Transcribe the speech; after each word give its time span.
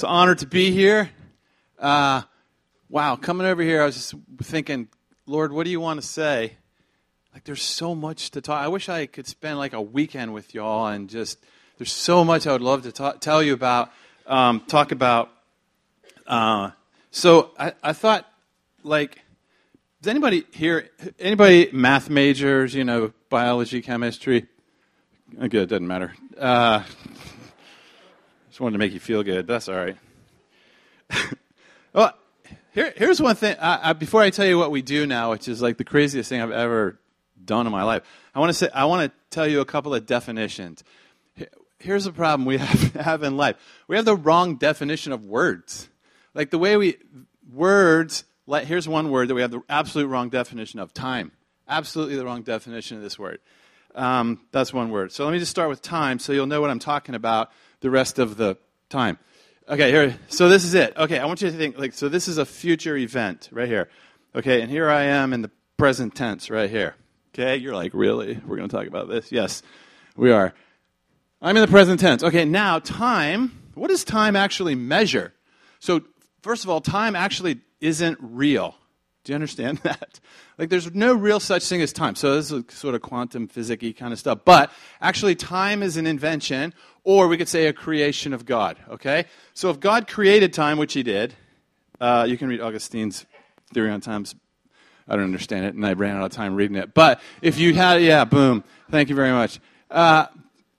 It's 0.00 0.04
an 0.04 0.08
honor 0.12 0.34
to 0.34 0.46
be 0.46 0.70
here. 0.70 1.10
Uh, 1.78 2.22
wow, 2.88 3.16
coming 3.16 3.46
over 3.46 3.60
here, 3.60 3.82
I 3.82 3.84
was 3.84 3.96
just 3.96 4.14
thinking, 4.44 4.88
Lord, 5.26 5.52
what 5.52 5.64
do 5.64 5.70
you 5.70 5.78
want 5.78 6.00
to 6.00 6.06
say? 6.06 6.54
Like, 7.34 7.44
there's 7.44 7.60
so 7.60 7.94
much 7.94 8.30
to 8.30 8.40
talk. 8.40 8.64
I 8.64 8.68
wish 8.68 8.88
I 8.88 9.04
could 9.04 9.26
spend 9.26 9.58
like 9.58 9.74
a 9.74 9.82
weekend 9.82 10.32
with 10.32 10.54
y'all 10.54 10.86
and 10.86 11.10
just, 11.10 11.38
there's 11.76 11.92
so 11.92 12.24
much 12.24 12.46
I 12.46 12.52
would 12.52 12.62
love 12.62 12.84
to 12.84 12.92
talk, 12.92 13.20
tell 13.20 13.42
you 13.42 13.52
about, 13.52 13.92
um, 14.26 14.60
talk 14.60 14.90
about. 14.90 15.30
Uh, 16.26 16.70
so 17.10 17.50
I, 17.58 17.74
I 17.82 17.92
thought, 17.92 18.26
like, 18.82 19.18
does 20.00 20.08
anybody 20.08 20.46
here, 20.52 20.88
anybody 21.18 21.68
math 21.74 22.08
majors, 22.08 22.74
you 22.74 22.84
know, 22.84 23.12
biology, 23.28 23.82
chemistry? 23.82 24.46
Good, 25.38 25.68
doesn't 25.68 25.86
matter. 25.86 26.14
Uh, 26.38 26.84
just 28.60 28.64
wanted 28.64 28.74
to 28.74 28.78
make 28.80 28.92
you 28.92 29.00
feel 29.00 29.22
good. 29.22 29.46
That's 29.46 29.70
all 29.70 29.74
right. 29.74 29.96
well, 31.94 32.12
here, 32.74 32.92
here's 32.94 33.18
one 33.18 33.34
thing. 33.34 33.56
I, 33.58 33.88
I, 33.88 33.92
before 33.94 34.20
I 34.20 34.28
tell 34.28 34.44
you 34.44 34.58
what 34.58 34.70
we 34.70 34.82
do 34.82 35.06
now, 35.06 35.30
which 35.30 35.48
is 35.48 35.62
like 35.62 35.78
the 35.78 35.84
craziest 35.84 36.28
thing 36.28 36.42
I've 36.42 36.50
ever 36.50 37.00
done 37.42 37.64
in 37.64 37.72
my 37.72 37.84
life, 37.84 38.02
I 38.34 38.38
want 38.38 38.50
to 38.50 38.52
say 38.52 38.68
I 38.74 38.84
want 38.84 39.10
to 39.10 39.18
tell 39.34 39.46
you 39.46 39.62
a 39.62 39.64
couple 39.64 39.94
of 39.94 40.04
definitions. 40.04 40.84
Here's 41.78 42.04
the 42.04 42.12
problem 42.12 42.44
we 42.44 42.58
have, 42.58 42.92
have 42.96 43.22
in 43.22 43.38
life: 43.38 43.56
we 43.88 43.96
have 43.96 44.04
the 44.04 44.14
wrong 44.14 44.56
definition 44.56 45.12
of 45.12 45.24
words. 45.24 45.88
Like 46.34 46.50
the 46.50 46.58
way 46.58 46.76
we 46.76 46.98
words. 47.50 48.24
Like, 48.46 48.66
here's 48.66 48.86
one 48.86 49.10
word 49.10 49.28
that 49.28 49.34
we 49.34 49.40
have 49.40 49.52
the 49.52 49.62
absolute 49.70 50.08
wrong 50.08 50.28
definition 50.28 50.80
of: 50.80 50.92
time. 50.92 51.32
Absolutely 51.66 52.16
the 52.16 52.26
wrong 52.26 52.42
definition 52.42 52.98
of 52.98 53.02
this 53.02 53.18
word. 53.18 53.38
Um, 53.94 54.42
that's 54.52 54.70
one 54.70 54.90
word. 54.90 55.12
So 55.12 55.24
let 55.24 55.32
me 55.32 55.38
just 55.38 55.50
start 55.50 55.70
with 55.70 55.80
time, 55.80 56.18
so 56.18 56.34
you'll 56.34 56.46
know 56.46 56.60
what 56.60 56.68
I'm 56.68 56.78
talking 56.78 57.14
about 57.14 57.50
the 57.80 57.90
rest 57.90 58.18
of 58.18 58.36
the 58.36 58.56
time. 58.88 59.18
Okay, 59.68 59.90
here. 59.90 60.18
So 60.28 60.48
this 60.48 60.64
is 60.64 60.74
it. 60.74 60.96
Okay, 60.96 61.18
I 61.18 61.26
want 61.26 61.42
you 61.42 61.50
to 61.50 61.56
think 61.56 61.78
like 61.78 61.92
so. 61.92 62.08
This 62.08 62.28
is 62.28 62.38
a 62.38 62.44
future 62.44 62.96
event 62.96 63.48
right 63.52 63.68
here. 63.68 63.88
Okay, 64.34 64.60
and 64.60 64.70
here 64.70 64.88
I 64.90 65.04
am 65.04 65.32
in 65.32 65.42
the 65.42 65.50
present 65.76 66.14
tense 66.14 66.50
right 66.50 66.68
here. 66.70 66.94
Okay, 67.32 67.56
you're 67.56 67.74
like, 67.74 67.92
really? 67.94 68.40
We're 68.46 68.56
going 68.56 68.68
to 68.68 68.76
talk 68.76 68.86
about 68.86 69.08
this? 69.08 69.30
Yes, 69.30 69.62
we 70.16 70.32
are. 70.32 70.52
I'm 71.40 71.56
in 71.56 71.62
the 71.62 71.68
present 71.68 72.00
tense. 72.00 72.22
Okay, 72.22 72.44
now 72.44 72.80
time. 72.80 73.62
What 73.74 73.88
does 73.88 74.04
time 74.04 74.36
actually 74.36 74.74
measure? 74.74 75.32
So 75.78 76.02
first 76.42 76.64
of 76.64 76.70
all, 76.70 76.80
time 76.80 77.14
actually 77.16 77.60
isn't 77.80 78.18
real. 78.20 78.74
Do 79.24 79.32
you 79.32 79.34
understand 79.34 79.78
that? 79.82 80.20
Like, 80.58 80.68
there's 80.68 80.94
no 80.94 81.14
real 81.14 81.40
such 81.40 81.66
thing 81.66 81.82
as 81.82 81.92
time. 81.92 82.14
So, 82.14 82.36
this 82.36 82.50
is 82.50 82.64
sort 82.70 82.94
of 82.94 83.02
quantum 83.02 83.48
physics 83.48 83.98
kind 83.98 84.12
of 84.12 84.18
stuff. 84.18 84.40
But 84.44 84.70
actually, 85.00 85.34
time 85.34 85.82
is 85.82 85.96
an 85.96 86.06
invention, 86.06 86.74
or 87.04 87.28
we 87.28 87.36
could 87.36 87.48
say 87.48 87.66
a 87.66 87.72
creation 87.72 88.32
of 88.32 88.44
God. 88.44 88.78
Okay? 88.90 89.26
So, 89.54 89.70
if 89.70 89.80
God 89.80 90.08
created 90.08 90.52
time, 90.52 90.78
which 90.78 90.92
He 90.92 91.02
did, 91.02 91.34
uh, 92.00 92.26
you 92.28 92.36
can 92.38 92.48
read 92.48 92.60
Augustine's 92.60 93.26
theory 93.72 93.90
on 93.90 94.00
time. 94.00 94.24
I 95.08 95.16
don't 95.16 95.24
understand 95.24 95.66
it, 95.66 95.74
and 95.74 95.84
I 95.84 95.92
ran 95.94 96.16
out 96.16 96.24
of 96.24 96.32
time 96.32 96.54
reading 96.54 96.76
it. 96.76 96.94
But 96.94 97.20
if 97.42 97.58
you 97.58 97.74
had, 97.74 98.02
yeah, 98.02 98.24
boom. 98.24 98.64
Thank 98.90 99.08
you 99.08 99.16
very 99.16 99.32
much. 99.32 99.60
Uh, 99.90 100.26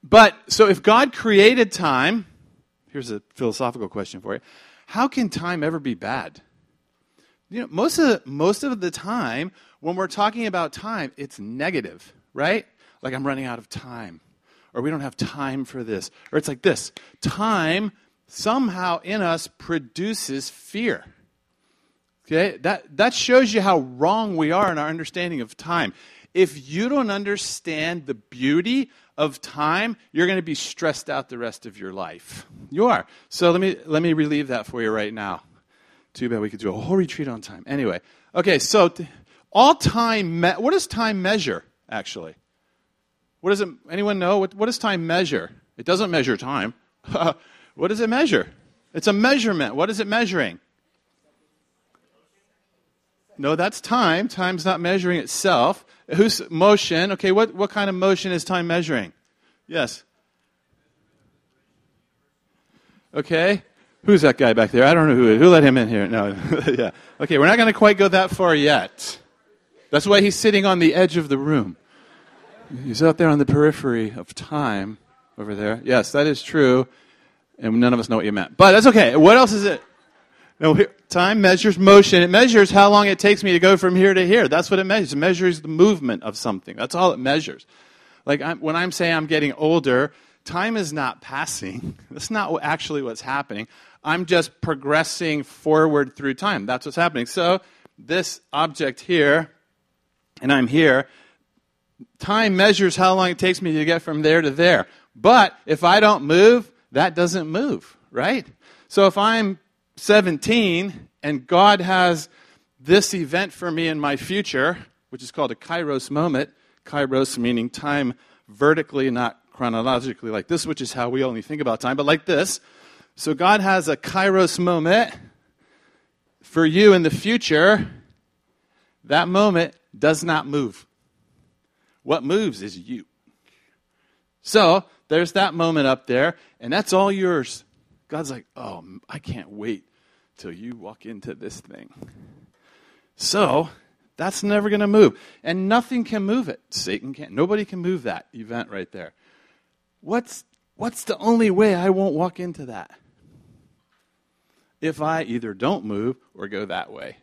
but, 0.03 0.35
so 0.47 0.67
if 0.67 0.81
God 0.81 1.13
created 1.13 1.71
time, 1.71 2.25
here's 2.91 3.11
a 3.11 3.21
philosophical 3.35 3.89
question 3.89 4.21
for 4.21 4.33
you 4.33 4.41
how 4.87 5.07
can 5.07 5.29
time 5.29 5.63
ever 5.63 5.79
be 5.79 5.93
bad? 5.93 6.41
You 7.51 7.61
know, 7.61 7.67
most 7.69 7.99
of 7.99 8.07
the, 8.07 8.21
most 8.25 8.63
of 8.63 8.79
the 8.79 8.89
time 8.89 9.51
when 9.81 9.97
we're 9.97 10.07
talking 10.07 10.47
about 10.47 10.71
time, 10.71 11.11
it's 11.17 11.37
negative, 11.37 12.13
right? 12.33 12.65
Like 13.01 13.13
I'm 13.13 13.27
running 13.27 13.43
out 13.43 13.59
of 13.59 13.67
time, 13.67 14.21
or 14.73 14.81
we 14.81 14.89
don't 14.89 15.01
have 15.01 15.17
time 15.17 15.65
for 15.65 15.83
this, 15.83 16.11
or 16.31 16.37
it's 16.37 16.47
like 16.47 16.61
this. 16.61 16.93
Time 17.19 17.91
somehow 18.27 19.01
in 19.03 19.21
us 19.21 19.47
produces 19.47 20.49
fear. 20.49 21.03
Okay, 22.25 22.57
that 22.59 22.95
that 22.95 23.13
shows 23.13 23.53
you 23.53 23.59
how 23.59 23.79
wrong 23.79 24.37
we 24.37 24.53
are 24.53 24.71
in 24.71 24.77
our 24.77 24.87
understanding 24.87 25.41
of 25.41 25.57
time. 25.57 25.93
If 26.33 26.69
you 26.69 26.87
don't 26.87 27.11
understand 27.11 28.05
the 28.05 28.13
beauty 28.13 28.89
of 29.17 29.41
time, 29.41 29.97
you're 30.13 30.27
going 30.27 30.37
to 30.37 30.41
be 30.41 30.55
stressed 30.55 31.09
out 31.09 31.27
the 31.27 31.37
rest 31.37 31.65
of 31.65 31.77
your 31.77 31.91
life. 31.91 32.45
You 32.69 32.87
are. 32.87 33.05
So 33.27 33.51
let 33.51 33.59
me 33.59 33.75
let 33.85 34.01
me 34.01 34.13
relieve 34.13 34.47
that 34.47 34.67
for 34.67 34.81
you 34.81 34.89
right 34.89 35.13
now. 35.13 35.43
Too 36.13 36.29
bad 36.29 36.41
we 36.41 36.49
could 36.49 36.59
do 36.59 36.69
a 36.69 36.73
whole 36.73 36.97
retreat 36.97 37.27
on 37.27 37.41
time. 37.41 37.63
Anyway, 37.67 38.01
okay, 38.35 38.59
so 38.59 38.93
all 39.51 39.75
time, 39.75 40.41
me- 40.41 40.51
what 40.51 40.71
does 40.71 40.87
time 40.87 41.21
measure, 41.21 41.63
actually? 41.89 42.35
What 43.39 43.51
does 43.51 43.61
it, 43.61 43.69
anyone 43.89 44.19
know? 44.19 44.39
What, 44.39 44.53
what 44.53 44.65
does 44.67 44.77
time 44.77 45.07
measure? 45.07 45.51
It 45.77 45.85
doesn't 45.85 46.11
measure 46.11 46.37
time. 46.37 46.73
what 47.75 47.87
does 47.87 48.01
it 48.01 48.09
measure? 48.09 48.51
It's 48.93 49.07
a 49.07 49.13
measurement. 49.13 49.75
What 49.75 49.89
is 49.89 49.99
it 49.99 50.07
measuring? 50.07 50.59
No, 53.37 53.55
that's 53.55 53.81
time. 53.81 54.27
Time's 54.27 54.65
not 54.65 54.79
measuring 54.79 55.17
itself. 55.19 55.83
Who's 56.15 56.41
motion? 56.51 57.13
Okay, 57.13 57.31
what, 57.31 57.55
what 57.55 57.69
kind 57.69 57.89
of 57.89 57.95
motion 57.95 58.31
is 58.31 58.43
time 58.43 58.67
measuring? 58.67 59.13
Yes. 59.67 60.03
Okay. 63.13 63.63
Who's 64.05 64.23
that 64.23 64.37
guy 64.37 64.53
back 64.53 64.71
there? 64.71 64.83
I 64.83 64.93
don't 64.93 65.09
know 65.09 65.15
who. 65.15 65.37
Who 65.37 65.49
let 65.49 65.63
him 65.63 65.77
in 65.77 65.87
here? 65.87 66.07
No. 66.07 66.27
yeah. 66.67 66.91
Okay, 67.19 67.37
we're 67.37 67.45
not 67.45 67.57
going 67.57 67.71
to 67.71 67.77
quite 67.77 67.97
go 67.97 68.07
that 68.07 68.31
far 68.31 68.55
yet. 68.55 69.19
That's 69.91 70.07
why 70.07 70.21
he's 70.21 70.35
sitting 70.35 70.65
on 70.65 70.79
the 70.79 70.95
edge 70.95 71.17
of 71.17 71.29
the 71.29 71.37
room. 71.37 71.77
He's 72.83 73.03
out 73.03 73.17
there 73.17 73.29
on 73.29 73.37
the 73.37 73.45
periphery 73.45 74.13
of 74.15 74.33
time 74.33 74.97
over 75.37 75.53
there. 75.53 75.81
Yes, 75.83 76.13
that 76.13 76.25
is 76.25 76.41
true. 76.41 76.87
And 77.59 77.79
none 77.79 77.93
of 77.93 77.99
us 77.99 78.09
know 78.09 78.15
what 78.15 78.25
you 78.25 78.31
meant. 78.31 78.57
But 78.57 78.71
that's 78.71 78.87
okay. 78.87 79.15
What 79.15 79.37
else 79.37 79.51
is 79.51 79.65
it? 79.65 79.83
No, 80.59 80.77
time 81.09 81.41
measures 81.41 81.77
motion. 81.77 82.21
It 82.21 82.29
measures 82.29 82.69
how 82.69 82.89
long 82.89 83.07
it 83.07 83.19
takes 83.19 83.43
me 83.43 83.53
to 83.53 83.59
go 83.59 83.77
from 83.77 83.95
here 83.95 84.13
to 84.13 84.25
here. 84.25 84.47
That's 84.47 84.69
what 84.71 84.79
it 84.79 84.83
measures. 84.83 85.13
It 85.13 85.17
measures 85.17 85.61
the 85.61 85.67
movement 85.67 86.23
of 86.23 86.37
something. 86.37 86.75
That's 86.75 86.95
all 86.95 87.11
it 87.11 87.17
measures. 87.17 87.65
Like 88.25 88.41
I'm, 88.41 88.59
when 88.59 88.75
I'm 88.75 88.91
saying 88.91 89.13
I'm 89.13 89.25
getting 89.25 89.53
older, 89.53 90.13
time 90.45 90.77
is 90.77 90.93
not 90.93 91.21
passing. 91.21 91.97
That's 92.11 92.29
not 92.29 92.59
actually 92.61 93.01
what's 93.01 93.21
happening. 93.21 93.67
I'm 94.03 94.25
just 94.25 94.61
progressing 94.61 95.43
forward 95.43 96.15
through 96.15 96.35
time. 96.35 96.65
That's 96.65 96.85
what's 96.85 96.95
happening. 96.95 97.25
So, 97.25 97.61
this 97.97 98.41
object 98.51 98.99
here, 98.99 99.51
and 100.41 100.51
I'm 100.51 100.67
here, 100.67 101.07
time 102.17 102.55
measures 102.55 102.95
how 102.95 103.13
long 103.13 103.29
it 103.29 103.39
takes 103.39 103.61
me 103.61 103.73
to 103.73 103.85
get 103.85 104.01
from 104.01 104.23
there 104.23 104.41
to 104.41 104.49
there. 104.49 104.87
But 105.15 105.55
if 105.65 105.83
I 105.83 105.99
don't 105.99 106.23
move, 106.23 106.71
that 106.91 107.13
doesn't 107.13 107.47
move, 107.47 107.95
right? 108.09 108.47
So, 108.87 109.05
if 109.05 109.17
I'm 109.17 109.59
17 109.97 111.09
and 111.21 111.45
God 111.45 111.81
has 111.81 112.27
this 112.79 113.13
event 113.13 113.53
for 113.53 113.69
me 113.69 113.87
in 113.87 113.99
my 113.99 114.15
future, 114.15 114.77
which 115.09 115.21
is 115.21 115.31
called 115.31 115.51
a 115.51 115.55
kairos 115.55 116.09
moment, 116.09 116.49
kairos 116.85 117.37
meaning 117.37 117.69
time 117.69 118.15
vertically, 118.47 119.11
not 119.11 119.39
chronologically 119.53 120.31
like 120.31 120.47
this, 120.47 120.65
which 120.65 120.81
is 120.81 120.93
how 120.93 121.09
we 121.09 121.23
only 121.23 121.43
think 121.43 121.61
about 121.61 121.79
time, 121.79 121.95
but 121.95 122.05
like 122.05 122.25
this. 122.25 122.59
So 123.15 123.33
God 123.33 123.61
has 123.61 123.87
a 123.87 123.97
kairos 123.97 124.57
moment 124.57 125.13
for 126.41 126.65
you 126.65 126.93
in 126.93 127.03
the 127.03 127.09
future. 127.09 127.89
That 129.03 129.27
moment 129.27 129.75
does 129.97 130.23
not 130.23 130.47
move. 130.47 130.85
What 132.03 132.23
moves 132.23 132.61
is 132.61 132.77
you. 132.77 133.05
So 134.41 134.85
there's 135.07 135.33
that 135.33 135.53
moment 135.53 135.87
up 135.87 136.07
there, 136.07 136.35
and 136.59 136.71
that's 136.73 136.93
all 136.93 137.11
yours. 137.11 137.63
God's 138.07 138.31
like, 138.31 138.45
oh, 138.55 138.83
I 139.07 139.19
can't 139.19 139.49
wait 139.49 139.85
till 140.37 140.51
you 140.51 140.75
walk 140.75 141.05
into 141.05 141.35
this 141.35 141.59
thing. 141.59 141.93
So 143.15 143.69
that's 144.17 144.41
never 144.43 144.69
going 144.69 144.81
to 144.81 144.87
move. 144.87 145.19
And 145.43 145.69
nothing 145.69 146.03
can 146.03 146.23
move 146.23 146.49
it. 146.49 146.61
Satan 146.69 147.13
can't. 147.13 147.31
Nobody 147.31 147.65
can 147.65 147.79
move 147.79 148.03
that 148.03 148.27
event 148.33 148.69
right 148.69 148.91
there. 148.91 149.13
What's, 150.01 150.43
what's 150.75 151.03
the 151.03 151.17
only 151.17 151.51
way 151.51 151.75
I 151.75 151.89
won't 151.89 152.15
walk 152.15 152.39
into 152.39 152.65
that? 152.65 152.91
If 154.81 155.01
I 155.01 155.21
either 155.23 155.53
don't 155.53 155.85
move 155.85 156.17
or 156.33 156.47
go 156.47 156.65
that 156.65 156.91
way, 156.91 157.17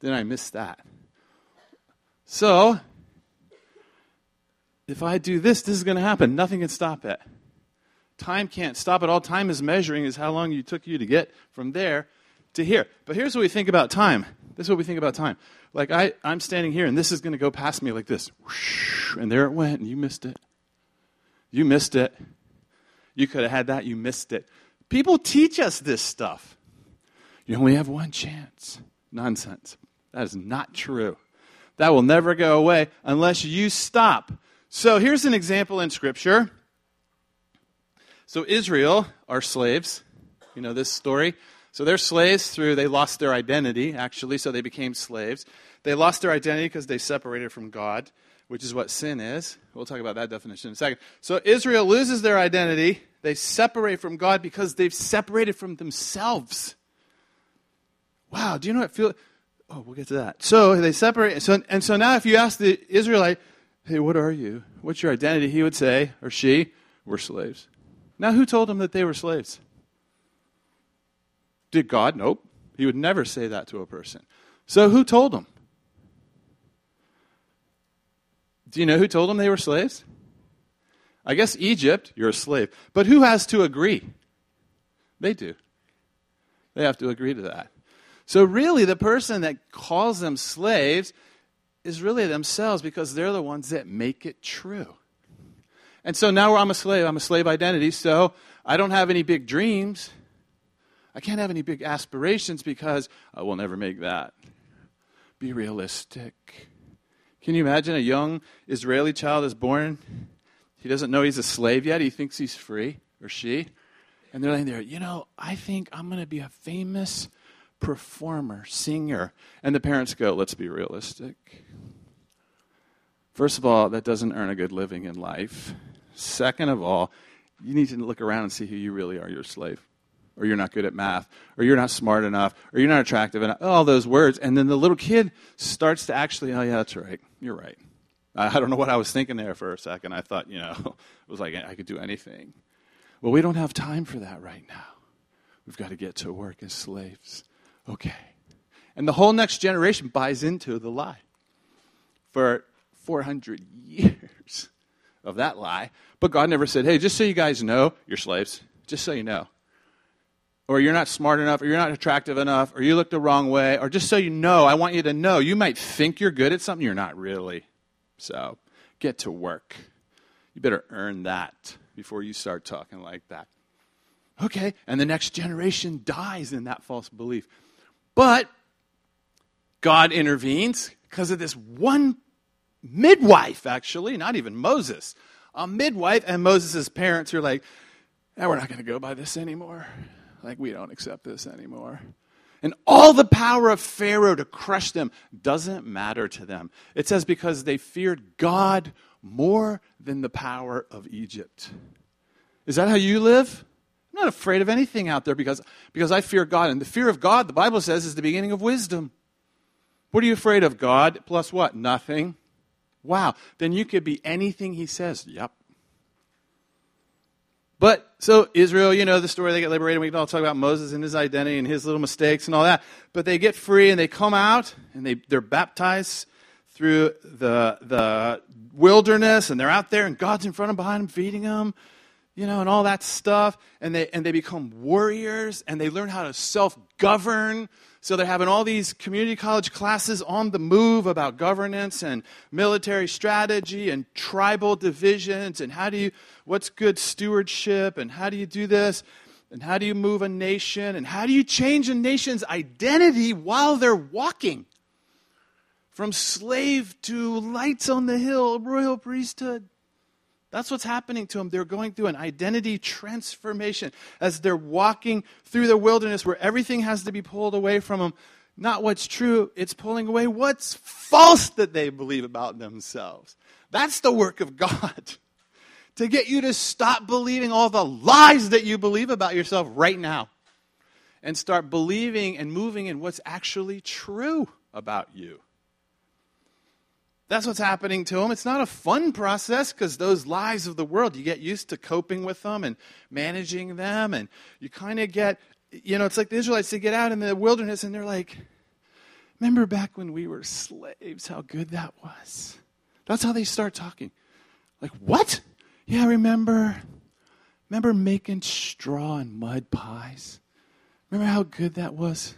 then 0.00 0.12
I 0.12 0.22
miss 0.22 0.50
that. 0.50 0.80
So, 2.24 2.80
if 4.88 5.02
I 5.02 5.18
do 5.18 5.38
this, 5.38 5.62
this 5.62 5.76
is 5.76 5.84
going 5.84 5.96
to 5.96 6.02
happen. 6.02 6.34
Nothing 6.34 6.60
can 6.60 6.68
stop 6.68 7.04
it. 7.04 7.20
Time 8.18 8.48
can't 8.48 8.76
stop 8.76 9.02
it. 9.02 9.10
All 9.10 9.20
time 9.20 9.50
is 9.50 9.62
measuring 9.62 10.04
is 10.04 10.16
how 10.16 10.32
long 10.32 10.50
you 10.50 10.62
took 10.62 10.86
you 10.86 10.96
to 10.98 11.06
get 11.06 11.30
from 11.50 11.72
there 11.72 12.08
to 12.54 12.64
here. 12.64 12.86
But 13.04 13.16
here's 13.16 13.34
what 13.34 13.42
we 13.42 13.48
think 13.48 13.68
about 13.68 13.90
time. 13.90 14.24
This 14.56 14.66
is 14.66 14.70
what 14.70 14.78
we 14.78 14.84
think 14.84 14.98
about 14.98 15.14
time. 15.14 15.36
Like 15.74 15.90
I, 15.90 16.14
I'm 16.24 16.40
standing 16.40 16.72
here, 16.72 16.86
and 16.86 16.96
this 16.96 17.12
is 17.12 17.20
going 17.20 17.32
to 17.32 17.38
go 17.38 17.50
past 17.50 17.82
me 17.82 17.92
like 17.92 18.06
this, 18.06 18.30
and 19.18 19.30
there 19.30 19.44
it 19.44 19.52
went, 19.52 19.80
and 19.80 19.88
you 19.88 19.96
missed 19.96 20.24
it. 20.24 20.38
You 21.50 21.64
missed 21.64 21.94
it. 21.94 22.14
You 23.14 23.26
could 23.26 23.42
have 23.42 23.50
had 23.50 23.66
that. 23.66 23.84
You 23.84 23.96
missed 23.96 24.32
it. 24.32 24.48
People 24.88 25.18
teach 25.18 25.58
us 25.58 25.80
this 25.80 26.00
stuff. 26.00 26.56
You 27.46 27.56
only 27.56 27.74
have 27.74 27.88
one 27.88 28.10
chance. 28.10 28.80
Nonsense. 29.12 29.76
That 30.12 30.24
is 30.24 30.36
not 30.36 30.74
true. 30.74 31.16
That 31.76 31.92
will 31.92 32.02
never 32.02 32.34
go 32.34 32.58
away 32.58 32.88
unless 33.04 33.44
you 33.44 33.70
stop. 33.70 34.32
So 34.68 34.98
here's 34.98 35.24
an 35.24 35.34
example 35.34 35.80
in 35.80 35.90
Scripture. 35.90 36.50
So 38.26 38.44
Israel 38.46 39.06
are 39.28 39.40
slaves. 39.40 40.02
You 40.54 40.62
know 40.62 40.72
this 40.72 40.90
story? 40.90 41.34
So 41.70 41.84
they're 41.84 41.98
slaves 41.98 42.50
through, 42.50 42.74
they 42.74 42.86
lost 42.86 43.20
their 43.20 43.34
identity, 43.34 43.92
actually, 43.92 44.38
so 44.38 44.50
they 44.50 44.62
became 44.62 44.94
slaves. 44.94 45.44
They 45.82 45.94
lost 45.94 46.22
their 46.22 46.30
identity 46.30 46.66
because 46.66 46.86
they 46.86 46.96
separated 46.96 47.52
from 47.52 47.68
God, 47.68 48.10
which 48.48 48.64
is 48.64 48.72
what 48.72 48.90
sin 48.90 49.20
is. 49.20 49.58
We'll 49.74 49.84
talk 49.84 50.00
about 50.00 50.14
that 50.14 50.30
definition 50.30 50.68
in 50.68 50.72
a 50.72 50.76
second. 50.76 50.98
So 51.20 51.38
Israel 51.44 51.84
loses 51.84 52.22
their 52.22 52.38
identity. 52.38 53.02
They 53.26 53.34
separate 53.34 53.98
from 53.98 54.18
God 54.18 54.40
because 54.40 54.76
they've 54.76 54.94
separated 54.94 55.54
from 55.56 55.74
themselves. 55.74 56.76
Wow, 58.30 58.56
do 58.56 58.68
you 58.68 58.72
know 58.72 58.78
what 58.78 58.92
feel? 58.92 59.14
Oh, 59.68 59.80
we'll 59.80 59.96
get 59.96 60.06
to 60.08 60.14
that. 60.14 60.44
So 60.44 60.80
they 60.80 60.92
separate. 60.92 61.42
So, 61.42 61.60
and 61.68 61.82
so 61.82 61.96
now, 61.96 62.14
if 62.14 62.24
you 62.24 62.36
ask 62.36 62.56
the 62.56 62.80
Israelite, 62.88 63.40
hey, 63.84 63.98
what 63.98 64.16
are 64.16 64.30
you? 64.30 64.62
What's 64.80 65.02
your 65.02 65.10
identity? 65.10 65.48
He 65.48 65.64
would 65.64 65.74
say, 65.74 66.12
or 66.22 66.30
she, 66.30 66.72
we're 67.04 67.18
slaves. 67.18 67.66
Now, 68.16 68.30
who 68.30 68.46
told 68.46 68.68
them 68.68 68.78
that 68.78 68.92
they 68.92 69.02
were 69.02 69.12
slaves? 69.12 69.58
Did 71.72 71.88
God? 71.88 72.14
Nope. 72.14 72.46
He 72.76 72.86
would 72.86 72.94
never 72.94 73.24
say 73.24 73.48
that 73.48 73.66
to 73.66 73.82
a 73.82 73.86
person. 73.86 74.24
So 74.66 74.88
who 74.88 75.02
told 75.02 75.32
them? 75.32 75.48
Do 78.70 78.78
you 78.78 78.86
know 78.86 78.98
who 78.98 79.08
told 79.08 79.28
them 79.28 79.38
they 79.38 79.50
were 79.50 79.56
slaves? 79.56 80.04
I 81.26 81.34
guess 81.34 81.56
Egypt, 81.58 82.12
you're 82.14 82.28
a 82.28 82.34
slave. 82.34 82.70
But 82.92 83.06
who 83.06 83.22
has 83.22 83.46
to 83.46 83.62
agree? 83.62 84.08
They 85.18 85.34
do. 85.34 85.54
They 86.74 86.84
have 86.84 86.98
to 86.98 87.08
agree 87.08 87.34
to 87.34 87.42
that. 87.42 87.72
So, 88.26 88.44
really, 88.44 88.84
the 88.84 88.96
person 88.96 89.42
that 89.42 89.70
calls 89.70 90.20
them 90.20 90.36
slaves 90.36 91.12
is 91.84 92.02
really 92.02 92.26
themselves 92.26 92.82
because 92.82 93.14
they're 93.14 93.32
the 93.32 93.42
ones 93.42 93.70
that 93.70 93.86
make 93.86 94.26
it 94.26 94.42
true. 94.42 94.94
And 96.04 96.16
so 96.16 96.30
now 96.30 96.56
I'm 96.56 96.70
a 96.70 96.74
slave. 96.74 97.04
I'm 97.04 97.16
a 97.16 97.20
slave 97.20 97.46
identity, 97.46 97.90
so 97.90 98.32
I 98.64 98.76
don't 98.76 98.92
have 98.92 99.10
any 99.10 99.22
big 99.22 99.46
dreams. 99.46 100.10
I 101.14 101.20
can't 101.20 101.40
have 101.40 101.50
any 101.50 101.62
big 101.62 101.82
aspirations 101.82 102.62
because 102.62 103.08
I 103.34 103.42
will 103.42 103.56
never 103.56 103.76
make 103.76 104.00
that. 104.00 104.34
Be 105.38 105.52
realistic. 105.52 106.68
Can 107.40 107.54
you 107.54 107.64
imagine 107.64 107.94
a 107.94 108.00
young 108.00 108.40
Israeli 108.68 109.12
child 109.12 109.44
is 109.44 109.54
born? 109.54 109.98
He 110.86 110.88
doesn't 110.88 111.10
know 111.10 111.22
he's 111.22 111.36
a 111.36 111.42
slave 111.42 111.84
yet. 111.84 112.00
He 112.00 112.10
thinks 112.10 112.38
he's 112.38 112.54
free, 112.54 113.00
or 113.20 113.28
she. 113.28 113.66
And 114.32 114.44
they're 114.44 114.52
laying 114.52 114.66
there, 114.66 114.80
you 114.80 115.00
know, 115.00 115.26
I 115.36 115.56
think 115.56 115.88
I'm 115.90 116.08
going 116.08 116.20
to 116.20 116.28
be 116.28 116.38
a 116.38 116.48
famous 116.48 117.28
performer, 117.80 118.64
singer. 118.66 119.32
And 119.64 119.74
the 119.74 119.80
parents 119.80 120.14
go, 120.14 120.32
let's 120.32 120.54
be 120.54 120.68
realistic. 120.68 121.64
First 123.34 123.58
of 123.58 123.66
all, 123.66 123.88
that 123.90 124.04
doesn't 124.04 124.32
earn 124.32 124.48
a 124.48 124.54
good 124.54 124.70
living 124.70 125.06
in 125.06 125.18
life. 125.18 125.74
Second 126.14 126.68
of 126.68 126.80
all, 126.80 127.10
you 127.60 127.74
need 127.74 127.88
to 127.88 127.96
look 127.96 128.20
around 128.20 128.44
and 128.44 128.52
see 128.52 128.66
who 128.66 128.76
you 128.76 128.92
really 128.92 129.18
are. 129.18 129.28
You're 129.28 129.40
a 129.40 129.44
slave 129.44 129.84
or 130.36 130.46
you're 130.46 130.56
not 130.56 130.70
good 130.70 130.84
at 130.84 130.94
math, 130.94 131.28
or 131.56 131.64
you're 131.64 131.74
not 131.74 131.90
smart 131.90 132.22
enough, 132.22 132.54
or 132.72 132.78
you're 132.78 132.88
not 132.88 133.00
attractive 133.00 133.42
enough, 133.42 133.56
all 133.60 133.82
those 133.84 134.06
words. 134.06 134.38
And 134.38 134.56
then 134.56 134.68
the 134.68 134.76
little 134.76 134.96
kid 134.96 135.32
starts 135.56 136.06
to 136.06 136.14
actually, 136.14 136.52
oh, 136.52 136.60
yeah, 136.60 136.76
that's 136.76 136.94
right. 136.94 137.20
You're 137.40 137.56
right. 137.56 137.76
I 138.36 138.60
don't 138.60 138.70
know 138.70 138.76
what 138.76 138.88
I 138.88 138.96
was 138.96 139.10
thinking 139.10 139.36
there 139.36 139.54
for 139.54 139.72
a 139.72 139.78
second. 139.78 140.12
I 140.12 140.20
thought, 140.20 140.48
you 140.48 140.58
know, 140.58 140.74
it 140.84 141.30
was 141.30 141.40
like 141.40 141.54
I 141.54 141.74
could 141.74 141.86
do 141.86 141.98
anything. 141.98 142.52
Well, 143.22 143.32
we 143.32 143.40
don't 143.40 143.54
have 143.54 143.72
time 143.72 144.04
for 144.04 144.18
that 144.18 144.42
right 144.42 144.64
now. 144.68 144.84
We've 145.66 145.76
got 145.76 145.88
to 145.88 145.96
get 145.96 146.16
to 146.16 146.32
work 146.32 146.62
as 146.62 146.72
slaves. 146.72 147.44
Okay. 147.88 148.14
And 148.94 149.08
the 149.08 149.12
whole 149.12 149.32
next 149.32 149.58
generation 149.58 150.08
buys 150.08 150.42
into 150.42 150.78
the 150.78 150.90
lie. 150.90 151.18
For 152.30 152.64
400 153.04 153.60
years 153.84 154.68
of 155.24 155.36
that 155.36 155.58
lie. 155.58 155.90
But 156.20 156.30
God 156.30 156.50
never 156.50 156.66
said, 156.66 156.84
hey, 156.84 156.98
just 156.98 157.16
so 157.16 157.24
you 157.24 157.34
guys 157.34 157.62
know, 157.62 157.94
you're 158.06 158.16
slaves. 158.16 158.60
Just 158.86 159.04
so 159.04 159.12
you 159.12 159.22
know 159.22 159.48
or 160.68 160.80
you're 160.80 160.92
not 160.92 161.08
smart 161.08 161.40
enough, 161.40 161.62
or 161.62 161.66
you're 161.66 161.76
not 161.76 161.92
attractive 161.92 162.38
enough, 162.38 162.74
or 162.74 162.82
you 162.82 162.96
look 162.96 163.10
the 163.10 163.20
wrong 163.20 163.50
way, 163.50 163.78
or 163.78 163.88
just 163.88 164.08
so 164.08 164.16
you 164.16 164.30
know, 164.30 164.64
I 164.64 164.74
want 164.74 164.94
you 164.94 165.02
to 165.02 165.12
know 165.12 165.38
you 165.38 165.54
might 165.54 165.78
think 165.78 166.18
you're 166.20 166.30
good 166.30 166.52
at 166.52 166.60
something 166.60 166.84
you're 166.84 166.94
not 166.94 167.16
really. 167.16 167.64
So 168.18 168.58
get 168.98 169.18
to 169.18 169.30
work. 169.30 169.76
You 170.54 170.62
better 170.62 170.84
earn 170.90 171.24
that 171.24 171.76
before 171.94 172.22
you 172.22 172.32
start 172.32 172.64
talking 172.64 173.02
like 173.02 173.22
that. 173.28 173.48
Okay, 174.42 174.74
and 174.86 175.00
the 175.00 175.06
next 175.06 175.30
generation 175.30 176.02
dies 176.04 176.52
in 176.52 176.64
that 176.64 176.82
false 176.82 177.08
belief. 177.08 177.48
But 178.14 178.50
God 179.80 180.12
intervenes 180.12 180.90
because 181.08 181.30
of 181.30 181.38
this 181.38 181.56
one 181.56 182.16
midwife, 182.82 183.66
actually, 183.66 184.16
not 184.16 184.36
even 184.36 184.56
Moses. 184.56 185.14
A 185.54 185.66
midwife 185.66 186.24
and 186.26 186.42
Moses' 186.42 186.88
parents 186.88 187.32
are 187.32 187.40
like, 187.40 187.62
we're 188.36 188.56
not 188.56 188.68
going 188.68 188.78
to 188.78 188.84
go 188.84 188.98
by 188.98 189.14
this 189.14 189.36
anymore. 189.36 189.86
Like, 190.42 190.58
we 190.58 190.70
don't 190.70 190.92
accept 190.92 191.24
this 191.24 191.46
anymore. 191.46 192.00
And 192.66 192.74
all 192.84 193.12
the 193.12 193.24
power 193.24 193.70
of 193.70 193.78
Pharaoh 193.78 194.34
to 194.34 194.44
crush 194.44 194.90
them 194.90 195.12
doesn't 195.40 195.86
matter 195.86 196.26
to 196.26 196.44
them. 196.44 196.72
It 196.96 197.06
says 197.06 197.24
because 197.24 197.62
they 197.62 197.78
feared 197.78 198.36
God 198.38 198.92
more 199.22 199.80
than 200.00 200.20
the 200.20 200.28
power 200.28 200.84
of 200.90 201.06
Egypt. 201.06 201.70
Is 202.66 202.74
that 202.74 202.88
how 202.88 202.96
you 202.96 203.20
live? 203.20 203.64
I'm 204.12 204.22
not 204.22 204.28
afraid 204.28 204.62
of 204.62 204.68
anything 204.68 205.08
out 205.08 205.24
there 205.24 205.36
because, 205.36 205.60
because 205.92 206.10
I 206.10 206.22
fear 206.22 206.44
God. 206.44 206.70
And 206.70 206.80
the 206.80 206.86
fear 206.86 207.08
of 207.08 207.20
God, 207.20 207.46
the 207.46 207.52
Bible 207.52 207.80
says, 207.80 208.04
is 208.04 208.16
the 208.16 208.20
beginning 208.20 208.50
of 208.50 208.60
wisdom. 208.60 209.12
What 210.10 210.24
are 210.24 210.26
you 210.26 210.32
afraid 210.32 210.64
of? 210.64 210.76
God 210.76 211.20
plus 211.24 211.52
what? 211.52 211.76
Nothing. 211.76 212.34
Wow. 213.04 213.34
Then 213.58 213.70
you 213.70 213.84
could 213.84 214.02
be 214.02 214.20
anything 214.24 214.74
He 214.74 214.86
says. 214.86 215.24
Yep. 215.28 215.52
But 217.78 218.10
so 218.18 218.48
Israel, 218.54 218.94
you 218.94 219.04
know 219.04 219.20
the 219.20 219.28
story, 219.28 219.52
they 219.52 219.60
get 219.60 219.70
liberated. 219.70 220.00
We 220.00 220.08
can 220.08 220.16
all 220.16 220.26
talk 220.26 220.40
about 220.40 220.56
Moses 220.56 220.92
and 220.92 221.02
his 221.02 221.14
identity 221.14 221.58
and 221.58 221.66
his 221.66 221.84
little 221.84 222.00
mistakes 222.00 222.46
and 222.46 222.54
all 222.54 222.64
that. 222.64 222.82
But 223.12 223.26
they 223.26 223.38
get 223.38 223.54
free 223.54 223.90
and 223.90 223.98
they 224.00 224.08
come 224.08 224.32
out 224.32 224.74
and 224.94 225.04
they, 225.04 225.14
they're 225.28 225.42
baptized 225.42 226.26
through 226.70 227.14
the, 227.22 227.78
the 227.82 228.42
wilderness 228.72 229.50
and 229.50 229.60
they're 229.60 229.70
out 229.70 229.90
there 229.90 230.06
and 230.06 230.16
God's 230.16 230.46
in 230.46 230.52
front 230.52 230.70
and 230.70 230.76
behind 230.76 231.02
them 231.02 231.08
feeding 231.08 231.42
them, 231.42 231.74
you 232.34 232.46
know, 232.46 232.60
and 232.60 232.68
all 232.68 232.84
that 232.84 233.02
stuff. 233.02 233.58
And 233.80 233.94
they, 233.94 234.08
and 234.08 234.24
they 234.24 234.32
become 234.32 234.82
warriors 234.82 235.62
and 235.66 235.78
they 235.78 235.90
learn 235.90 236.08
how 236.08 236.22
to 236.22 236.32
self 236.32 236.78
govern 236.96 237.68
so 238.06 238.14
they're 238.14 238.24
having 238.24 238.46
all 238.46 238.62
these 238.62 238.92
community 238.92 239.34
college 239.34 239.72
classes 239.72 240.22
on 240.22 240.50
the 240.50 240.60
move 240.60 241.08
about 241.08 241.36
governance 241.36 242.04
and 242.04 242.22
military 242.52 243.08
strategy 243.08 243.90
and 243.90 244.04
tribal 244.14 244.76
divisions 244.76 245.60
and 245.60 245.72
how 245.72 245.90
do 245.90 245.96
you 245.96 246.12
what's 246.44 246.70
good 246.70 247.00
stewardship 247.00 247.98
and 247.98 248.12
how 248.12 248.30
do 248.30 248.36
you 248.36 248.46
do 248.46 248.68
this 248.68 249.02
and 249.50 249.60
how 249.60 249.76
do 249.76 249.84
you 249.86 249.92
move 249.92 250.22
a 250.22 250.28
nation 250.28 250.94
and 250.94 251.04
how 251.04 251.26
do 251.26 251.32
you 251.32 251.42
change 251.42 251.88
a 251.88 251.96
nation's 251.96 252.44
identity 252.44 253.32
while 253.32 253.74
they're 253.74 253.96
walking? 253.96 254.66
From 255.90 256.12
slave 256.12 256.94
to 257.02 257.40
lights 257.40 257.88
on 257.88 258.06
the 258.06 258.18
hill 258.18 258.60
royal 258.60 258.98
priesthood 258.98 259.68
that's 260.56 260.70
what's 260.70 260.84
happening 260.84 261.26
to 261.26 261.36
them. 261.36 261.50
They're 261.50 261.66
going 261.66 261.92
through 261.92 262.06
an 262.06 262.16
identity 262.16 262.78
transformation 262.78 263.92
as 264.22 264.40
they're 264.40 264.56
walking 264.56 265.22
through 265.44 265.66
the 265.66 265.76
wilderness 265.76 266.24
where 266.24 266.38
everything 266.38 266.80
has 266.80 267.04
to 267.04 267.12
be 267.12 267.20
pulled 267.20 267.54
away 267.54 267.78
from 267.78 268.00
them. 268.00 268.14
Not 268.56 268.82
what's 268.82 269.06
true, 269.06 269.50
it's 269.54 269.74
pulling 269.74 270.08
away 270.08 270.26
what's 270.26 270.72
false 270.72 271.50
that 271.50 271.74
they 271.74 271.90
believe 271.90 272.24
about 272.24 272.58
themselves. 272.58 273.36
That's 273.70 274.00
the 274.00 274.10
work 274.10 274.40
of 274.40 274.56
God. 274.56 275.12
to 275.96 276.08
get 276.08 276.26
you 276.26 276.40
to 276.40 276.54
stop 276.54 277.06
believing 277.06 277.52
all 277.52 277.68
the 277.68 277.84
lies 277.84 278.48
that 278.48 278.64
you 278.64 278.78
believe 278.78 279.10
about 279.10 279.34
yourself 279.34 279.68
right 279.72 279.98
now 279.98 280.30
and 281.22 281.36
start 281.36 281.68
believing 281.68 282.38
and 282.38 282.50
moving 282.50 282.86
in 282.86 283.00
what's 283.00 283.20
actually 283.26 283.82
true 283.82 284.48
about 284.72 285.10
you. 285.12 285.38
That's 287.28 287.46
what's 287.46 287.58
happening 287.58 288.04
to 288.06 288.16
them. 288.16 288.30
It's 288.30 288.44
not 288.44 288.60
a 288.60 288.66
fun 288.66 289.12
process 289.12 289.72
because 289.72 289.96
those 289.96 290.26
lies 290.26 290.66
of 290.66 290.76
the 290.76 290.84
world, 290.84 291.16
you 291.16 291.24
get 291.24 291.40
used 291.40 291.68
to 291.70 291.76
coping 291.76 292.24
with 292.24 292.42
them 292.42 292.62
and 292.62 292.76
managing 293.10 293.76
them. 293.76 294.14
And 294.14 294.28
you 294.60 294.70
kind 294.70 295.00
of 295.00 295.10
get, 295.10 295.40
you 295.70 295.98
know, 295.98 296.04
it's 296.04 296.16
like 296.16 296.28
the 296.28 296.36
Israelites, 296.36 296.70
they 296.70 296.78
get 296.78 296.94
out 296.94 297.10
in 297.10 297.18
the 297.18 297.34
wilderness 297.34 297.82
and 297.82 297.92
they're 297.92 298.04
like, 298.04 298.38
remember 299.40 299.66
back 299.66 299.98
when 299.98 300.12
we 300.12 300.28
were 300.28 300.44
slaves, 300.44 301.26
how 301.26 301.42
good 301.42 301.70
that 301.70 301.94
was? 302.02 302.58
That's 303.06 303.24
how 303.24 303.32
they 303.32 303.44
start 303.44 303.74
talking. 303.74 304.12
Like, 304.80 304.92
what? 305.00 305.40
Yeah, 305.84 306.06
remember? 306.06 306.82
Remember 307.68 307.92
making 307.92 308.42
straw 308.42 309.16
and 309.16 309.38
mud 309.38 309.72
pies? 309.72 310.38
Remember 311.10 311.32
how 311.32 311.42
good 311.42 311.74
that 311.74 311.94
was? 311.94 312.34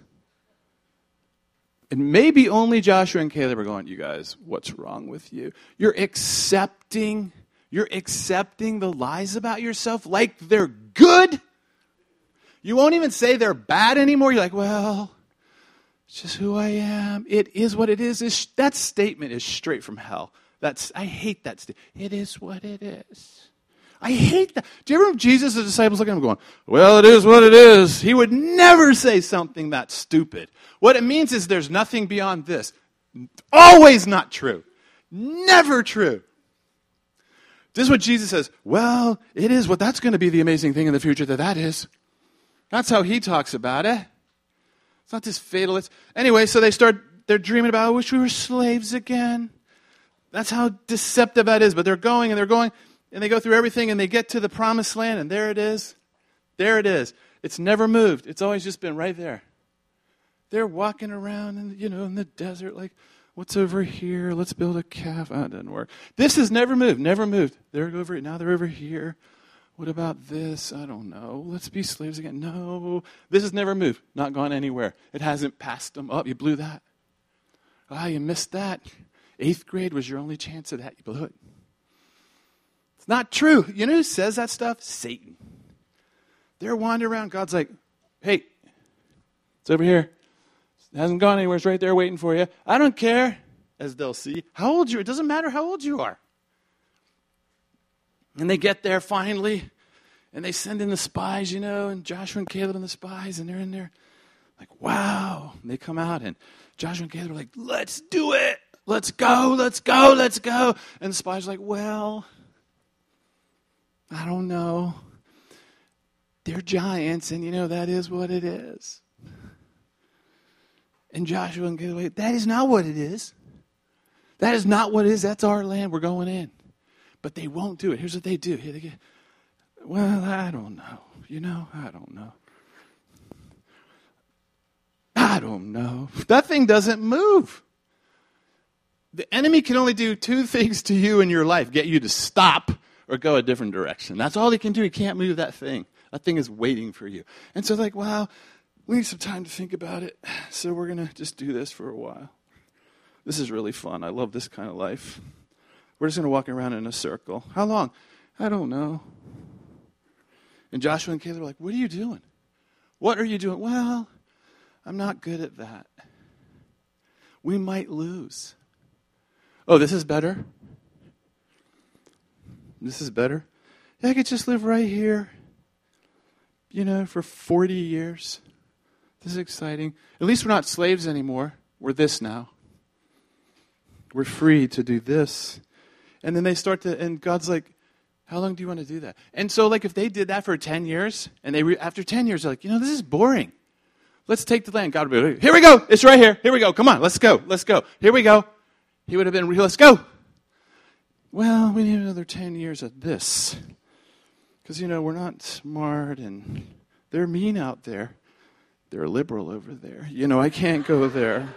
And 1.91 2.13
maybe 2.13 2.49
only 2.49 2.81
Joshua 2.81 3.23
and 3.23 3.31
Caleb 3.31 3.59
are 3.59 3.65
going, 3.65 3.87
you 3.87 3.97
guys, 3.97 4.37
what's 4.45 4.75
wrong 4.75 5.07
with 5.07 5.33
you? 5.33 5.53
You're 5.79 5.95
accepting, 5.97 7.33
you're 7.71 7.89
accepting 7.91 8.81
the 8.81 8.93
lies 8.93 9.37
about 9.37 9.63
yourself 9.63 10.05
like 10.05 10.39
they're 10.39 10.67
good. 10.67 11.41
You 12.61 12.77
won't 12.77 12.95
even 12.95 13.11
say 13.11 13.37
they're 13.37 13.55
bad 13.55 13.97
anymore. 13.97 14.33
You're 14.33 14.43
like, 14.43 14.53
well, 14.53 15.11
it's 16.07 16.21
just 16.21 16.37
who 16.37 16.57
I 16.57 16.69
am. 16.69 17.25
It 17.29 17.57
is 17.57 17.75
what 17.75 17.89
it 17.89 18.01
is. 18.01 18.49
That 18.57 18.75
statement 18.75 19.33
is 19.33 19.43
straight 19.43 19.83
from 19.83 19.97
hell. 19.97 20.33
That's 20.61 20.93
I 20.95 21.05
hate 21.05 21.45
that 21.45 21.61
statement. 21.61 21.87
It 21.95 22.13
is 22.13 22.41
what 22.41 22.65
it 22.65 22.83
is. 22.83 23.48
I 24.01 24.13
hate 24.13 24.55
that. 24.55 24.65
Do 24.85 24.95
you 24.95 25.09
ever 25.09 25.17
Jesus' 25.17 25.55
disciples 25.55 25.99
looking 25.99 26.13
at 26.13 26.17
him 26.17 26.23
going, 26.23 26.39
Well, 26.67 26.99
it 26.99 27.05
is 27.05 27.27
what 27.27 27.43
it 27.43 27.53
is? 27.53 28.01
He 28.01 28.15
would 28.15 28.33
never 28.33 28.95
say 28.95 29.21
something 29.21 29.71
that 29.71 29.91
stupid. 29.91 30.51
What 30.79 30.97
it 30.97 31.03
means 31.03 31.33
is 31.33 31.49
there's 31.49 31.71
nothing 31.71 32.07
beyond 32.07 32.47
this. 32.47 32.73
Always 33.53 34.07
not 34.07 34.31
true. 34.31 34.63
Never 35.11 35.83
true. 35.83 36.23
This 37.75 37.85
is 37.85 37.91
what 37.91 38.01
Jesus 38.01 38.31
says. 38.31 38.51
Well, 38.65 39.21
it 39.35 39.51
is 39.51 39.69
what 39.69 39.79
that's 39.79 40.01
going 40.01 40.13
to 40.13 40.19
be 40.19 40.29
the 40.29 40.41
amazing 40.41 40.75
thing 40.75 40.87
in 40.87 40.93
the 40.93 41.01
future 41.01 41.27
that 41.27 41.37
that 41.37 41.57
is. 41.57 41.89
That's 42.71 42.91
how 42.91 43.03
he 43.03 43.21
talks 43.21 43.55
about 43.55 43.87
it. 43.87 44.05
It's 45.05 45.13
not 45.13 45.23
this 45.23 45.39
fatalist. 45.39 45.91
Anyway, 46.15 46.47
so 46.47 46.61
they 46.61 46.71
start, 46.71 47.03
they're 47.27 47.39
dreaming 47.39 47.71
about, 47.71 47.87
I 47.87 47.91
wish 47.91 48.13
we 48.13 48.19
were 48.19 48.29
slaves 48.29 48.93
again. 48.93 49.51
That's 50.31 50.51
how 50.51 50.71
deceptive 50.87 51.47
that 51.47 51.63
is. 51.63 51.75
But 51.75 51.85
they're 51.85 51.97
going 51.97 52.31
and 52.31 52.39
they're 52.39 52.47
going 52.47 52.73
and 53.13 53.23
they 53.23 53.29
go 53.29 53.41
through 53.41 53.55
everything 53.55 53.91
and 53.91 53.99
they 53.99 54.07
get 54.07 54.29
to 54.31 54.41
the 54.41 54.49
promised 54.49 54.97
land 54.97 55.19
and 55.21 55.31
there 55.31 55.51
it 55.51 55.59
is. 55.59 55.97
There 56.57 56.79
it 56.79 56.87
is. 56.87 57.15
It's 57.43 57.59
never 57.59 57.87
moved. 57.87 58.27
It's 58.27 58.43
always 58.43 58.65
just 58.65 58.81
been 58.81 58.97
right 58.97 59.17
there. 59.17 59.43
They're 60.51 60.67
walking 60.67 61.11
around 61.11 61.59
in, 61.59 61.79
you 61.79 61.89
know, 61.89 62.05
in 62.05 62.15
the 62.15 62.25
desert 62.25 62.77
like, 62.77 62.93
What's 63.39 63.57
over 63.57 63.85
here? 63.85 64.33
Let's 64.33 64.53
build 64.53 64.77
a 64.77 64.83
calf. 64.83 65.29
Oh, 65.31 65.45
it 65.45 65.53
doesn't 65.53 65.71
work. 65.71 65.89
This 66.17 66.35
has 66.35 66.51
never 66.51 66.75
moved, 66.75 66.99
never 66.99 67.25
moved. 67.25 67.57
They're 67.71 67.87
over 67.95 68.21
now 68.21 68.37
they're 68.37 68.51
over 68.51 68.67
here. 68.67 69.15
What 69.77 69.87
about 69.87 70.27
this? 70.27 70.73
I 70.73 70.87
don't 70.87 71.09
know. 71.09 71.45
Let's 71.47 71.69
be 71.69 71.85
slaves 71.85 72.19
again. 72.19 72.41
No. 72.41 73.05
This 73.31 73.45
has 73.45 73.53
never 73.53 73.77
moved, 73.77 74.03
not 74.17 74.33
gone 74.33 74.53
anywhere. 74.53 74.97
It 75.13 75.21
hasn't 75.21 75.61
passed 75.61 75.95
them 75.95 76.11
up. 76.11 76.27
Oh, 76.27 76.29
you 76.29 76.35
blew 76.35 76.57
that. 76.57 76.83
Ah, 77.89 78.07
you 78.07 78.19
missed 78.19 78.51
that. 78.51 78.81
Eighth 79.39 79.69
grade 79.69 79.95
was 79.95 80.11
your 80.11 80.19
only 80.19 80.37
chance 80.37 80.73
of 80.73 80.83
that. 80.83 80.95
You 80.99 81.05
blew 81.05 81.23
it. 81.23 81.35
Not 83.09 83.33
true. 83.33 83.65
You 83.75 83.87
know 83.87 83.95
who 83.95 84.03
says 84.03 84.37
that 84.37 84.51
stuff? 84.51 84.83
Satan. 84.83 85.37
They're 86.61 86.77
wandering 86.77 87.11
around. 87.11 87.31
God's 87.31 87.55
like, 87.55 87.71
hey, 88.21 88.45
it's 89.63 89.71
over 89.71 89.83
here. 89.83 90.11
It 90.93 90.99
hasn't 90.99 91.21
gone 91.21 91.39
anywhere. 91.39 91.57
It's 91.57 91.67
right 91.67 91.81
there 91.81 91.95
waiting 91.95 92.19
for 92.19 92.35
you. 92.35 92.47
I 92.67 92.79
don't 92.79 92.97
care, 92.97 93.39
as 93.81 93.97
they'll 93.97 94.15
see. 94.15 94.45
How 94.53 94.71
old 94.71 94.91
you 94.91 94.99
are. 94.99 95.01
It 95.01 95.07
doesn't 95.07 95.27
matter 95.27 95.49
how 95.49 95.65
old 95.65 95.83
you 95.83 96.01
are. 96.01 96.19
And 98.39 98.49
they 98.49 98.59
get 98.59 98.83
there 98.83 99.01
finally, 99.01 99.71
and 100.33 100.45
they 100.45 100.53
send 100.53 100.81
in 100.81 100.91
the 100.91 100.97
spies, 100.97 101.53
you 101.53 101.61
know, 101.61 101.89
and 101.89 102.05
Joshua 102.05 102.41
and 102.41 102.49
Caleb 102.49 102.77
and 102.77 102.85
the 102.85 102.89
spies, 102.89 103.39
and 103.39 103.49
they're 103.49 103.59
in 103.59 103.71
there 103.71 103.91
like, 104.61 104.81
wow. 104.81 105.55
And 105.63 105.71
they 105.71 105.77
come 105.77 105.99
out, 105.99 106.23
and 106.23 106.37
Joshua 106.77 107.05
and 107.05 107.13
Caleb 107.13 107.33
are 107.33 107.35
like, 107.35 107.49
let's 107.57 108.01
do 108.01 108.33
it. 108.33 108.59
Let's 108.87 109.11
go, 109.11 109.55
let's 109.57 109.81
go, 109.81 110.15
let's 110.17 110.39
go. 110.39 110.75
And 111.01 111.11
the 111.11 111.17
spies 111.17 111.47
are 111.47 111.53
like, 111.53 111.61
well, 111.61 112.27
I 114.11 114.25
don't 114.25 114.49
know. 114.49 114.95
They're 116.45 116.61
giants, 116.61 117.31
and 117.31 117.45
you 117.45 117.51
know, 117.51 117.69
that 117.69 117.89
is 117.89 118.11
what 118.11 118.31
it 118.31 118.45
is. 118.45 119.03
And 121.13 121.27
Joshua 121.27 121.67
and 121.67 121.79
Caleb, 121.79 122.15
that 122.17 122.35
is 122.35 122.47
not 122.47 122.69
what 122.69 122.87
it 122.87 122.97
is. 122.97 123.35
That 124.39 124.55
is 124.55 124.65
not 124.65 124.93
what 124.93 125.05
it 125.05 125.13
is. 125.13 125.23
That's 125.23 125.45
our 125.45 125.65
land. 125.65 125.93
We're 125.93 126.01
going 126.01 126.29
in. 126.29 126.51
But 127.23 127.35
they 127.35 127.49
won't 127.49 127.79
do 127.79 127.93
it. 127.93 127.99
Here's 127.99 128.15
what 128.15 128.25
they 128.25 128.37
do. 128.37 128.57
Here 128.57 128.73
they 128.73 128.81
get, 128.81 128.93
well, 129.85 130.25
I 130.25 130.51
don't 130.51 130.77
know. 130.77 131.01
You 131.27 131.41
know, 131.41 131.69
I 131.75 131.91
don't 131.91 132.15
know. 132.15 132.33
I 135.17 135.41
don't 135.41 135.73
know. 135.73 136.09
That 136.29 136.47
thing 136.47 136.67
doesn't 136.67 137.03
move. 137.03 137.63
The 139.13 139.33
enemy 139.35 139.63
can 139.63 139.77
only 139.77 139.95
do 139.95 140.15
two 140.15 140.47
things 140.47 140.83
to 140.85 140.95
you 140.95 141.21
in 141.21 141.29
your 141.29 141.45
life 141.45 141.71
get 141.71 141.87
you 141.87 142.01
to 142.01 142.09
stop 142.09 142.71
or 143.09 143.17
go 143.17 143.37
a 143.37 143.43
different 143.43 143.73
direction. 143.73 144.19
That's 144.19 144.37
all 144.37 144.51
he 144.51 144.59
can 144.59 144.73
do. 144.73 144.83
He 144.83 144.91
can't 144.91 145.19
move 145.19 145.37
that 145.37 145.55
thing. 145.55 145.87
That 146.13 146.23
thing 146.23 146.37
is 146.37 146.51
waiting 146.51 146.93
for 146.93 147.07
you. 147.07 147.25
And 147.55 147.65
so, 147.65 147.75
like, 147.75 147.95
wow, 147.95 148.29
we 148.87 148.97
need 148.97 149.07
some 149.07 149.19
time 149.19 149.45
to 149.45 149.51
think 149.51 149.73
about 149.73 150.03
it. 150.03 150.19
So 150.51 150.73
we're 150.73 150.87
going 150.87 151.07
to 151.07 151.15
just 151.15 151.37
do 151.37 151.53
this 151.53 151.71
for 151.71 151.89
a 151.91 151.95
while. 151.95 152.31
This 153.25 153.39
is 153.39 153.51
really 153.51 153.71
fun. 153.71 154.03
I 154.03 154.09
love 154.09 154.33
this 154.33 154.49
kind 154.49 154.69
of 154.69 154.75
life. 154.75 155.21
We're 155.99 156.09
just 156.09 156.17
going 156.17 156.25
to 156.25 156.31
walk 156.31 156.49
around 156.49 156.73
in 156.73 156.87
a 156.87 156.93
circle. 156.93 157.45
How 157.55 157.65
long? 157.65 157.91
I 158.41 158.49
don't 158.49 158.71
know. 158.71 159.03
And 160.73 160.81
Joshua 160.81 161.13
and 161.13 161.21
Caleb 161.21 161.43
are 161.43 161.45
like, 161.45 161.57
What 161.59 161.75
are 161.75 161.77
you 161.77 161.87
doing? 161.87 162.23
What 162.99 163.19
are 163.19 163.25
you 163.25 163.39
doing? 163.39 163.61
Well, 163.61 164.09
I'm 164.85 164.97
not 164.97 165.21
good 165.21 165.41
at 165.41 165.59
that. 165.59 165.87
We 167.43 167.59
might 167.59 167.91
lose. 167.91 168.55
Oh, 169.69 169.79
this 169.79 169.93
is 169.93 170.05
better? 170.05 170.45
This 172.81 173.01
is 173.01 173.11
better? 173.11 173.45
I 174.03 174.15
could 174.15 174.27
just 174.27 174.47
live 174.47 174.65
right 174.65 174.89
here, 174.89 175.31
you 176.71 176.85
know, 176.85 177.05
for 177.05 177.23
40 177.23 177.75
years. 177.75 178.41
This 179.23 179.33
is 179.33 179.39
exciting. 179.39 179.95
At 180.21 180.27
least 180.27 180.45
we're 180.45 180.51
not 180.51 180.65
slaves 180.65 181.09
anymore. 181.09 181.55
We're 181.81 181.93
this 181.93 182.23
now. 182.23 182.51
We're 184.15 184.25
free 184.25 184.69
to 184.69 184.83
do 184.83 185.01
this. 185.01 185.61
And 186.23 186.37
then 186.37 186.45
they 186.45 186.55
start 186.55 186.83
to, 186.83 186.99
and 186.99 187.21
God's 187.21 187.49
like, 187.49 187.65
how 188.27 188.39
long 188.39 188.55
do 188.55 188.63
you 188.63 188.69
want 188.69 188.81
to 188.81 188.87
do 188.87 189.01
that? 189.01 189.17
And 189.35 189.51
so, 189.51 189.67
like, 189.67 189.85
if 189.85 189.95
they 189.95 190.09
did 190.09 190.29
that 190.29 190.45
for 190.45 190.57
10 190.57 190.87
years, 190.87 191.29
and 191.43 191.55
they, 191.55 191.63
re- 191.63 191.79
after 191.79 192.05
10 192.05 192.27
years, 192.27 192.43
they're 192.43 192.53
like, 192.53 192.63
you 192.63 192.71
know, 192.71 192.79
this 192.79 192.91
is 192.91 193.03
boring. 193.03 193.53
Let's 194.27 194.45
take 194.45 194.67
the 194.67 194.71
land. 194.71 194.93
God 194.93 195.09
would 195.09 195.23
be 195.23 195.31
like, 195.31 195.43
here 195.43 195.53
we 195.53 195.63
go. 195.63 195.85
It's 195.89 196.05
right 196.05 196.19
here. 196.19 196.39
Here 196.43 196.53
we 196.53 196.61
go. 196.61 196.73
Come 196.73 196.89
on. 196.89 197.01
Let's 197.01 197.19
go. 197.19 197.43
Let's 197.47 197.65
go. 197.65 197.85
Here 198.01 198.13
we 198.13 198.23
go. 198.23 198.45
He 199.07 199.17
would 199.17 199.27
have 199.27 199.33
been, 199.33 199.49
let's 199.51 199.77
go. 199.77 200.01
Well, 201.31 201.73
we 201.73 201.85
need 201.85 202.01
another 202.01 202.25
10 202.25 202.55
years 202.55 202.83
of 202.83 203.01
this. 203.01 203.57
Because, 204.63 204.81
you 204.81 204.89
know, 204.89 205.03
we're 205.03 205.13
not 205.13 205.43
smart 205.43 206.19
and 206.19 206.67
they're 207.11 207.27
mean 207.27 207.57
out 207.57 207.85
there 207.85 208.15
they're 208.91 209.09
liberal 209.09 209.51
over 209.51 209.75
there. 209.75 210.09
You 210.11 210.27
know, 210.27 210.41
I 210.41 210.51
can't 210.51 210.87
go 210.87 211.09
there. 211.09 211.55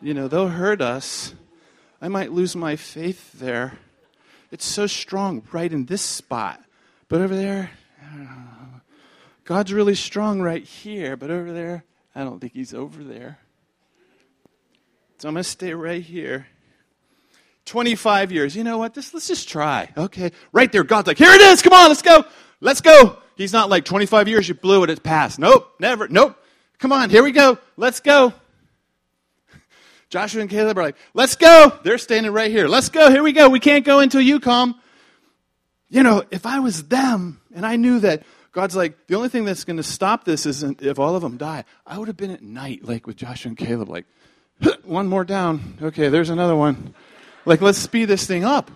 You 0.00 0.14
know, 0.14 0.28
they'll 0.28 0.48
hurt 0.48 0.82
us. 0.82 1.34
I 2.00 2.08
might 2.08 2.32
lose 2.32 2.54
my 2.54 2.76
faith 2.76 3.32
there. 3.32 3.78
It's 4.50 4.66
so 4.66 4.86
strong 4.86 5.42
right 5.52 5.72
in 5.72 5.86
this 5.86 6.02
spot. 6.02 6.62
But 7.08 7.20
over 7.20 7.34
there, 7.34 7.70
uh, 8.02 8.80
God's 9.44 9.72
really 9.72 9.94
strong 9.94 10.42
right 10.42 10.62
here, 10.62 11.16
but 11.16 11.30
over 11.30 11.52
there, 11.52 11.84
I 12.14 12.24
don't 12.24 12.40
think 12.40 12.52
he's 12.52 12.74
over 12.74 13.02
there. 13.02 13.38
So 15.18 15.28
I'm 15.28 15.34
going 15.34 15.42
to 15.42 15.48
stay 15.48 15.72
right 15.72 16.02
here. 16.02 16.48
25 17.66 18.32
years. 18.32 18.56
You 18.56 18.64
know 18.64 18.78
what? 18.78 18.94
This, 18.94 19.12
let's 19.12 19.28
just 19.28 19.48
try. 19.48 19.90
Okay. 19.96 20.32
Right 20.52 20.70
there, 20.72 20.84
God's 20.84 21.08
like, 21.08 21.18
here 21.18 21.32
it 21.32 21.40
is. 21.40 21.62
Come 21.62 21.72
on, 21.72 21.88
let's 21.88 22.02
go. 22.02 22.24
Let's 22.60 22.80
go. 22.80 23.18
He's 23.36 23.52
not 23.52 23.68
like 23.68 23.84
25 23.84 24.28
years, 24.28 24.48
you 24.48 24.54
blew 24.54 24.82
it, 24.82 24.90
it's 24.90 25.00
passed. 25.00 25.38
Nope, 25.38 25.74
never. 25.78 26.08
Nope. 26.08 26.42
Come 26.78 26.92
on, 26.92 27.10
here 27.10 27.22
we 27.22 27.32
go. 27.32 27.58
Let's 27.76 28.00
go. 28.00 28.32
Joshua 30.08 30.40
and 30.40 30.48
Caleb 30.48 30.78
are 30.78 30.82
like, 30.82 30.96
let's 31.12 31.36
go. 31.36 31.78
They're 31.84 31.98
standing 31.98 32.32
right 32.32 32.50
here. 32.50 32.66
Let's 32.66 32.88
go. 32.88 33.10
Here 33.10 33.22
we 33.22 33.32
go. 33.32 33.50
We 33.50 33.60
can't 33.60 33.84
go 33.84 33.98
until 34.00 34.22
you 34.22 34.40
come. 34.40 34.80
You 35.88 36.02
know, 36.02 36.24
if 36.30 36.46
I 36.46 36.60
was 36.60 36.84
them 36.84 37.40
and 37.54 37.66
I 37.66 37.76
knew 37.76 38.00
that 38.00 38.22
God's 38.52 38.74
like, 38.74 39.06
the 39.06 39.16
only 39.16 39.28
thing 39.28 39.44
that's 39.44 39.64
going 39.64 39.76
to 39.76 39.82
stop 39.82 40.24
this 40.24 40.46
isn't 40.46 40.82
if 40.82 40.98
all 40.98 41.14
of 41.14 41.22
them 41.22 41.36
die, 41.36 41.64
I 41.86 41.98
would 41.98 42.08
have 42.08 42.16
been 42.16 42.30
at 42.30 42.42
night, 42.42 42.84
like 42.84 43.06
with 43.06 43.16
Joshua 43.16 43.50
and 43.50 43.58
Caleb, 43.58 43.90
like, 43.90 44.06
one 44.84 45.08
more 45.08 45.24
down. 45.24 45.76
Okay, 45.82 46.08
there's 46.08 46.30
another 46.30 46.56
one. 46.56 46.94
Like, 47.46 47.62
let's 47.62 47.78
speed 47.78 48.06
this 48.06 48.26
thing 48.26 48.44
up. 48.44 48.70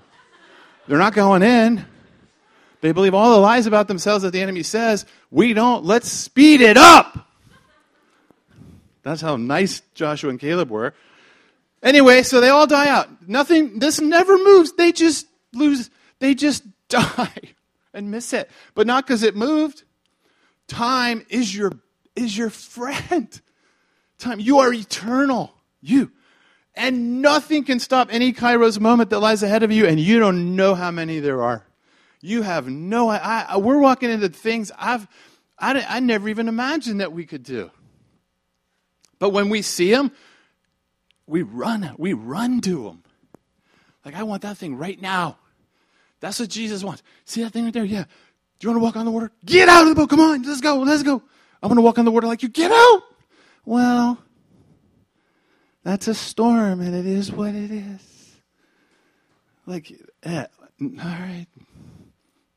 They're 0.88 0.98
not 0.98 1.12
going 1.12 1.42
in. 1.42 1.84
They 2.80 2.92
believe 2.92 3.14
all 3.14 3.32
the 3.32 3.40
lies 3.40 3.66
about 3.66 3.88
themselves 3.88 4.22
that 4.22 4.32
the 4.32 4.40
enemy 4.40 4.62
says. 4.62 5.04
We 5.30 5.52
don't. 5.52 5.84
Let's 5.84 6.08
speed 6.08 6.62
it 6.62 6.76
up. 6.78 7.28
That's 9.02 9.20
how 9.20 9.36
nice 9.36 9.82
Joshua 9.94 10.30
and 10.30 10.40
Caleb 10.40 10.70
were. 10.70 10.94
Anyway, 11.82 12.22
so 12.22 12.40
they 12.40 12.48
all 12.48 12.66
die 12.66 12.88
out. 12.88 13.28
Nothing, 13.28 13.78
this 13.78 14.00
never 14.00 14.36
moves. 14.38 14.72
They 14.72 14.92
just 14.92 15.26
lose, 15.52 15.90
they 16.18 16.34
just 16.34 16.62
die 16.88 17.54
and 17.92 18.10
miss 18.10 18.32
it. 18.32 18.50
But 18.74 18.86
not 18.86 19.06
because 19.06 19.22
it 19.22 19.34
moved. 19.34 19.82
Time 20.68 21.24
is 21.28 21.54
your, 21.54 21.72
is 22.14 22.36
your 22.36 22.50
friend. 22.50 23.40
Time, 24.18 24.38
you 24.38 24.60
are 24.60 24.72
eternal. 24.72 25.54
You. 25.80 26.12
And 26.74 27.20
nothing 27.20 27.64
can 27.64 27.80
stop 27.80 28.08
any 28.10 28.32
Kairos 28.32 28.78
moment 28.78 29.10
that 29.10 29.20
lies 29.20 29.42
ahead 29.42 29.62
of 29.62 29.72
you, 29.72 29.86
and 29.86 29.98
you 29.98 30.18
don't 30.18 30.54
know 30.56 30.74
how 30.74 30.90
many 30.90 31.18
there 31.18 31.42
are. 31.42 31.66
You 32.20 32.42
have 32.42 32.68
no 32.68 33.08
I, 33.08 33.56
we're 33.56 33.78
walking 33.78 34.10
into 34.10 34.28
things 34.28 34.70
I've 34.78 35.08
I, 35.58 35.84
I 35.88 36.00
never 36.00 36.28
even 36.28 36.48
imagined 36.48 37.00
that 37.00 37.12
we 37.12 37.26
could 37.26 37.42
do. 37.42 37.70
But 39.18 39.30
when 39.30 39.48
we 39.50 39.62
see 39.62 39.90
them, 39.90 40.12
we 41.26 41.42
run, 41.42 41.94
we 41.98 42.14
run 42.14 42.60
to 42.62 42.84
them. 42.84 43.02
Like 44.04 44.14
I 44.14 44.22
want 44.22 44.42
that 44.42 44.56
thing 44.56 44.76
right 44.76 45.00
now. 45.00 45.38
That's 46.20 46.40
what 46.40 46.48
Jesus 46.48 46.82
wants. 46.84 47.02
See 47.24 47.42
that 47.42 47.52
thing 47.52 47.64
right 47.64 47.72
there? 47.72 47.84
Yeah. 47.84 48.04
Do 48.58 48.66
you 48.66 48.70
want 48.70 48.80
to 48.80 48.84
walk 48.84 48.96
on 48.96 49.04
the 49.06 49.10
water? 49.10 49.32
Get 49.44 49.68
out 49.68 49.82
of 49.82 49.88
the 49.88 49.94
boat. 49.94 50.10
Come 50.10 50.20
on, 50.20 50.42
let's 50.42 50.60
go, 50.60 50.78
let's 50.78 51.02
go. 51.02 51.22
I'm 51.62 51.68
going 51.68 51.76
to 51.76 51.82
walk 51.82 51.98
on 51.98 52.04
the 52.04 52.10
water 52.10 52.26
like 52.26 52.42
you. 52.42 52.48
Get 52.48 52.70
out. 52.70 53.02
Well, 53.64 54.18
that's 55.82 56.08
a 56.08 56.14
storm, 56.14 56.80
and 56.80 56.94
it 56.94 57.06
is 57.06 57.32
what 57.32 57.54
it 57.54 57.70
is. 57.70 58.36
Like, 59.66 59.92
eh, 60.22 60.46
all 60.82 60.88
right. 60.96 61.46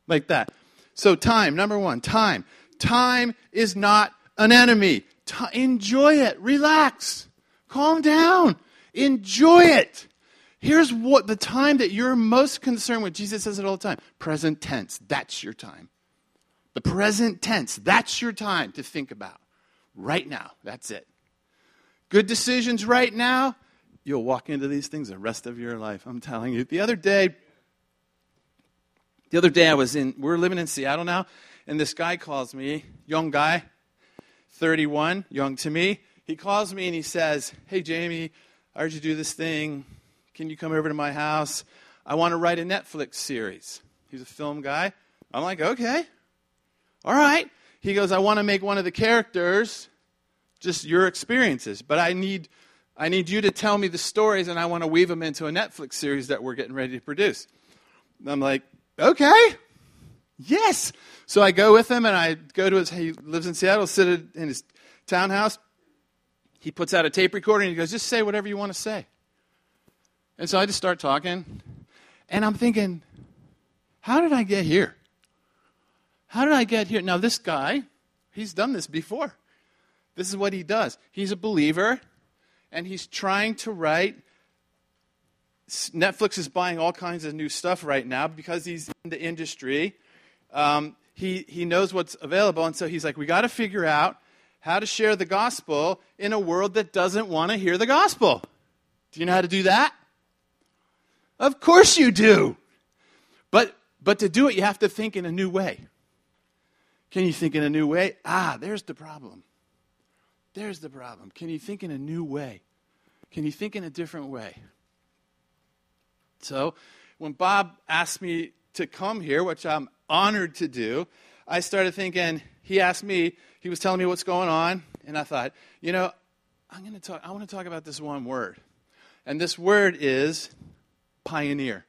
Like 0.08 0.28
that. 0.28 0.52
So, 0.94 1.16
time, 1.16 1.56
number 1.56 1.80
one, 1.80 2.02
time. 2.02 2.46
Time 2.80 3.36
is 3.52 3.76
not 3.76 4.14
an 4.38 4.52
enemy. 4.52 5.04
T- 5.26 5.46
enjoy 5.54 6.16
it. 6.16 6.40
Relax. 6.40 7.30
Calm 7.68 8.02
down. 8.02 8.58
Enjoy 8.94 9.64
it. 9.64 10.08
Here's 10.60 10.94
what 10.94 11.28
the 11.28 11.36
time 11.36 11.78
that 11.78 11.92
you're 11.92 12.16
most 12.16 12.62
concerned 12.62 13.04
with. 13.04 13.14
Jesus 13.14 13.44
says 13.44 13.60
it 13.60 13.66
all 13.66 13.78
the 13.78 13.84
time 13.84 13.98
present 14.20 14.62
tense. 14.62 15.00
That's 15.08 15.44
your 15.44 15.54
time. 15.54 15.90
The 16.74 16.82
present 16.82 17.42
tense. 17.42 17.76
That's 17.78 18.22
your 18.22 18.32
time 18.32 18.72
to 18.74 18.84
think 18.84 19.12
about. 19.12 19.40
Right 19.96 20.28
now. 20.28 20.52
That's 20.64 20.92
it. 20.92 21.08
Good 22.14 22.28
decisions 22.28 22.86
right 22.86 23.12
now. 23.12 23.56
You'll 24.04 24.24
walk 24.24 24.48
into 24.48 24.68
these 24.68 24.88
things 24.88 25.10
the 25.10 25.18
rest 25.18 25.48
of 25.48 25.58
your 25.58 25.80
life. 25.80 26.04
I'm 26.06 26.22
telling 26.22 26.54
you. 26.54 26.64
The 26.64 26.80
other 26.80 26.96
day, 26.96 27.30
the 29.32 29.40
other 29.40 29.50
day 29.50 29.68
I 29.68 29.74
was 29.74 29.96
in, 29.96 30.14
we're 30.20 30.38
living 30.38 30.60
in 30.60 30.68
Seattle 30.68 31.06
now, 31.06 31.26
and 31.66 31.80
this 31.80 31.96
guy 31.96 32.18
calls 32.18 32.54
me, 32.54 32.86
young 33.08 33.32
guy, 33.32 33.64
31, 34.52 35.26
young 35.32 35.56
to 35.56 35.72
me. 35.72 36.02
He 36.24 36.36
calls 36.36 36.72
me 36.72 36.86
and 36.86 36.94
he 36.94 37.02
says, 37.02 37.52
Hey, 37.66 37.82
Jamie, 37.82 38.30
I 38.76 38.82
heard 38.82 38.94
you 38.94 39.00
do 39.00 39.16
this 39.16 39.34
thing. 39.34 39.84
Can 40.36 40.52
you 40.52 40.56
come 40.56 40.72
over 40.72 40.88
to 40.88 40.94
my 40.94 41.14
house? 41.14 41.64
I 42.06 42.14
want 42.14 42.34
to 42.34 42.38
write 42.38 42.60
a 42.60 42.64
Netflix 42.64 43.16
series. 43.16 43.82
He's 44.12 44.22
a 44.22 44.26
film 44.26 44.62
guy. 44.62 44.94
I'm 45.34 45.42
like, 45.42 45.62
Okay. 45.62 46.06
All 47.06 47.16
right. 47.16 47.50
He 47.80 47.96
goes, 47.96 48.12
I 48.12 48.20
want 48.20 48.38
to 48.38 48.44
make 48.44 48.62
one 48.62 48.78
of 48.78 48.84
the 48.84 48.92
characters 48.92 49.90
just 50.64 50.86
your 50.86 51.06
experiences, 51.06 51.82
but 51.82 52.00
I 52.00 52.14
need, 52.14 52.50
I 52.98 53.10
need 53.10 53.30
you 53.30 53.42
to 53.42 53.52
tell 53.52 53.78
me 53.78 53.88
the 53.88 53.98
stories 53.98 54.48
and 54.48 54.60
I 54.60 54.66
want 54.66 54.84
to 54.84 54.88
weave 54.88 55.10
them 55.10 55.22
into 55.22 55.46
a 55.46 55.52
Netflix 55.52 55.94
series 55.94 56.30
that 56.30 56.42
we're 56.42 56.56
getting 56.56 56.74
ready 56.74 56.98
to 56.98 57.02
produce. 57.02 57.48
And 58.20 58.32
I'm 58.32 58.40
like, 58.40 58.64
okay, 58.98 59.56
yes. 60.38 60.94
So 61.26 61.42
I 61.42 61.52
go 61.52 61.74
with 61.74 61.92
him 61.92 62.06
and 62.06 62.16
I 62.16 62.36
go 62.36 62.70
to 62.70 62.78
his, 62.78 62.90
he 62.90 63.12
lives 63.12 63.46
in 63.46 63.54
Seattle, 63.54 63.86
sit 63.86 64.24
in 64.34 64.48
his 64.48 64.64
townhouse. 65.06 65.60
He 66.60 66.72
puts 66.72 66.94
out 66.94 67.06
a 67.06 67.10
tape 67.10 67.34
recorder 67.34 67.64
and 67.64 67.70
he 67.70 67.76
goes, 67.76 67.92
just 67.92 68.08
say 68.08 68.24
whatever 68.24 68.48
you 68.48 68.56
want 68.56 68.74
to 68.74 68.80
say. 68.80 69.06
And 70.38 70.50
so 70.50 70.58
I 70.58 70.66
just 70.66 70.78
start 70.78 71.00
talking. 71.00 71.62
And 72.30 72.46
I'm 72.46 72.54
thinking, 72.54 73.04
how 74.00 74.22
did 74.22 74.34
I 74.34 74.44
get 74.44 74.66
here? 74.66 74.96
How 76.28 76.46
did 76.46 76.54
I 76.54 76.64
get 76.64 76.88
here? 76.88 77.02
Now, 77.02 77.18
this 77.18 77.38
guy, 77.38 77.84
he's 78.32 78.54
done 78.54 78.74
this 78.74 78.88
before. 78.88 79.36
This 80.16 80.30
is 80.30 80.38
what 80.38 80.54
he 80.54 80.64
does. 80.64 80.98
He's 81.12 81.32
a 81.32 81.36
believer, 81.36 82.00
and 82.72 82.86
he's 82.86 83.08
trying 83.08 83.56
to 83.56 83.72
write. 83.72 84.16
Netflix 85.70 86.38
is 86.38 86.48
buying 86.48 86.78
all 86.78 86.94
kinds 86.94 87.26
of 87.26 87.34
new 87.34 87.50
stuff 87.50 87.84
right 87.84 88.06
now 88.06 88.28
because 88.28 88.66
he's 88.66 88.90
in 89.04 89.10
the 89.10 89.20
industry. 89.20 89.96
Um, 90.52 90.96
he, 91.14 91.46
he 91.48 91.66
knows 91.66 91.94
what's 91.94 92.16
available, 92.22 92.66
and 92.66 92.76
so 92.76 92.88
he's 92.88 93.04
like, 93.04 93.18
we 93.18 93.26
got 93.26 93.42
to 93.42 93.50
figure 93.50 93.86
out 93.86 94.18
how 94.60 94.80
to 94.80 94.86
share 94.86 95.16
the 95.16 95.26
gospel 95.26 96.00
in 96.18 96.32
a 96.32 96.40
world 96.40 96.76
that 96.76 96.94
doesn't 96.94 97.28
want 97.28 97.52
to 97.52 97.58
hear 97.58 97.78
the 97.78 97.86
gospel. 97.86 98.42
Do 99.12 99.20
you 99.20 99.26
know 99.26 99.34
how 99.34 99.42
to 99.42 99.48
do 99.48 99.64
that? 99.64 99.94
Of 101.40 101.60
course 101.60 101.98
you 101.98 102.12
do. 102.12 102.58
But, 103.52 103.76
but 104.02 104.20
to 104.20 104.30
do 104.30 104.48
it, 104.48 104.56
you 104.56 104.62
have 104.64 104.80
to 104.80 104.90
think 104.90 105.16
in 105.16 105.26
a 105.26 105.32
new 105.32 105.50
way. 105.50 105.80
Can 107.12 107.26
you 107.26 107.34
think 107.34 107.54
in 107.54 107.64
a 107.64 107.70
new 107.70 107.86
way? 107.86 108.18
Ah, 108.26 108.58
there's 108.60 108.84
the 108.84 108.96
problem. 108.96 109.44
There's 110.54 110.80
the 110.80 110.90
problem. 110.90 111.32
Can 111.32 111.50
you 111.50 111.60
think 111.60 111.84
in 111.84 111.92
a 111.92 111.98
new 111.98 112.24
way? 112.24 112.62
Can 113.32 113.44
you 113.44 113.52
think 113.52 113.76
in 113.76 113.84
a 113.84 113.90
different 113.90 114.28
way? 114.28 114.56
So, 116.42 116.76
when 117.18 117.32
Bob 117.32 117.76
asked 117.88 118.22
me 118.22 118.52
to 118.74 118.86
come 118.86 119.22
here, 119.22 119.44
which 119.44 119.66
I'm 119.66 119.90
honored 120.10 120.56
to 120.56 120.68
do, 120.68 121.08
I 121.48 121.62
started 121.62 121.94
thinking, 121.94 122.42
he 122.62 122.82
asked 122.82 123.04
me, 123.04 123.38
he 123.60 123.70
was 123.70 123.80
telling 123.80 124.00
me 124.00 124.06
what's 124.06 124.24
going 124.24 124.50
on, 124.50 124.84
and 125.06 125.18
I 125.18 125.24
thought, 125.24 125.54
you 125.82 125.92
know, 125.92 126.12
I'm 126.70 126.82
going 126.82 126.94
to 126.94 127.00
talk, 127.00 127.22
I 127.24 127.32
want 127.32 127.48
to 127.48 127.56
talk 127.56 127.66
about 127.66 127.86
this 127.86 128.02
one 128.02 128.26
word. 128.26 128.58
And 129.26 129.40
this 129.40 129.58
word 129.58 129.98
is 130.00 130.50
pioneer 131.24 131.86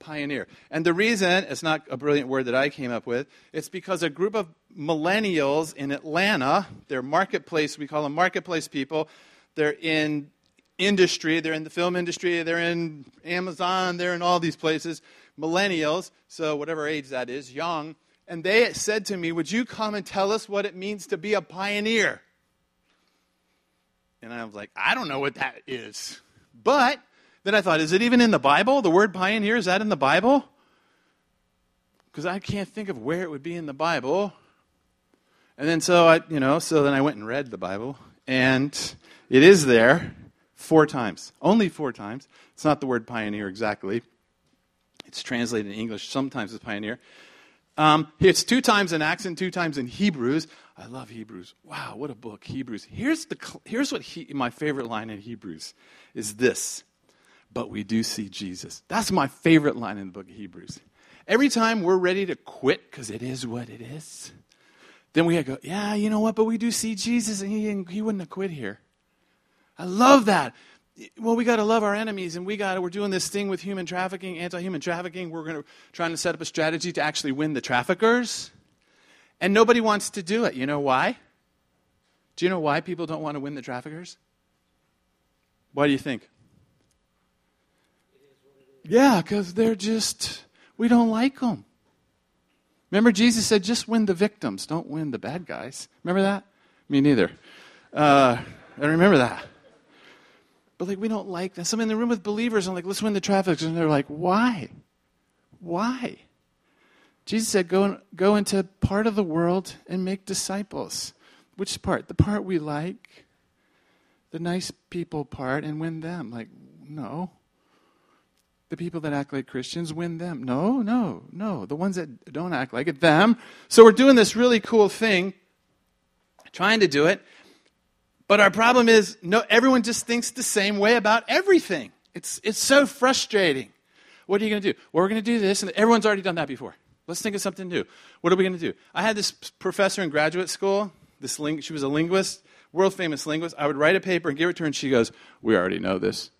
pioneer. 0.00 0.48
And 0.70 0.84
the 0.84 0.92
reason, 0.92 1.44
it's 1.44 1.62
not 1.62 1.82
a 1.88 1.96
brilliant 1.96 2.28
word 2.28 2.46
that 2.46 2.54
I 2.54 2.70
came 2.70 2.90
up 2.90 3.06
with, 3.06 3.28
it's 3.52 3.68
because 3.68 4.02
a 4.02 4.10
group 4.10 4.34
of 4.34 4.48
millennials 4.76 5.74
in 5.74 5.92
Atlanta, 5.92 6.66
they're 6.88 7.02
marketplace, 7.02 7.78
we 7.78 7.86
call 7.86 8.02
them 8.02 8.14
marketplace 8.14 8.68
people, 8.68 9.08
they're 9.54 9.76
in 9.80 10.30
industry, 10.78 11.40
they're 11.40 11.52
in 11.52 11.64
the 11.64 11.70
film 11.70 11.96
industry, 11.96 12.42
they're 12.42 12.58
in 12.58 13.04
Amazon, 13.24 13.96
they're 13.96 14.14
in 14.14 14.22
all 14.22 14.40
these 14.40 14.56
places, 14.56 15.02
millennials, 15.38 16.10
so 16.28 16.56
whatever 16.56 16.86
age 16.86 17.08
that 17.08 17.28
is, 17.28 17.52
young, 17.52 17.94
and 18.28 18.44
they 18.44 18.72
said 18.72 19.06
to 19.06 19.16
me, 19.16 19.32
Would 19.32 19.50
you 19.50 19.64
come 19.64 19.94
and 19.94 20.06
tell 20.06 20.30
us 20.30 20.48
what 20.48 20.64
it 20.64 20.76
means 20.76 21.08
to 21.08 21.18
be 21.18 21.34
a 21.34 21.42
pioneer? 21.42 22.22
And 24.22 24.32
I 24.32 24.44
was 24.44 24.54
like, 24.54 24.70
I 24.76 24.94
don't 24.94 25.08
know 25.08 25.18
what 25.18 25.34
that 25.36 25.62
is. 25.66 26.20
But 26.62 27.00
then 27.42 27.54
I 27.54 27.60
thought, 27.62 27.80
is 27.80 27.92
it 27.92 28.02
even 28.02 28.20
in 28.20 28.30
the 28.30 28.38
Bible? 28.38 28.82
The 28.82 28.90
word 28.90 29.14
pioneer, 29.14 29.56
is 29.56 29.64
that 29.64 29.80
in 29.80 29.88
the 29.88 29.96
Bible? 29.96 30.44
Because 32.10 32.26
I 32.26 32.38
can't 32.38 32.68
think 32.68 32.88
of 32.88 32.98
where 32.98 33.22
it 33.22 33.30
would 33.30 33.42
be 33.42 33.54
in 33.54 33.66
the 33.66 33.72
Bible. 33.72 34.32
And 35.60 35.68
then 35.68 35.82
so 35.82 36.08
I, 36.08 36.22
you 36.30 36.40
know, 36.40 36.58
so 36.58 36.82
then 36.82 36.94
I 36.94 37.02
went 37.02 37.16
and 37.16 37.26
read 37.26 37.50
the 37.50 37.58
Bible, 37.58 37.98
and 38.26 38.72
it 39.28 39.42
is 39.42 39.66
there 39.66 40.16
four 40.54 40.86
times. 40.86 41.34
Only 41.42 41.68
four 41.68 41.92
times. 41.92 42.26
It's 42.54 42.64
not 42.64 42.80
the 42.80 42.86
word 42.86 43.06
pioneer 43.06 43.46
exactly. 43.46 44.00
It's 45.04 45.22
translated 45.22 45.70
in 45.70 45.78
English 45.78 46.08
sometimes 46.08 46.54
as 46.54 46.60
pioneer. 46.60 46.98
Um, 47.76 48.10
it's 48.20 48.42
two 48.42 48.62
times 48.62 48.94
in 48.94 49.02
Acts 49.02 49.26
and 49.26 49.36
two 49.36 49.50
times 49.50 49.76
in 49.76 49.86
Hebrews. 49.86 50.46
I 50.78 50.86
love 50.86 51.10
Hebrews. 51.10 51.52
Wow, 51.62 51.92
what 51.94 52.10
a 52.10 52.14
book, 52.14 52.42
Hebrews. 52.42 52.84
Here's, 52.90 53.26
the, 53.26 53.36
here's 53.66 53.92
what 53.92 54.00
he, 54.00 54.32
my 54.32 54.48
favorite 54.48 54.86
line 54.86 55.10
in 55.10 55.20
Hebrews 55.20 55.74
is 56.14 56.36
this 56.36 56.84
but 57.52 57.68
we 57.68 57.82
do 57.82 58.02
see 58.02 58.30
Jesus. 58.30 58.82
That's 58.88 59.12
my 59.12 59.26
favorite 59.26 59.76
line 59.76 59.98
in 59.98 60.06
the 60.06 60.12
book 60.12 60.30
of 60.30 60.34
Hebrews. 60.34 60.80
Every 61.26 61.48
time 61.48 61.82
we're 61.82 61.96
ready 61.96 62.24
to 62.26 62.36
quit 62.36 62.90
because 62.90 63.10
it 63.10 63.22
is 63.22 63.46
what 63.46 63.68
it 63.68 63.80
is, 63.80 64.32
then 65.12 65.26
we 65.26 65.42
go, 65.42 65.58
yeah, 65.62 65.94
you 65.94 66.10
know 66.10 66.20
what, 66.20 66.36
but 66.36 66.44
we 66.44 66.58
do 66.58 66.70
see 66.70 66.94
Jesus 66.94 67.40
and 67.42 67.50
he, 67.50 67.92
he 67.92 68.02
wouldn't 68.02 68.22
have 68.22 68.30
quit 68.30 68.50
here. 68.50 68.80
I 69.78 69.84
love 69.84 70.26
that. 70.26 70.54
Well, 71.18 71.36
we 71.36 71.44
got 71.44 71.56
to 71.56 71.64
love 71.64 71.82
our 71.82 71.94
enemies, 71.94 72.36
and 72.36 72.44
we 72.44 72.58
got 72.58 72.80
we're 72.82 72.90
doing 72.90 73.10
this 73.10 73.28
thing 73.28 73.48
with 73.48 73.62
human 73.62 73.86
trafficking, 73.86 74.38
anti-human 74.38 74.82
trafficking. 74.82 75.30
We're 75.30 75.44
going 75.44 75.56
to 75.56 75.64
trying 75.92 76.10
to 76.10 76.18
set 76.18 76.34
up 76.34 76.40
a 76.42 76.44
strategy 76.44 76.92
to 76.92 77.00
actually 77.00 77.32
win 77.32 77.54
the 77.54 77.62
traffickers, 77.62 78.50
and 79.40 79.54
nobody 79.54 79.80
wants 79.80 80.10
to 80.10 80.22
do 80.22 80.44
it. 80.44 80.54
You 80.54 80.66
know 80.66 80.80
why? 80.80 81.16
Do 82.36 82.44
you 82.44 82.50
know 82.50 82.60
why 82.60 82.82
people 82.82 83.06
don't 83.06 83.22
want 83.22 83.36
to 83.36 83.40
win 83.40 83.54
the 83.54 83.62
traffickers? 83.62 84.18
Why 85.72 85.86
do 85.86 85.92
you 85.92 85.98
think? 85.98 86.28
Yeah, 88.84 89.22
because 89.22 89.54
they're 89.54 89.74
just, 89.74 90.44
we 90.76 90.88
don't 90.88 91.10
like 91.10 91.40
them. 91.40 91.64
Remember, 92.90 93.12
Jesus 93.12 93.46
said, 93.46 93.62
just 93.62 93.86
win 93.86 94.06
the 94.06 94.14
victims, 94.14 94.66
don't 94.66 94.88
win 94.88 95.10
the 95.10 95.18
bad 95.18 95.46
guys. 95.46 95.88
Remember 96.02 96.22
that? 96.22 96.44
Me 96.88 97.00
neither. 97.00 97.30
Uh, 97.92 98.38
I 98.80 98.86
remember 98.86 99.18
that. 99.18 99.44
But 100.76 100.88
like, 100.88 100.98
we 100.98 101.08
don't 101.08 101.28
like 101.28 101.54
that. 101.54 101.66
Some 101.66 101.80
in 101.80 101.88
the 101.88 101.96
room 101.96 102.08
with 102.08 102.22
believers, 102.22 102.66
and 102.66 102.74
like, 102.74 102.86
let's 102.86 103.02
win 103.02 103.12
the 103.12 103.20
traffic. 103.20 103.60
And 103.60 103.76
they're 103.76 103.86
like, 103.86 104.06
why? 104.08 104.70
Why? 105.60 106.16
Jesus 107.26 107.48
said, 107.48 107.68
go, 107.68 108.00
go 108.16 108.34
into 108.36 108.64
part 108.80 109.06
of 109.06 109.14
the 109.14 109.22
world 109.22 109.74
and 109.86 110.04
make 110.04 110.24
disciples. 110.24 111.12
Which 111.56 111.80
part? 111.82 112.08
The 112.08 112.14
part 112.14 112.44
we 112.44 112.58
like, 112.58 113.26
the 114.30 114.38
nice 114.38 114.72
people 114.88 115.24
part, 115.24 115.62
and 115.64 115.80
win 115.80 116.00
them. 116.00 116.30
Like, 116.30 116.48
no 116.88 117.30
the 118.70 118.76
people 118.76 119.00
that 119.00 119.12
act 119.12 119.32
like 119.32 119.46
Christians, 119.46 119.92
win 119.92 120.18
them. 120.18 120.44
No, 120.44 120.80
no, 120.80 121.24
no. 121.32 121.66
The 121.66 121.76
ones 121.76 121.96
that 121.96 122.32
don't 122.32 122.54
act 122.54 122.72
like 122.72 122.86
it, 122.86 123.00
them. 123.00 123.36
So 123.68 123.84
we're 123.84 123.92
doing 123.92 124.14
this 124.14 124.36
really 124.36 124.60
cool 124.60 124.88
thing, 124.88 125.34
trying 126.52 126.80
to 126.80 126.88
do 126.88 127.06
it. 127.06 127.20
But 128.28 128.38
our 128.38 128.50
problem 128.50 128.88
is, 128.88 129.18
no, 129.22 129.42
everyone 129.50 129.82
just 129.82 130.06
thinks 130.06 130.30
the 130.30 130.44
same 130.44 130.78
way 130.78 130.94
about 130.94 131.24
everything. 131.26 131.90
It's, 132.14 132.40
it's 132.44 132.60
so 132.60 132.86
frustrating. 132.86 133.72
What 134.26 134.40
are 134.40 134.44
you 134.44 134.50
going 134.50 134.62
to 134.62 134.72
do? 134.72 134.78
Well, 134.92 135.02
we're 135.02 135.08
going 135.08 135.20
to 135.20 135.24
do 135.24 135.40
this, 135.40 135.62
and 135.62 135.72
everyone's 135.72 136.06
already 136.06 136.22
done 136.22 136.36
that 136.36 136.46
before. 136.46 136.76
Let's 137.08 137.20
think 137.20 137.34
of 137.34 137.42
something 137.42 137.68
new. 137.68 137.84
What 138.20 138.32
are 138.32 138.36
we 138.36 138.44
going 138.44 138.56
to 138.56 138.60
do? 138.60 138.72
I 138.94 139.02
had 139.02 139.16
this 139.16 139.32
professor 139.32 140.00
in 140.00 140.10
graduate 140.10 140.48
school. 140.48 140.92
This 141.20 141.40
ling- 141.40 141.60
she 141.60 141.72
was 141.72 141.82
a 141.82 141.88
linguist, 141.88 142.40
world 142.72 142.94
famous 142.94 143.26
linguist. 143.26 143.56
I 143.58 143.66
would 143.66 143.76
write 143.76 143.96
a 143.96 144.00
paper 144.00 144.28
and 144.28 144.38
give 144.38 144.48
it 144.48 144.56
to 144.58 144.62
her, 144.62 144.66
and 144.66 144.76
she 144.76 144.90
goes, 144.90 145.10
"We 145.42 145.56
already 145.56 145.80
know 145.80 145.98
this. 145.98 146.30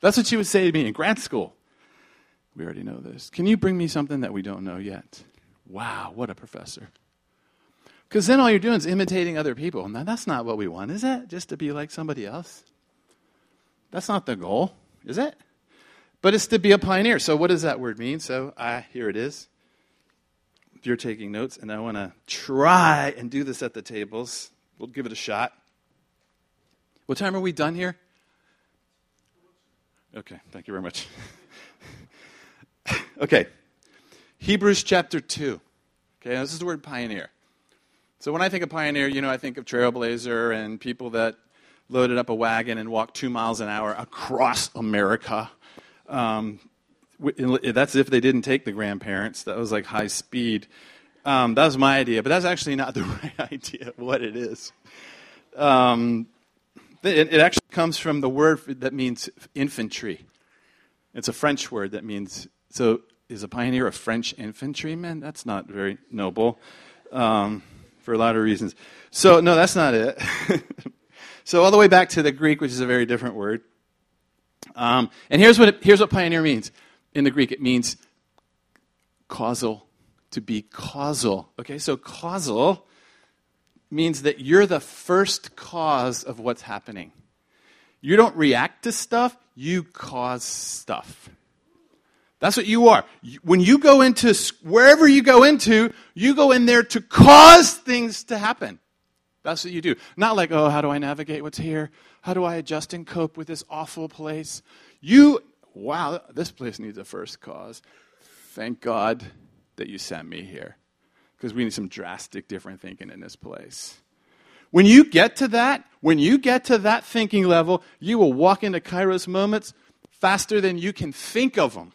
That's 0.00 0.16
what 0.16 0.26
she 0.26 0.36
would 0.36 0.46
say 0.46 0.70
to 0.70 0.72
me 0.72 0.86
in 0.86 0.92
grad 0.92 1.18
school. 1.18 1.54
We 2.56 2.64
already 2.64 2.82
know 2.82 2.98
this. 2.98 3.30
Can 3.30 3.46
you 3.46 3.56
bring 3.56 3.76
me 3.76 3.86
something 3.86 4.20
that 4.20 4.32
we 4.32 4.42
don't 4.42 4.64
know 4.64 4.76
yet? 4.76 5.22
Wow, 5.66 6.12
what 6.14 6.30
a 6.30 6.34
professor. 6.34 6.88
Because 8.08 8.26
then 8.26 8.40
all 8.40 8.50
you're 8.50 8.58
doing 8.58 8.74
is 8.74 8.86
imitating 8.86 9.38
other 9.38 9.54
people. 9.54 9.88
Now, 9.88 10.02
that's 10.02 10.26
not 10.26 10.44
what 10.44 10.56
we 10.56 10.66
want, 10.66 10.90
is 10.90 11.04
it? 11.04 11.28
Just 11.28 11.50
to 11.50 11.56
be 11.56 11.70
like 11.70 11.90
somebody 11.90 12.26
else? 12.26 12.64
That's 13.92 14.08
not 14.08 14.26
the 14.26 14.34
goal, 14.34 14.72
is 15.04 15.16
it? 15.16 15.36
But 16.22 16.34
it's 16.34 16.48
to 16.48 16.58
be 16.58 16.72
a 16.72 16.78
pioneer. 16.78 17.18
So, 17.18 17.36
what 17.36 17.48
does 17.48 17.62
that 17.62 17.78
word 17.78 17.98
mean? 17.98 18.18
So, 18.18 18.52
uh, 18.56 18.82
here 18.92 19.08
it 19.08 19.16
is 19.16 19.48
if 20.80 20.86
you're 20.86 20.96
taking 20.96 21.30
notes, 21.30 21.58
and 21.58 21.70
I 21.70 21.78
want 21.78 21.98
to 21.98 22.12
try 22.26 23.14
and 23.16 23.30
do 23.30 23.44
this 23.44 23.62
at 23.62 23.74
the 23.74 23.82
tables. 23.82 24.50
We'll 24.78 24.88
give 24.88 25.04
it 25.04 25.12
a 25.12 25.16
shot. 25.16 25.52
What 27.04 27.18
time 27.18 27.36
are 27.36 27.40
we 27.40 27.52
done 27.52 27.74
here? 27.74 27.96
Okay, 30.16 30.40
thank 30.50 30.66
you 30.66 30.72
very 30.72 30.82
much. 30.82 31.06
okay, 33.20 33.46
Hebrews 34.38 34.82
chapter 34.82 35.20
2. 35.20 35.60
Okay, 36.20 36.34
this 36.36 36.52
is 36.52 36.58
the 36.58 36.66
word 36.66 36.82
pioneer. 36.82 37.28
So 38.18 38.32
when 38.32 38.42
I 38.42 38.48
think 38.48 38.64
of 38.64 38.70
pioneer, 38.70 39.06
you 39.06 39.22
know, 39.22 39.30
I 39.30 39.36
think 39.36 39.56
of 39.56 39.64
trailblazer 39.64 40.52
and 40.52 40.80
people 40.80 41.10
that 41.10 41.36
loaded 41.88 42.18
up 42.18 42.28
a 42.28 42.34
wagon 42.34 42.76
and 42.76 42.88
walked 42.88 43.14
two 43.14 43.30
miles 43.30 43.60
an 43.60 43.68
hour 43.68 43.92
across 43.92 44.70
America. 44.74 45.48
Um, 46.08 46.58
that's 47.20 47.94
if 47.94 48.10
they 48.10 48.20
didn't 48.20 48.42
take 48.42 48.64
the 48.64 48.72
grandparents. 48.72 49.44
That 49.44 49.56
was 49.58 49.70
like 49.70 49.84
high 49.84 50.08
speed. 50.08 50.66
Um, 51.24 51.54
that 51.54 51.64
was 51.64 51.78
my 51.78 51.98
idea, 51.98 52.24
but 52.24 52.30
that's 52.30 52.44
actually 52.44 52.74
not 52.74 52.94
the 52.94 53.02
right 53.04 53.52
idea 53.52 53.90
of 53.90 53.98
what 53.98 54.22
it 54.22 54.36
is. 54.36 54.72
Um, 55.56 56.26
it, 57.02 57.32
it, 57.32 57.40
actually 57.40 57.66
comes 57.70 57.98
from 57.98 58.20
the 58.20 58.28
word 58.28 58.60
that 58.80 58.92
means 58.92 59.30
infantry. 59.54 60.26
It's 61.14 61.28
a 61.28 61.32
French 61.32 61.72
word 61.72 61.92
that 61.92 62.04
means, 62.04 62.46
so 62.70 63.00
is 63.28 63.42
a 63.42 63.48
pioneer 63.48 63.86
a 63.86 63.92
French 63.92 64.34
infantryman? 64.34 65.20
That's 65.20 65.46
not 65.46 65.66
very 65.66 65.98
noble 66.10 66.58
um, 67.12 67.62
for 68.00 68.12
a 68.12 68.18
lot 68.18 68.36
of 68.36 68.42
reasons. 68.42 68.74
So, 69.10 69.40
no, 69.40 69.54
that's 69.54 69.76
not 69.76 69.94
it. 69.94 70.20
so, 71.44 71.62
all 71.62 71.70
the 71.70 71.78
way 71.78 71.88
back 71.88 72.10
to 72.10 72.22
the 72.22 72.32
Greek, 72.32 72.60
which 72.60 72.72
is 72.72 72.80
a 72.80 72.86
very 72.86 73.06
different 73.06 73.34
word. 73.34 73.62
Um, 74.76 75.10
and 75.30 75.40
here's 75.40 75.58
what, 75.58 75.68
it, 75.68 75.78
here's 75.82 76.00
what 76.00 76.10
pioneer 76.10 76.42
means 76.42 76.70
in 77.14 77.24
the 77.24 77.30
Greek 77.30 77.50
it 77.52 77.62
means 77.62 77.96
causal, 79.28 79.86
to 80.32 80.40
be 80.40 80.62
causal. 80.62 81.50
Okay, 81.58 81.78
so 81.78 81.96
causal 81.96 82.86
means 83.90 84.22
that 84.22 84.40
you're 84.40 84.66
the 84.66 84.80
first 84.80 85.56
cause 85.56 86.22
of 86.22 86.38
what's 86.38 86.62
happening. 86.62 87.12
You 88.00 88.16
don't 88.16 88.36
react 88.36 88.84
to 88.84 88.92
stuff, 88.92 89.36
you 89.54 89.82
cause 89.82 90.44
stuff. 90.44 91.28
That's 92.38 92.56
what 92.56 92.66
you 92.66 92.88
are. 92.88 93.04
When 93.42 93.60
you 93.60 93.78
go 93.78 94.00
into 94.00 94.34
wherever 94.62 95.06
you 95.06 95.22
go 95.22 95.42
into, 95.42 95.92
you 96.14 96.34
go 96.34 96.52
in 96.52 96.64
there 96.64 96.82
to 96.84 97.00
cause 97.02 97.74
things 97.74 98.24
to 98.24 98.38
happen. 98.38 98.78
That's 99.42 99.64
what 99.64 99.72
you 99.72 99.82
do. 99.82 99.96
Not 100.16 100.36
like, 100.36 100.50
oh, 100.50 100.70
how 100.70 100.80
do 100.80 100.90
I 100.90 100.98
navigate 100.98 101.42
what's 101.42 101.58
here? 101.58 101.90
How 102.22 102.32
do 102.32 102.44
I 102.44 102.56
adjust 102.56 102.94
and 102.94 103.06
cope 103.06 103.36
with 103.36 103.46
this 103.46 103.64
awful 103.68 104.08
place? 104.08 104.62
You 105.00 105.42
wow, 105.74 106.20
this 106.32 106.50
place 106.50 106.78
needs 106.78 106.98
a 106.98 107.04
first 107.04 107.40
cause. 107.40 107.82
Thank 108.52 108.80
God 108.80 109.24
that 109.76 109.88
you 109.88 109.98
sent 109.98 110.28
me 110.28 110.42
here 110.42 110.76
because 111.40 111.54
we 111.54 111.64
need 111.64 111.72
some 111.72 111.88
drastic 111.88 112.48
different 112.48 112.80
thinking 112.80 113.08
in 113.08 113.20
this 113.20 113.34
place. 113.34 113.98
When 114.70 114.84
you 114.84 115.04
get 115.04 115.36
to 115.36 115.48
that, 115.48 115.84
when 116.02 116.18
you 116.18 116.36
get 116.36 116.66
to 116.66 116.78
that 116.78 117.04
thinking 117.04 117.46
level, 117.46 117.82
you 117.98 118.18
will 118.18 118.32
walk 118.32 118.62
into 118.62 118.78
Kairos 118.78 119.26
moments 119.26 119.72
faster 120.10 120.60
than 120.60 120.76
you 120.76 120.92
can 120.92 121.12
think 121.12 121.56
of 121.56 121.74
them. 121.74 121.92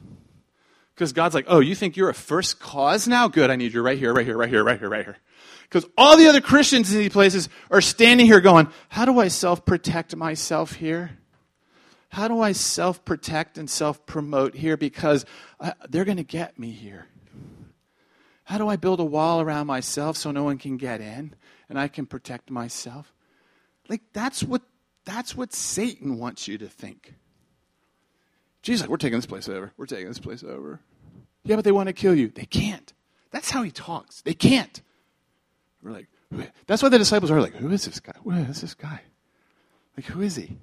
Because 0.96 1.14
God's 1.14 1.36
like, 1.36 1.46
oh, 1.48 1.60
you 1.60 1.76
think 1.76 1.96
you're 1.96 2.10
a 2.10 2.14
first 2.14 2.60
cause 2.60 3.08
now? 3.08 3.28
Good, 3.28 3.52
I 3.52 3.56
need 3.56 3.74
you 3.74 3.82
right 3.82 3.98
here, 3.98 4.14
right 4.14 4.26
here, 4.26 4.38
right 4.38 4.50
here, 4.50 4.64
right 4.64 4.80
here, 4.80 4.90
right 4.90 5.06
here. 5.06 5.18
Because 5.64 5.86
all 5.98 6.18
the 6.18 6.28
other 6.28 6.42
Christians 6.42 6.92
in 6.92 7.00
these 7.00 7.12
places 7.12 7.50
are 7.70 7.82
standing 7.82 8.26
here 8.26 8.42
going, 8.42 8.68
how 8.90 9.06
do 9.06 9.20
I 9.20 9.28
self 9.28 9.66
protect 9.66 10.16
myself 10.16 10.74
here? 10.74 11.18
how 12.16 12.30
do 12.30 12.40
I 12.40 12.54
self 12.54 13.04
protect 13.04 13.58
and 13.58 13.70
self 13.70 14.06
promote 14.06 14.56
here 14.56 14.78
because 14.78 15.26
I, 15.60 15.74
they're 15.90 16.06
going 16.06 16.18
to 16.18 16.24
get 16.24 16.58
me 16.58 16.72
here? 16.72 17.08
How 18.46 18.58
do 18.58 18.68
I 18.68 18.76
build 18.76 19.00
a 19.00 19.06
wall 19.06 19.42
around 19.42 19.68
myself 19.68 20.18
so 20.18 20.32
no 20.32 20.44
one 20.44 20.58
can 20.58 20.78
get 20.78 21.02
in 21.02 21.36
and 21.68 21.80
I 21.80 21.88
can 21.88 22.06
protect 22.06 22.50
myself? 22.50 23.14
Like 23.90 24.02
that's 24.14 24.44
what 24.44 24.62
that's 25.04 25.36
what 25.36 25.54
Satan 25.54 26.18
wants 26.18 26.48
you 26.48 26.58
to 26.60 26.68
think. 26.68 27.16
Jesus, 28.62 28.82
like, 28.82 28.90
we're 28.90 28.98
taking 28.98 29.20
this 29.20 29.28
place 29.28 29.48
over. 29.48 29.72
We're 29.78 29.86
taking 29.86 30.08
this 30.08 30.20
place 30.20 30.44
over. 30.44 30.80
Yeah, 31.44 31.56
but 31.56 31.66
they 31.66 31.72
want 31.72 31.88
to 31.88 31.94
kill 31.94 32.16
you. 32.16 32.30
They 32.30 32.46
can't. 32.46 32.92
That's 33.30 33.52
how 33.52 33.62
he 33.62 33.70
talks. 33.70 34.22
They 34.22 34.34
can't. 34.34 34.82
We're 35.84 35.92
like, 35.92 36.08
that's 36.66 36.82
why 36.82 36.90
the 36.90 36.98
disciples 36.98 37.30
are 37.30 37.40
like, 37.42 37.54
who 37.54 37.70
is 37.70 37.86
this 37.86 38.00
guy? 38.00 38.14
Who 38.24 38.32
is 38.32 38.62
this 38.62 38.74
guy? 38.74 39.02
Like, 39.96 40.08
who 40.08 40.22
is 40.22 40.36
he? 40.36 40.58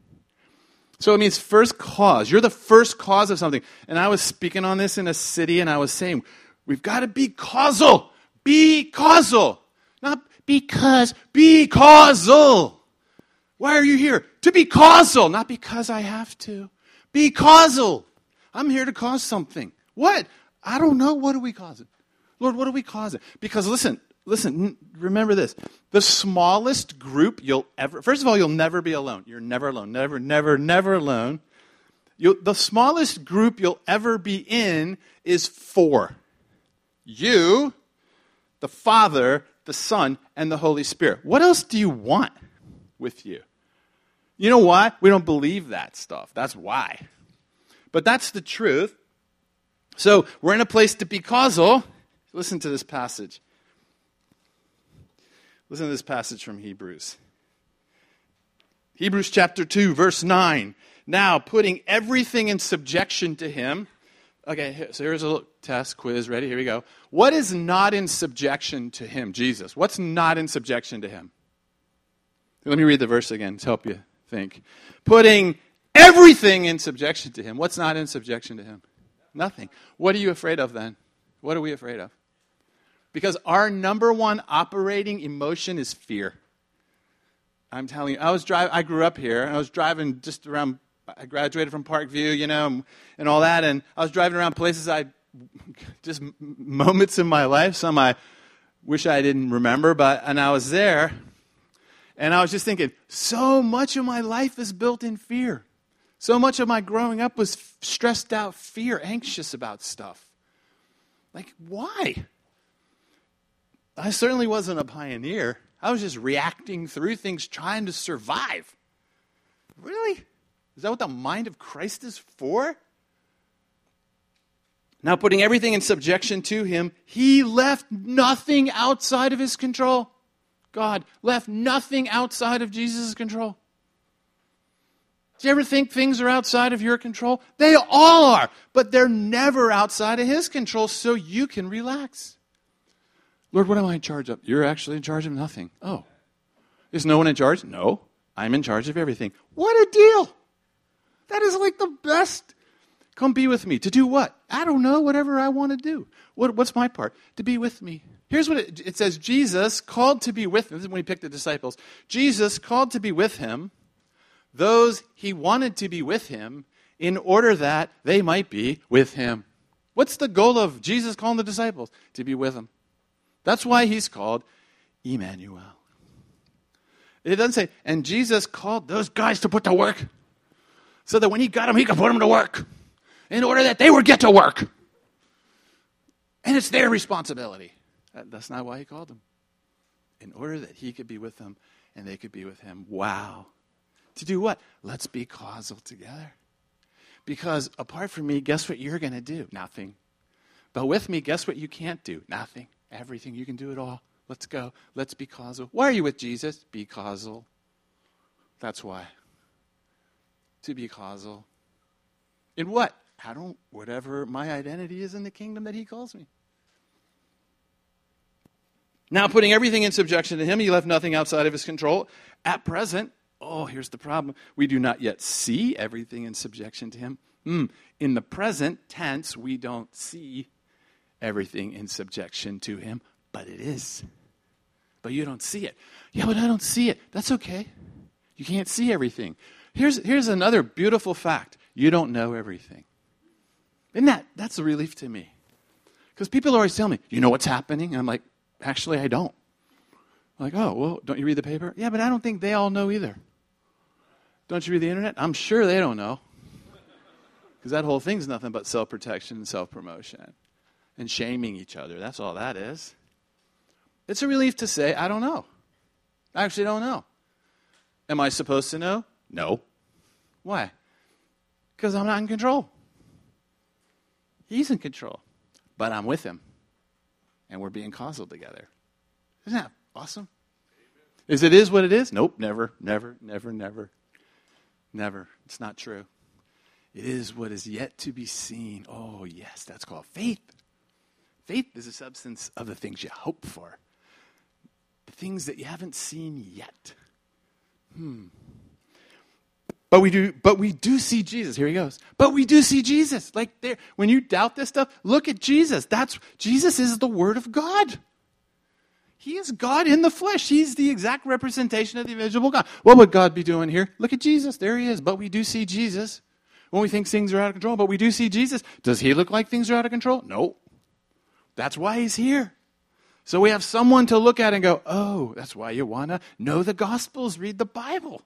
So 0.98 1.14
it 1.14 1.18
means 1.18 1.38
first 1.38 1.78
cause. 1.78 2.30
You're 2.30 2.40
the 2.40 2.50
first 2.50 2.98
cause 2.98 3.30
of 3.30 3.38
something. 3.38 3.62
And 3.86 3.98
I 3.98 4.08
was 4.08 4.20
speaking 4.20 4.64
on 4.64 4.78
this 4.78 4.98
in 4.98 5.06
a 5.06 5.14
city 5.14 5.60
and 5.60 5.70
I 5.70 5.78
was 5.78 5.92
saying, 5.92 6.24
we've 6.66 6.82
got 6.82 7.00
to 7.00 7.08
be 7.08 7.28
causal. 7.28 8.10
Be 8.44 8.84
causal. 8.84 9.60
Not 10.02 10.20
because, 10.46 11.14
be 11.32 11.66
causal. 11.66 12.80
Why 13.58 13.76
are 13.76 13.84
you 13.84 13.96
here? 13.96 14.26
To 14.42 14.52
be 14.52 14.64
causal, 14.64 15.28
not 15.28 15.46
because 15.46 15.88
I 15.88 16.00
have 16.00 16.36
to. 16.38 16.68
Be 17.12 17.30
causal. 17.30 18.06
I'm 18.52 18.68
here 18.68 18.84
to 18.84 18.92
cause 18.92 19.22
something. 19.22 19.72
What? 19.94 20.26
I 20.62 20.78
don't 20.78 20.98
know. 20.98 21.14
What 21.14 21.36
are 21.36 21.40
we 21.40 21.52
causing? 21.52 21.86
Lord, 22.40 22.56
what 22.56 22.66
are 22.66 22.72
we 22.72 22.82
causing? 22.82 23.20
Because 23.38 23.68
listen, 23.68 24.00
listen, 24.24 24.76
remember 24.98 25.36
this. 25.36 25.54
The 25.92 26.00
smallest 26.00 26.98
group 26.98 27.40
you'll 27.42 27.66
ever, 27.78 28.02
first 28.02 28.22
of 28.22 28.28
all, 28.28 28.36
you'll 28.36 28.48
never 28.48 28.82
be 28.82 28.92
alone. 28.92 29.22
You're 29.26 29.40
never 29.40 29.68
alone. 29.68 29.92
Never, 29.92 30.18
never, 30.18 30.58
never 30.58 30.94
alone. 30.94 31.40
You'll, 32.16 32.36
the 32.42 32.54
smallest 32.54 33.24
group 33.24 33.60
you'll 33.60 33.80
ever 33.86 34.18
be 34.18 34.36
in 34.36 34.98
is 35.24 35.46
four 35.46 36.16
you, 37.04 37.72
the 38.60 38.68
Father, 38.68 39.44
the 39.64 39.72
Son, 39.72 40.18
and 40.36 40.50
the 40.50 40.58
Holy 40.58 40.84
Spirit. 40.84 41.20
What 41.24 41.42
else 41.42 41.62
do 41.62 41.78
you 41.78 41.90
want 41.90 42.32
with 42.98 43.26
you? 43.26 43.42
You 44.36 44.50
know 44.50 44.58
why? 44.58 44.92
We 45.00 45.10
don't 45.10 45.24
believe 45.24 45.68
that 45.68 45.96
stuff. 45.96 46.32
That's 46.34 46.56
why. 46.56 47.06
But 47.92 48.04
that's 48.04 48.30
the 48.30 48.40
truth. 48.40 48.96
So 49.96 50.26
we're 50.40 50.54
in 50.54 50.60
a 50.60 50.66
place 50.66 50.94
to 50.96 51.06
be 51.06 51.20
causal. 51.20 51.84
Listen 52.32 52.58
to 52.60 52.68
this 52.68 52.82
passage. 52.82 53.40
Listen 55.68 55.86
to 55.86 55.90
this 55.92 56.02
passage 56.02 56.44
from 56.44 56.58
Hebrews. 56.58 57.16
Hebrews 58.94 59.30
chapter 59.30 59.64
2, 59.64 59.94
verse 59.94 60.22
9. 60.22 60.74
Now, 61.06 61.38
putting 61.38 61.80
everything 61.86 62.48
in 62.48 62.58
subjection 62.58 63.36
to 63.36 63.50
him. 63.50 63.88
Okay, 64.46 64.88
so 64.92 65.04
here's 65.04 65.22
a 65.22 65.42
test 65.62 65.96
quiz. 65.96 66.28
Ready? 66.28 66.48
Here 66.48 66.56
we 66.56 66.64
go. 66.64 66.84
What 67.10 67.32
is 67.32 67.54
not 67.54 67.94
in 67.94 68.08
subjection 68.08 68.90
to 68.92 69.06
him, 69.06 69.32
Jesus? 69.32 69.76
What's 69.76 69.98
not 69.98 70.38
in 70.38 70.48
subjection 70.48 71.00
to 71.02 71.08
him? 71.08 71.30
Let 72.64 72.78
me 72.78 72.84
read 72.84 73.00
the 73.00 73.06
verse 73.06 73.30
again 73.30 73.56
to 73.56 73.64
help 73.64 73.86
you 73.86 74.00
think. 74.28 74.62
Putting 75.04 75.58
everything 75.94 76.66
in 76.66 76.78
subjection 76.78 77.32
to 77.32 77.42
him. 77.42 77.56
What's 77.56 77.78
not 77.78 77.96
in 77.96 78.06
subjection 78.06 78.56
to 78.58 78.64
him? 78.64 78.82
Nothing. 79.34 79.68
What 79.96 80.14
are 80.14 80.18
you 80.18 80.30
afraid 80.30 80.60
of 80.60 80.72
then? 80.72 80.96
What 81.40 81.56
are 81.56 81.60
we 81.60 81.72
afraid 81.72 82.00
of? 82.00 82.10
Because 83.12 83.36
our 83.44 83.68
number 83.68 84.12
one 84.12 84.42
operating 84.48 85.20
emotion 85.20 85.78
is 85.78 85.92
fear. 85.92 86.34
I'm 87.70 87.86
telling 87.86 88.14
you, 88.14 88.20
I 88.20 88.30
was 88.30 88.44
driving, 88.44 88.72
I 88.72 88.82
grew 88.82 89.04
up 89.04 89.16
here, 89.16 89.48
I 89.50 89.56
was 89.56 89.70
driving 89.70 90.20
just 90.20 90.46
around, 90.46 90.78
I 91.08 91.26
graduated 91.26 91.72
from 91.72 91.84
Parkview, 91.84 92.36
you 92.36 92.46
know, 92.46 92.84
and 93.18 93.28
all 93.28 93.40
that, 93.40 93.64
and 93.64 93.82
I 93.96 94.02
was 94.02 94.10
driving 94.10 94.38
around 94.38 94.56
places 94.56 94.88
I, 94.88 95.06
just 96.02 96.22
moments 96.40 97.18
in 97.18 97.26
my 97.26 97.44
life, 97.44 97.74
some 97.74 97.98
I 97.98 98.16
wish 98.84 99.06
I 99.06 99.22
didn't 99.22 99.50
remember, 99.50 99.94
but, 99.94 100.22
and 100.26 100.40
I 100.40 100.52
was 100.52 100.70
there, 100.70 101.12
and 102.16 102.34
I 102.34 102.42
was 102.42 102.50
just 102.50 102.64
thinking, 102.64 102.92
so 103.08 103.62
much 103.62 103.96
of 103.96 104.04
my 104.04 104.20
life 104.20 104.58
is 104.58 104.72
built 104.72 105.02
in 105.02 105.16
fear. 105.16 105.64
So 106.18 106.38
much 106.38 106.60
of 106.60 106.68
my 106.68 106.80
growing 106.80 107.20
up 107.20 107.36
was 107.36 107.56
stressed 107.80 108.32
out 108.32 108.54
fear, 108.54 109.00
anxious 109.02 109.54
about 109.54 109.82
stuff. 109.82 110.28
Like, 111.34 111.52
why? 111.68 112.26
I 113.96 114.10
certainly 114.10 114.46
wasn't 114.46 114.78
a 114.78 114.84
pioneer. 114.84 115.58
I 115.80 115.90
was 115.90 116.00
just 116.00 116.16
reacting 116.16 116.86
through 116.86 117.16
things, 117.16 117.48
trying 117.48 117.86
to 117.86 117.92
survive. 117.92 118.76
Really? 119.80 120.24
Is 120.76 120.84
that 120.84 120.90
what 120.90 121.00
the 121.00 121.08
mind 121.08 121.46
of 121.46 121.58
Christ 121.58 122.04
is 122.04 122.18
for? 122.18 122.76
Now, 125.02 125.16
putting 125.16 125.42
everything 125.42 125.72
in 125.72 125.80
subjection 125.80 126.42
to 126.42 126.62
him, 126.62 126.92
he 127.04 127.42
left 127.42 127.86
nothing 127.90 128.70
outside 128.70 129.32
of 129.32 129.38
his 129.40 129.56
control. 129.56 130.10
God 130.70 131.04
left 131.22 131.48
nothing 131.48 132.08
outside 132.08 132.62
of 132.62 132.70
Jesus' 132.70 133.14
control. 133.14 133.56
Do 135.38 135.48
you 135.48 135.52
ever 135.52 135.64
think 135.64 135.90
things 135.90 136.20
are 136.20 136.28
outside 136.28 136.72
of 136.72 136.80
your 136.80 136.98
control? 136.98 137.42
They 137.58 137.74
all 137.74 138.34
are, 138.34 138.48
but 138.72 138.92
they're 138.92 139.08
never 139.08 139.72
outside 139.72 140.20
of 140.20 140.26
his 140.28 140.48
control, 140.48 140.86
so 140.86 141.14
you 141.14 141.48
can 141.48 141.68
relax. 141.68 142.36
Lord, 143.50 143.66
what 143.66 143.76
am 143.76 143.86
I 143.86 143.96
in 143.96 144.00
charge 144.00 144.28
of? 144.28 144.38
You're 144.44 144.62
actually 144.62 144.96
in 144.96 145.02
charge 145.02 145.26
of 145.26 145.32
nothing. 145.32 145.70
Oh. 145.82 146.04
Is 146.92 147.04
no 147.04 147.18
one 147.18 147.26
in 147.26 147.34
charge? 147.34 147.64
No. 147.64 148.02
I'm 148.36 148.54
in 148.54 148.62
charge 148.62 148.88
of 148.88 148.96
everything. 148.96 149.32
What 149.54 149.74
a 149.76 149.90
deal! 149.90 150.30
That 151.28 151.42
is 151.42 151.56
like 151.56 151.76
the 151.76 151.92
best. 152.02 152.54
Come 153.14 153.32
be 153.32 153.48
with 153.48 153.66
me. 153.66 153.78
To 153.80 153.90
do 153.90 154.06
what? 154.06 154.38
I 154.52 154.64
don't 154.64 154.82
know, 154.82 155.00
whatever 155.00 155.40
I 155.40 155.48
want 155.48 155.72
to 155.72 155.76
do. 155.76 156.06
What, 156.34 156.54
what's 156.54 156.76
my 156.76 156.86
part? 156.86 157.14
To 157.36 157.42
be 157.42 157.58
with 157.58 157.80
me. 157.80 158.04
Here's 158.28 158.48
what 158.48 158.58
it, 158.58 158.80
it 158.86 158.96
says 158.96 159.18
Jesus 159.18 159.80
called 159.80 160.22
to 160.22 160.32
be 160.32 160.46
with 160.46 160.70
him. 160.70 160.78
This 160.78 160.84
is 160.84 160.88
when 160.88 160.98
he 160.98 161.02
picked 161.02 161.22
the 161.22 161.28
disciples. 161.28 161.76
Jesus 162.06 162.58
called 162.58 162.90
to 162.92 163.00
be 163.00 163.12
with 163.12 163.38
him 163.38 163.70
those 164.54 165.02
he 165.14 165.32
wanted 165.32 165.76
to 165.76 165.88
be 165.88 166.02
with 166.02 166.28
him 166.28 166.64
in 166.98 167.16
order 167.16 167.56
that 167.56 167.90
they 168.04 168.22
might 168.22 168.50
be 168.50 168.80
with 168.88 169.14
him. 169.14 169.44
What's 169.94 170.16
the 170.16 170.28
goal 170.28 170.58
of 170.58 170.80
Jesus 170.80 171.16
calling 171.16 171.36
the 171.36 171.44
disciples? 171.44 171.90
To 172.14 172.24
be 172.24 172.34
with 172.34 172.54
him. 172.54 172.68
That's 173.44 173.66
why 173.66 173.86
he's 173.86 174.08
called 174.08 174.44
Emmanuel. 175.04 175.62
It 177.24 177.36
doesn't 177.36 177.52
say, 177.52 177.68
and 177.84 178.04
Jesus 178.04 178.46
called 178.46 178.88
those 178.88 179.08
guys 179.08 179.40
to 179.40 179.48
put 179.48 179.64
to 179.64 179.74
work 179.74 180.06
so 181.04 181.18
that 181.18 181.28
when 181.28 181.40
he 181.40 181.48
got 181.48 181.66
them, 181.66 181.76
he 181.76 181.84
could 181.84 181.96
put 181.96 182.08
them 182.08 182.20
to 182.20 182.26
work 182.26 182.66
in 183.32 183.42
order 183.42 183.62
that 183.62 183.78
they 183.78 183.90
would 183.90 184.04
get 184.04 184.20
to 184.20 184.30
work. 184.30 184.68
And 186.44 186.56
it's 186.56 186.68
their 186.68 186.90
responsibility. 186.90 187.72
That's 188.14 188.50
not 188.50 188.66
why 188.66 188.78
he 188.78 188.84
called 188.84 189.08
them. 189.08 189.22
In 190.20 190.32
order 190.32 190.60
that 190.60 190.72
he 190.72 190.92
could 190.92 191.08
be 191.08 191.18
with 191.18 191.36
them 191.36 191.56
and 191.96 192.06
they 192.06 192.16
could 192.16 192.30
be 192.30 192.44
with 192.44 192.60
him. 192.60 192.86
Wow. 192.88 193.46
To 194.16 194.24
do 194.24 194.38
what? 194.38 194.60
Let's 194.82 195.06
be 195.06 195.24
causal 195.24 195.78
together. 195.78 196.34
Because 197.24 197.70
apart 197.78 198.10
from 198.10 198.26
me, 198.26 198.40
guess 198.40 198.68
what 198.68 198.78
you're 198.78 198.98
going 198.98 199.14
to 199.14 199.20
do? 199.20 199.48
Nothing. 199.50 199.94
But 200.74 200.86
with 200.86 201.08
me, 201.08 201.20
guess 201.20 201.46
what 201.46 201.56
you 201.56 201.68
can't 201.68 202.04
do? 202.04 202.22
Nothing. 202.28 202.66
Everything. 202.90 203.34
You 203.34 203.46
can 203.46 203.56
do 203.56 203.72
it 203.72 203.78
all. 203.78 204.02
Let's 204.28 204.46
go. 204.46 204.72
Let's 204.94 205.14
be 205.14 205.26
causal. 205.26 205.68
Why 205.72 205.88
are 205.88 205.92
you 205.92 206.02
with 206.02 206.18
Jesus? 206.18 206.64
Be 206.70 206.84
causal. 206.84 207.46
That's 208.60 208.84
why. 208.84 209.06
To 210.64 210.74
be 210.74 210.86
causal. 210.88 211.46
In 212.56 212.68
what? 212.70 212.94
I 213.24 213.34
don't, 213.34 213.58
whatever 213.70 214.26
my 214.26 214.52
identity 214.52 215.02
is 215.02 215.14
in 215.14 215.22
the 215.22 215.30
kingdom 215.30 215.64
that 215.64 215.74
he 215.74 215.84
calls 215.84 216.14
me. 216.14 216.26
Now, 219.10 219.28
putting 219.28 219.52
everything 219.52 219.82
in 219.82 219.92
subjection 219.92 220.38
to 220.38 220.44
him, 220.46 220.58
he 220.58 220.70
left 220.70 220.86
nothing 220.86 221.14
outside 221.14 221.46
of 221.46 221.52
his 221.52 221.64
control. 221.64 222.08
At 222.44 222.64
present, 222.64 223.12
oh, 223.40 223.66
here's 223.66 223.90
the 223.90 223.98
problem. 223.98 224.34
We 224.56 224.66
do 224.66 224.78
not 224.78 225.02
yet 225.02 225.20
see 225.20 225.76
everything 225.76 226.24
in 226.24 226.32
subjection 226.32 226.90
to 226.92 226.98
him. 226.98 227.18
Mm. 227.46 227.70
In 228.00 228.14
the 228.14 228.22
present 228.22 228.88
tense, 228.88 229.36
we 229.36 229.56
don't 229.58 229.94
see 229.94 230.48
everything 231.20 231.72
in 231.72 231.88
subjection 231.88 232.58
to 232.60 232.78
him, 232.78 233.02
but 233.32 233.48
it 233.48 233.60
is. 233.60 234.02
But 235.02 235.12
you 235.12 235.24
don't 235.24 235.42
see 235.42 235.66
it. 235.66 235.76
Yeah, 236.12 236.26
but 236.26 236.36
I 236.36 236.46
don't 236.46 236.62
see 236.62 236.88
it. 236.88 236.98
That's 237.10 237.32
okay. 237.32 237.66
You 238.36 238.44
can't 238.44 238.68
see 238.68 238.92
everything. 238.92 239.36
Here's, 239.74 240.02
here's 240.04 240.28
another 240.28 240.62
beautiful 240.62 241.14
fact 241.14 241.58
you 241.74 241.90
don't 241.90 242.12
know 242.12 242.34
everything. 242.34 242.84
Isn't 243.94 244.06
that, 244.06 244.26
that's 244.36 244.58
a 244.58 244.64
relief 244.64 244.94
to 244.96 245.08
me. 245.08 245.32
Because 246.14 246.28
people 246.28 246.54
always 246.54 246.76
tell 246.76 246.88
me, 246.88 246.98
you 247.08 247.20
know 247.20 247.30
what's 247.30 247.44
happening? 247.44 247.90
And 247.90 247.98
I'm 247.98 248.06
like, 248.06 248.22
actually, 248.60 248.98
I 248.98 249.08
don't. 249.08 249.34
I'm 250.38 250.46
like, 250.46 250.54
oh, 250.54 250.72
well, 250.72 251.00
don't 251.04 251.18
you 251.18 251.26
read 251.26 251.36
the 251.36 251.42
paper? 251.42 251.74
Yeah, 251.76 251.90
but 251.90 252.00
I 252.00 252.08
don't 252.08 252.22
think 252.22 252.40
they 252.40 252.54
all 252.54 252.70
know 252.70 252.90
either. 252.90 253.16
Don't 254.48 254.66
you 254.66 254.72
read 254.72 254.82
the 254.82 254.88
internet? 254.88 255.14
I'm 255.16 255.32
sure 255.32 255.66
they 255.66 255.78
don't 255.78 255.96
know. 255.96 256.20
Because 257.58 257.70
that 257.70 257.84
whole 257.84 258.00
thing's 258.00 258.26
nothing 258.26 258.50
but 258.50 258.66
self 258.66 258.88
protection 258.88 259.36
and 259.36 259.46
self 259.46 259.70
promotion 259.70 260.34
and 260.98 261.08
shaming 261.08 261.54
each 261.54 261.76
other. 261.76 262.00
That's 262.00 262.18
all 262.18 262.34
that 262.34 262.56
is. 262.56 262.96
It's 264.08 264.22
a 264.22 264.26
relief 264.26 264.56
to 264.56 264.66
say, 264.66 264.94
I 264.94 265.06
don't 265.06 265.20
know. 265.20 265.44
I 266.34 266.42
actually 266.42 266.64
don't 266.64 266.80
know. 266.80 267.04
Am 268.08 268.18
I 268.18 268.30
supposed 268.30 268.70
to 268.72 268.80
know? 268.80 269.04
No. 269.30 269.60
Why? 270.42 270.72
Because 271.76 271.94
I'm 271.94 272.06
not 272.06 272.18
in 272.18 272.26
control. 272.26 272.68
He's 274.52 274.70
in 274.70 274.76
control, 274.76 275.20
but 275.78 275.92
I'm 275.92 276.04
with 276.04 276.24
him. 276.24 276.42
And 277.48 277.62
we're 277.62 277.70
being 277.70 277.90
causal 277.90 278.26
together. 278.26 278.68
Isn't 279.46 279.58
that 279.58 279.72
awesome? 279.96 280.28
Is 281.26 281.42
it 281.42 281.54
is 281.54 281.70
what 281.70 281.84
it 281.84 281.92
is? 281.92 282.12
Nope, 282.12 282.34
never, 282.36 282.74
never, 282.78 283.16
never, 283.22 283.50
never. 283.50 283.90
Never. 284.92 285.28
It's 285.46 285.58
not 285.58 285.78
true. 285.78 286.04
It 286.94 287.06
is 287.06 287.34
what 287.34 287.50
is 287.50 287.66
yet 287.66 287.96
to 287.98 288.12
be 288.12 288.26
seen. 288.26 288.84
Oh, 288.90 289.24
yes, 289.24 289.64
that's 289.64 289.86
called 289.86 290.04
faith. 290.04 290.42
Faith 291.46 291.74
is 291.74 291.86
a 291.86 291.92
substance 291.92 292.50
of 292.54 292.66
the 292.66 292.74
things 292.74 293.02
you 293.02 293.08
hope 293.10 293.46
for, 293.46 293.78
the 295.06 295.12
things 295.12 295.46
that 295.46 295.58
you 295.58 295.64
haven't 295.64 295.94
seen 295.94 296.44
yet. 296.52 296.92
Hmm. 297.96 298.26
But 299.92 300.00
we 300.00 300.08
do, 300.08 300.32
but 300.32 300.58
we 300.58 300.72
do 300.72 300.98
see 300.98 301.22
Jesus. 301.22 301.54
Here 301.54 301.66
he 301.66 301.74
goes. 301.74 301.98
But 302.16 302.32
we 302.32 302.46
do 302.46 302.62
see 302.62 302.80
Jesus. 302.80 303.34
Like 303.34 303.60
there, 303.60 303.76
when 303.96 304.08
you 304.08 304.22
doubt 304.22 304.56
this 304.56 304.70
stuff, 304.70 304.88
look 305.04 305.28
at 305.28 305.38
Jesus. 305.38 305.84
That's 305.84 306.18
Jesus 306.38 306.78
is 306.78 306.96
the 306.96 307.06
Word 307.06 307.36
of 307.36 307.52
God. 307.52 307.98
He 309.18 309.36
is 309.36 309.52
God 309.52 309.86
in 309.86 310.00
the 310.00 310.10
flesh. 310.10 310.48
He's 310.48 310.76
the 310.76 310.88
exact 310.88 311.26
representation 311.26 311.98
of 311.98 312.06
the 312.06 312.12
invisible 312.12 312.50
God. 312.50 312.66
What 312.82 312.96
would 312.96 313.12
God 313.12 313.34
be 313.34 313.42
doing 313.42 313.68
here? 313.68 313.90
Look 313.98 314.14
at 314.14 314.20
Jesus. 314.20 314.56
There 314.56 314.78
he 314.78 314.88
is. 314.88 315.02
But 315.02 315.18
we 315.18 315.28
do 315.28 315.44
see 315.44 315.66
Jesus. 315.66 316.22
When 316.70 316.80
we 316.80 316.88
think 316.88 317.06
things 317.06 317.34
are 317.34 317.40
out 317.40 317.48
of 317.48 317.52
control, 317.52 317.76
but 317.76 317.84
we 317.84 317.98
do 317.98 318.10
see 318.10 318.30
Jesus. 318.30 318.62
Does 318.82 319.00
he 319.00 319.12
look 319.12 319.30
like 319.30 319.48
things 319.48 319.70
are 319.70 319.74
out 319.74 319.84
of 319.84 319.90
control? 319.90 320.22
No. 320.26 320.56
That's 321.54 321.76
why 321.76 321.98
he's 321.98 322.16
here. 322.16 322.54
So 323.26 323.40
we 323.40 323.50
have 323.50 323.62
someone 323.62 324.06
to 324.06 324.16
look 324.16 324.40
at 324.40 324.54
and 324.54 324.62
go, 324.62 324.80
oh, 324.86 325.34
that's 325.36 325.54
why 325.54 325.72
you 325.72 325.84
want 325.84 326.12
to 326.12 326.20
know 326.38 326.62
the 326.62 326.72
Gospels, 326.72 327.36
read 327.36 327.58
the 327.58 327.66
Bible. 327.66 328.22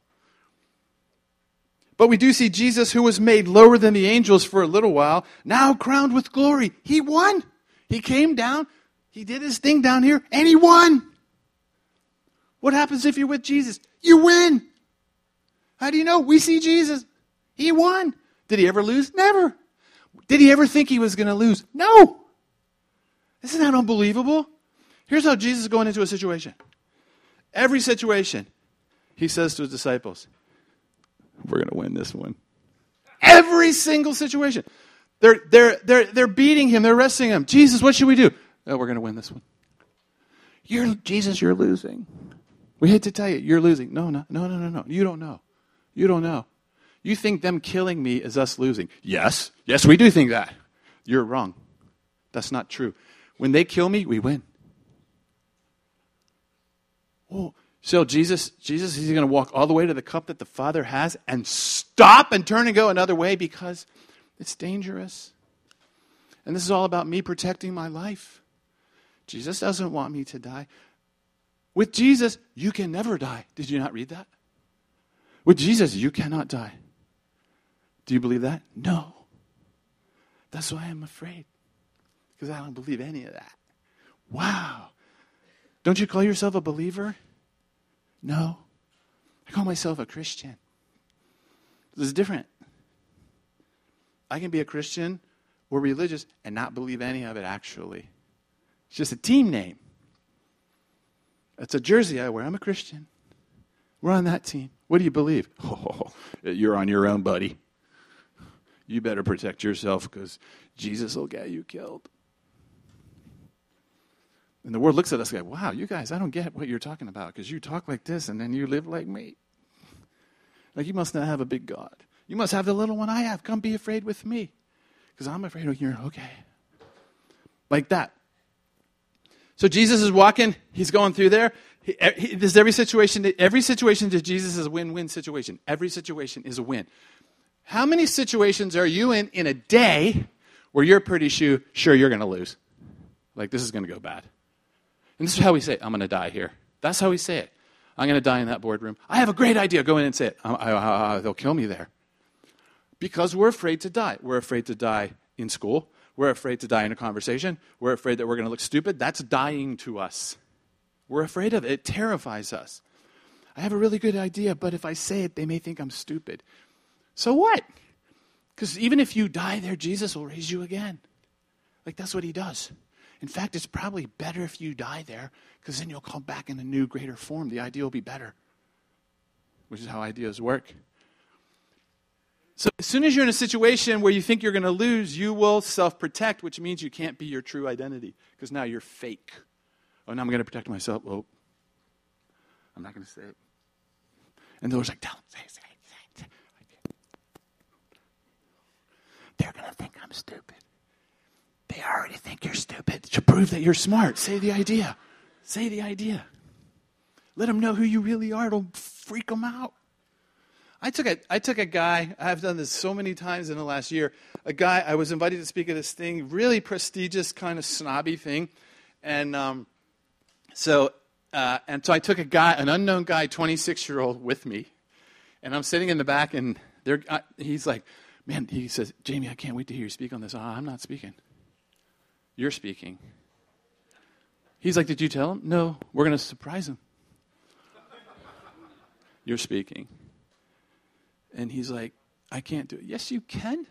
But 1.98 2.08
we 2.08 2.16
do 2.16 2.32
see 2.32 2.50
Jesus, 2.50 2.92
who 2.92 3.02
was 3.02 3.18
made 3.18 3.48
lower 3.48 3.78
than 3.78 3.94
the 3.94 4.06
angels 4.06 4.44
for 4.44 4.62
a 4.62 4.66
little 4.66 4.92
while, 4.92 5.24
now 5.44 5.74
crowned 5.74 6.14
with 6.14 6.32
glory. 6.32 6.72
He 6.82 7.00
won. 7.00 7.42
He 7.88 8.00
came 8.00 8.34
down, 8.34 8.66
he 9.10 9.24
did 9.24 9.42
his 9.42 9.58
thing 9.58 9.80
down 9.80 10.02
here, 10.02 10.22
and 10.30 10.46
he 10.46 10.56
won. 10.56 11.06
What 12.60 12.74
happens 12.74 13.06
if 13.06 13.16
you're 13.16 13.28
with 13.28 13.42
Jesus? 13.42 13.80
You 14.02 14.18
win. 14.18 14.66
How 15.76 15.90
do 15.90 15.96
you 15.96 16.04
know? 16.04 16.20
We 16.20 16.38
see 16.38 16.60
Jesus. 16.60 17.04
He 17.54 17.72
won. 17.72 18.14
Did 18.48 18.58
he 18.58 18.68
ever 18.68 18.82
lose? 18.82 19.14
Never. 19.14 19.54
Did 20.28 20.40
he 20.40 20.50
ever 20.50 20.66
think 20.66 20.88
he 20.88 20.98
was 20.98 21.16
going 21.16 21.28
to 21.28 21.34
lose? 21.34 21.64
No. 21.72 22.20
Isn't 23.42 23.60
that 23.60 23.74
unbelievable? 23.74 24.48
Here's 25.06 25.24
how 25.24 25.36
Jesus 25.36 25.62
is 25.62 25.68
going 25.68 25.86
into 25.86 26.02
a 26.02 26.06
situation. 26.06 26.54
Every 27.54 27.80
situation, 27.80 28.48
he 29.14 29.28
says 29.28 29.54
to 29.54 29.62
his 29.62 29.70
disciples, 29.70 30.26
we're 31.48 31.58
going 31.58 31.68
to 31.68 31.76
win 31.76 31.94
this 31.94 32.14
one. 32.14 32.34
Every 33.22 33.72
single 33.72 34.14
situation. 34.14 34.64
They're, 35.20 35.40
they're, 35.50 35.76
they're, 35.84 36.04
they're 36.04 36.26
beating 36.26 36.68
him, 36.68 36.82
they're 36.82 36.94
arresting 36.94 37.30
him. 37.30 37.46
Jesus, 37.46 37.82
what 37.82 37.94
should 37.94 38.08
we 38.08 38.16
do? 38.16 38.30
Oh, 38.66 38.76
we're 38.76 38.86
going 38.86 38.96
to 38.96 39.00
win 39.00 39.14
this 39.14 39.30
one. 39.30 39.42
You're, 40.64 40.94
Jesus, 40.96 41.40
you're 41.40 41.54
losing. 41.54 42.06
We 42.80 42.90
hate 42.90 43.04
to 43.04 43.12
tell 43.12 43.28
you, 43.28 43.38
you're 43.38 43.60
losing. 43.60 43.94
No, 43.94 44.10
no, 44.10 44.26
no, 44.28 44.46
no, 44.46 44.56
no, 44.58 44.68
no. 44.68 44.84
You 44.86 45.04
don't 45.04 45.20
know. 45.20 45.40
You 45.94 46.06
don't 46.06 46.22
know. 46.22 46.44
You 47.02 47.16
think 47.16 47.40
them 47.40 47.60
killing 47.60 48.02
me 48.02 48.16
is 48.16 48.36
us 48.36 48.58
losing. 48.58 48.88
Yes, 49.02 49.52
yes, 49.64 49.86
we 49.86 49.96
do 49.96 50.10
think 50.10 50.30
that. 50.30 50.52
You're 51.04 51.24
wrong. 51.24 51.54
That's 52.32 52.50
not 52.50 52.68
true. 52.68 52.94
When 53.38 53.52
they 53.52 53.64
kill 53.64 53.88
me, 53.88 54.04
we 54.04 54.18
win. 54.18 54.42
Oh, 57.32 57.54
so 57.86 58.04
Jesus, 58.04 58.50
Jesus, 58.50 58.96
he's 58.96 59.10
going 59.10 59.20
to 59.20 59.28
walk 59.28 59.52
all 59.54 59.68
the 59.68 59.72
way 59.72 59.86
to 59.86 59.94
the 59.94 60.02
cup 60.02 60.26
that 60.26 60.40
the 60.40 60.44
Father 60.44 60.82
has 60.82 61.16
and 61.28 61.46
stop 61.46 62.32
and 62.32 62.44
turn 62.44 62.66
and 62.66 62.74
go 62.74 62.88
another 62.88 63.14
way 63.14 63.36
because 63.36 63.86
it's 64.40 64.56
dangerous. 64.56 65.30
And 66.44 66.56
this 66.56 66.64
is 66.64 66.72
all 66.72 66.84
about 66.84 67.06
me 67.06 67.22
protecting 67.22 67.72
my 67.72 67.86
life. 67.86 68.42
Jesus 69.28 69.60
doesn't 69.60 69.92
want 69.92 70.12
me 70.12 70.24
to 70.24 70.40
die. 70.40 70.66
With 71.76 71.92
Jesus, 71.92 72.38
you 72.56 72.72
can 72.72 72.90
never 72.90 73.18
die. 73.18 73.46
Did 73.54 73.70
you 73.70 73.78
not 73.78 73.92
read 73.92 74.08
that? 74.08 74.26
With 75.44 75.56
Jesus, 75.56 75.94
you 75.94 76.10
cannot 76.10 76.48
die. 76.48 76.72
Do 78.04 78.14
you 78.14 78.20
believe 78.20 78.42
that? 78.42 78.62
No. 78.74 79.14
That's 80.50 80.72
why 80.72 80.86
I'm 80.86 81.04
afraid. 81.04 81.44
Because 82.34 82.50
I 82.50 82.58
don't 82.58 82.74
believe 82.74 83.00
any 83.00 83.26
of 83.26 83.34
that. 83.34 83.52
Wow. 84.28 84.88
Don't 85.84 86.00
you 86.00 86.08
call 86.08 86.24
yourself 86.24 86.56
a 86.56 86.60
believer? 86.60 87.14
No. 88.26 88.58
I 89.48 89.52
call 89.52 89.64
myself 89.64 90.00
a 90.00 90.04
Christian. 90.04 90.56
This 91.94 92.08
is 92.08 92.12
different. 92.12 92.46
I 94.28 94.40
can 94.40 94.50
be 94.50 94.58
a 94.58 94.64
Christian 94.64 95.20
or 95.70 95.78
religious 95.78 96.26
and 96.44 96.52
not 96.52 96.74
believe 96.74 97.00
any 97.00 97.22
of 97.22 97.36
it 97.36 97.44
actually. 97.44 98.10
It's 98.88 98.96
just 98.96 99.12
a 99.12 99.16
team 99.16 99.50
name. 99.50 99.76
It's 101.56 101.76
a 101.76 101.80
jersey 101.80 102.20
I 102.20 102.28
wear. 102.28 102.44
I'm 102.44 102.56
a 102.56 102.58
Christian. 102.58 103.06
We're 104.02 104.12
on 104.12 104.24
that 104.24 104.42
team. 104.42 104.70
What 104.88 104.98
do 104.98 105.04
you 105.04 105.10
believe? 105.10 105.48
Oh, 105.64 106.12
you're 106.42 106.76
on 106.76 106.88
your 106.88 107.06
own, 107.06 107.22
buddy. 107.22 107.58
You 108.86 109.00
better 109.00 109.22
protect 109.22 109.64
yourself 109.64 110.10
because 110.10 110.38
Jesus 110.76 111.16
will 111.16 111.26
get 111.26 111.50
you 111.50 111.64
killed. 111.64 112.08
And 114.66 114.74
the 114.74 114.80
world 114.80 114.96
looks 114.96 115.12
at 115.12 115.20
us 115.20 115.32
like, 115.32 115.44
wow, 115.44 115.70
you 115.70 115.86
guys, 115.86 116.10
I 116.10 116.18
don't 116.18 116.30
get 116.30 116.52
what 116.56 116.66
you're 116.66 116.80
talking 116.80 117.06
about 117.06 117.28
because 117.28 117.48
you 117.48 117.60
talk 117.60 117.86
like 117.86 118.02
this 118.02 118.28
and 118.28 118.40
then 118.40 118.52
you 118.52 118.66
live 118.66 118.88
like 118.88 119.06
me. 119.06 119.36
Like, 120.74 120.88
you 120.88 120.92
must 120.92 121.14
not 121.14 121.24
have 121.24 121.40
a 121.40 121.44
big 121.44 121.66
God. 121.66 121.94
You 122.26 122.34
must 122.34 122.52
have 122.52 122.66
the 122.66 122.74
little 122.74 122.96
one 122.96 123.08
I 123.08 123.20
have. 123.20 123.44
Come 123.44 123.60
be 123.60 123.76
afraid 123.76 124.02
with 124.02 124.26
me. 124.26 124.50
Because 125.14 125.28
I'm 125.28 125.44
afraid 125.44 125.68
of 125.68 125.80
you. 125.80 125.96
Okay. 126.06 126.30
Like 127.70 127.90
that. 127.90 128.12
So 129.54 129.68
Jesus 129.68 130.02
is 130.02 130.10
walking, 130.10 130.56
he's 130.72 130.90
going 130.90 131.14
through 131.14 131.30
there. 131.30 131.52
He, 131.80 131.96
he, 132.18 132.34
this 132.34 132.50
is 132.50 132.56
every 132.56 132.72
situation, 132.72 133.32
every 133.38 133.62
situation 133.62 134.10
to 134.10 134.20
Jesus 134.20 134.56
is 134.56 134.66
a 134.66 134.70
win 134.70 134.92
win 134.92 135.08
situation. 135.08 135.60
Every 135.68 135.88
situation 135.88 136.42
is 136.42 136.58
a 136.58 136.64
win. 136.64 136.88
How 137.62 137.86
many 137.86 138.06
situations 138.06 138.74
are 138.74 138.84
you 138.84 139.12
in 139.12 139.28
in 139.28 139.46
a 139.46 139.54
day 139.54 140.26
where 140.72 140.84
you're 140.84 140.98
pretty 140.98 141.28
sure, 141.28 141.60
sure 141.72 141.94
you're 141.94 142.10
going 142.10 142.20
to 142.20 142.26
lose? 142.26 142.56
Like, 143.36 143.50
this 143.50 143.62
is 143.62 143.70
going 143.70 143.86
to 143.86 143.92
go 143.92 144.00
bad. 144.00 144.24
And 145.18 145.26
this 145.26 145.38
is 145.38 145.42
how 145.42 145.52
we 145.52 145.60
say 145.60 145.74
it 145.74 145.80
I'm 145.82 145.90
going 145.90 146.00
to 146.00 146.08
die 146.08 146.30
here. 146.30 146.52
That's 146.80 147.00
how 147.00 147.10
we 147.10 147.18
say 147.18 147.38
it. 147.38 147.52
I'm 147.98 148.06
going 148.06 148.18
to 148.18 148.20
die 148.20 148.40
in 148.40 148.48
that 148.48 148.60
boardroom. 148.60 148.96
I 149.08 149.16
have 149.16 149.28
a 149.28 149.32
great 149.32 149.56
idea. 149.56 149.82
Go 149.82 149.96
in 149.96 150.04
and 150.04 150.14
say 150.14 150.26
it. 150.26 150.38
I, 150.44 150.52
I, 150.52 151.16
I, 151.16 151.18
they'll 151.20 151.34
kill 151.34 151.54
me 151.54 151.66
there. 151.66 151.88
Because 152.98 153.34
we're 153.34 153.48
afraid 153.48 153.80
to 153.82 153.90
die. 153.90 154.18
We're 154.20 154.36
afraid 154.36 154.66
to 154.66 154.74
die 154.74 155.12
in 155.38 155.48
school. 155.48 155.88
We're 156.16 156.30
afraid 156.30 156.60
to 156.60 156.68
die 156.68 156.84
in 156.84 156.92
a 156.92 156.96
conversation. 156.96 157.58
We're 157.80 157.92
afraid 157.92 158.18
that 158.18 158.26
we're 158.26 158.36
going 158.36 158.44
to 158.44 158.50
look 158.50 158.60
stupid. 158.60 158.98
That's 158.98 159.20
dying 159.20 159.76
to 159.78 159.98
us. 159.98 160.36
We're 161.08 161.22
afraid 161.22 161.54
of 161.54 161.64
it. 161.64 161.70
It 161.70 161.84
terrifies 161.84 162.52
us. 162.52 162.82
I 163.56 163.60
have 163.60 163.72
a 163.72 163.76
really 163.76 163.98
good 163.98 164.16
idea, 164.16 164.54
but 164.54 164.74
if 164.74 164.84
I 164.84 164.92
say 164.92 165.22
it, 165.22 165.34
they 165.34 165.46
may 165.46 165.58
think 165.58 165.80
I'm 165.80 165.90
stupid. 165.90 166.42
So 167.14 167.32
what? 167.32 167.62
Because 168.54 168.78
even 168.78 169.00
if 169.00 169.16
you 169.16 169.28
die 169.28 169.60
there, 169.60 169.76
Jesus 169.76 170.14
will 170.14 170.26
raise 170.26 170.50
you 170.50 170.62
again. 170.62 170.98
Like 171.84 171.96
that's 171.96 172.14
what 172.14 172.24
he 172.24 172.32
does. 172.32 172.72
In 173.26 173.32
fact, 173.32 173.56
it's 173.56 173.66
probably 173.66 174.06
better 174.06 174.44
if 174.44 174.60
you 174.60 174.72
die 174.72 175.02
there 175.04 175.32
because 175.58 175.80
then 175.80 175.90
you'll 175.90 176.00
come 176.00 176.22
back 176.22 176.48
in 176.48 176.60
a 176.60 176.62
new, 176.62 176.86
greater 176.86 177.16
form. 177.16 177.48
The 177.48 177.58
idea 177.58 177.82
will 177.82 177.90
be 177.90 178.00
better, 178.00 178.34
which 179.66 179.80
is 179.80 179.88
how 179.88 180.00
ideas 180.00 180.40
work. 180.40 180.72
So, 182.54 182.70
as 182.78 182.86
soon 182.86 183.02
as 183.02 183.16
you're 183.16 183.24
in 183.24 183.28
a 183.28 183.32
situation 183.32 184.00
where 184.00 184.12
you 184.12 184.22
think 184.22 184.44
you're 184.44 184.52
going 184.52 184.62
to 184.62 184.70
lose, 184.70 185.18
you 185.18 185.34
will 185.34 185.60
self 185.60 185.98
protect, 185.98 186.44
which 186.44 186.60
means 186.60 186.84
you 186.84 186.88
can't 186.88 187.18
be 187.18 187.26
your 187.26 187.42
true 187.42 187.66
identity 187.66 188.14
because 188.36 188.52
now 188.52 188.62
you're 188.62 188.78
fake. 188.78 189.32
Oh, 190.06 190.14
now 190.14 190.22
I'm 190.22 190.28
going 190.28 190.38
to 190.38 190.44
protect 190.44 190.68
myself. 190.68 191.02
Oh, 191.04 191.24
I'm 192.76 192.84
not 192.84 192.94
going 192.94 193.04
to 193.04 193.10
say 193.10 193.22
it. 193.22 193.36
And 194.62 194.70
the 194.70 194.76
Lord's 194.76 194.88
like, 194.88 195.00
don't 195.00 195.16
say 195.26 195.40
say 195.48 195.62
say 196.14 196.22
it. 196.22 196.30
They're 199.36 199.52
going 199.52 199.66
to 199.68 199.74
think 199.74 199.96
I'm 200.00 200.12
stupid. 200.12 200.54
They 201.68 201.82
already 201.82 202.14
think 202.14 202.44
you're 202.44 202.54
stupid. 202.54 203.04
To 203.04 203.22
prove 203.22 203.50
that 203.50 203.60
you're 203.60 203.74
smart, 203.74 204.18
say 204.18 204.38
the 204.38 204.52
idea. 204.52 204.96
Say 205.42 205.68
the 205.68 205.82
idea. 205.82 206.26
Let 207.36 207.46
them 207.46 207.60
know 207.60 207.74
who 207.74 207.82
you 207.82 208.00
really 208.00 208.32
are. 208.32 208.48
Don't 208.50 208.74
freak 208.76 209.28
them 209.28 209.44
out. 209.44 209.72
I 210.80 210.90
took 210.90 211.06
a 211.06 211.18
I 211.28 211.38
took 211.38 211.58
a 211.58 211.66
guy. 211.66 212.14
I've 212.18 212.40
done 212.40 212.56
this 212.56 212.70
so 212.70 212.94
many 212.94 213.14
times 213.14 213.50
in 213.50 213.56
the 213.56 213.64
last 213.64 213.90
year. 213.90 214.12
A 214.44 214.52
guy 214.52 214.84
I 214.86 214.94
was 214.94 215.10
invited 215.10 215.38
to 215.38 215.46
speak 215.46 215.68
at 215.68 215.74
this 215.74 215.92
thing, 215.92 216.28
really 216.28 216.60
prestigious, 216.60 217.32
kind 217.32 217.58
of 217.58 217.64
snobby 217.64 218.16
thing, 218.16 218.48
and 219.02 219.34
um, 219.34 219.66
so 220.54 220.92
uh, 221.32 221.58
and 221.66 221.84
so 221.84 221.92
I 221.92 221.98
took 221.98 222.18
a 222.18 222.24
guy, 222.24 222.52
an 222.52 222.68
unknown 222.68 223.04
guy, 223.04 223.26
26 223.26 223.88
year 223.88 224.00
old, 224.00 224.22
with 224.22 224.46
me, 224.46 224.66
and 225.42 225.54
I'm 225.54 225.62
sitting 225.62 225.88
in 225.88 225.98
the 225.98 226.04
back, 226.04 226.34
and 226.34 226.58
there 226.84 227.02
uh, 227.08 227.20
he's 227.36 227.66
like, 227.66 227.82
man, 228.26 228.46
he 228.50 228.68
says, 228.68 228.92
Jamie, 229.04 229.28
I 229.28 229.34
can't 229.34 229.56
wait 229.56 229.66
to 229.68 229.74
hear 229.74 229.84
you 229.84 229.90
speak 229.90 230.12
on 230.12 230.20
this. 230.20 230.34
Uh, 230.34 230.40
I'm 230.40 230.64
not 230.64 230.80
speaking. 230.80 231.14
You're 232.36 232.50
speaking. 232.50 232.98
He's 234.58 234.76
like, 234.76 234.86
Did 234.86 235.00
you 235.00 235.08
tell 235.08 235.32
him? 235.32 235.40
No, 235.44 235.78
we're 235.92 236.04
going 236.04 236.16
to 236.16 236.22
surprise 236.22 236.68
him. 236.68 236.78
You're 239.24 239.38
speaking. 239.38 239.88
And 241.34 241.50
he's 241.50 241.70
like, 241.70 241.92
I 242.30 242.40
can't 242.40 242.68
do 242.68 242.76
it. 242.76 242.84
Yes, 242.84 243.10
you 243.10 243.20
can. 243.20 243.66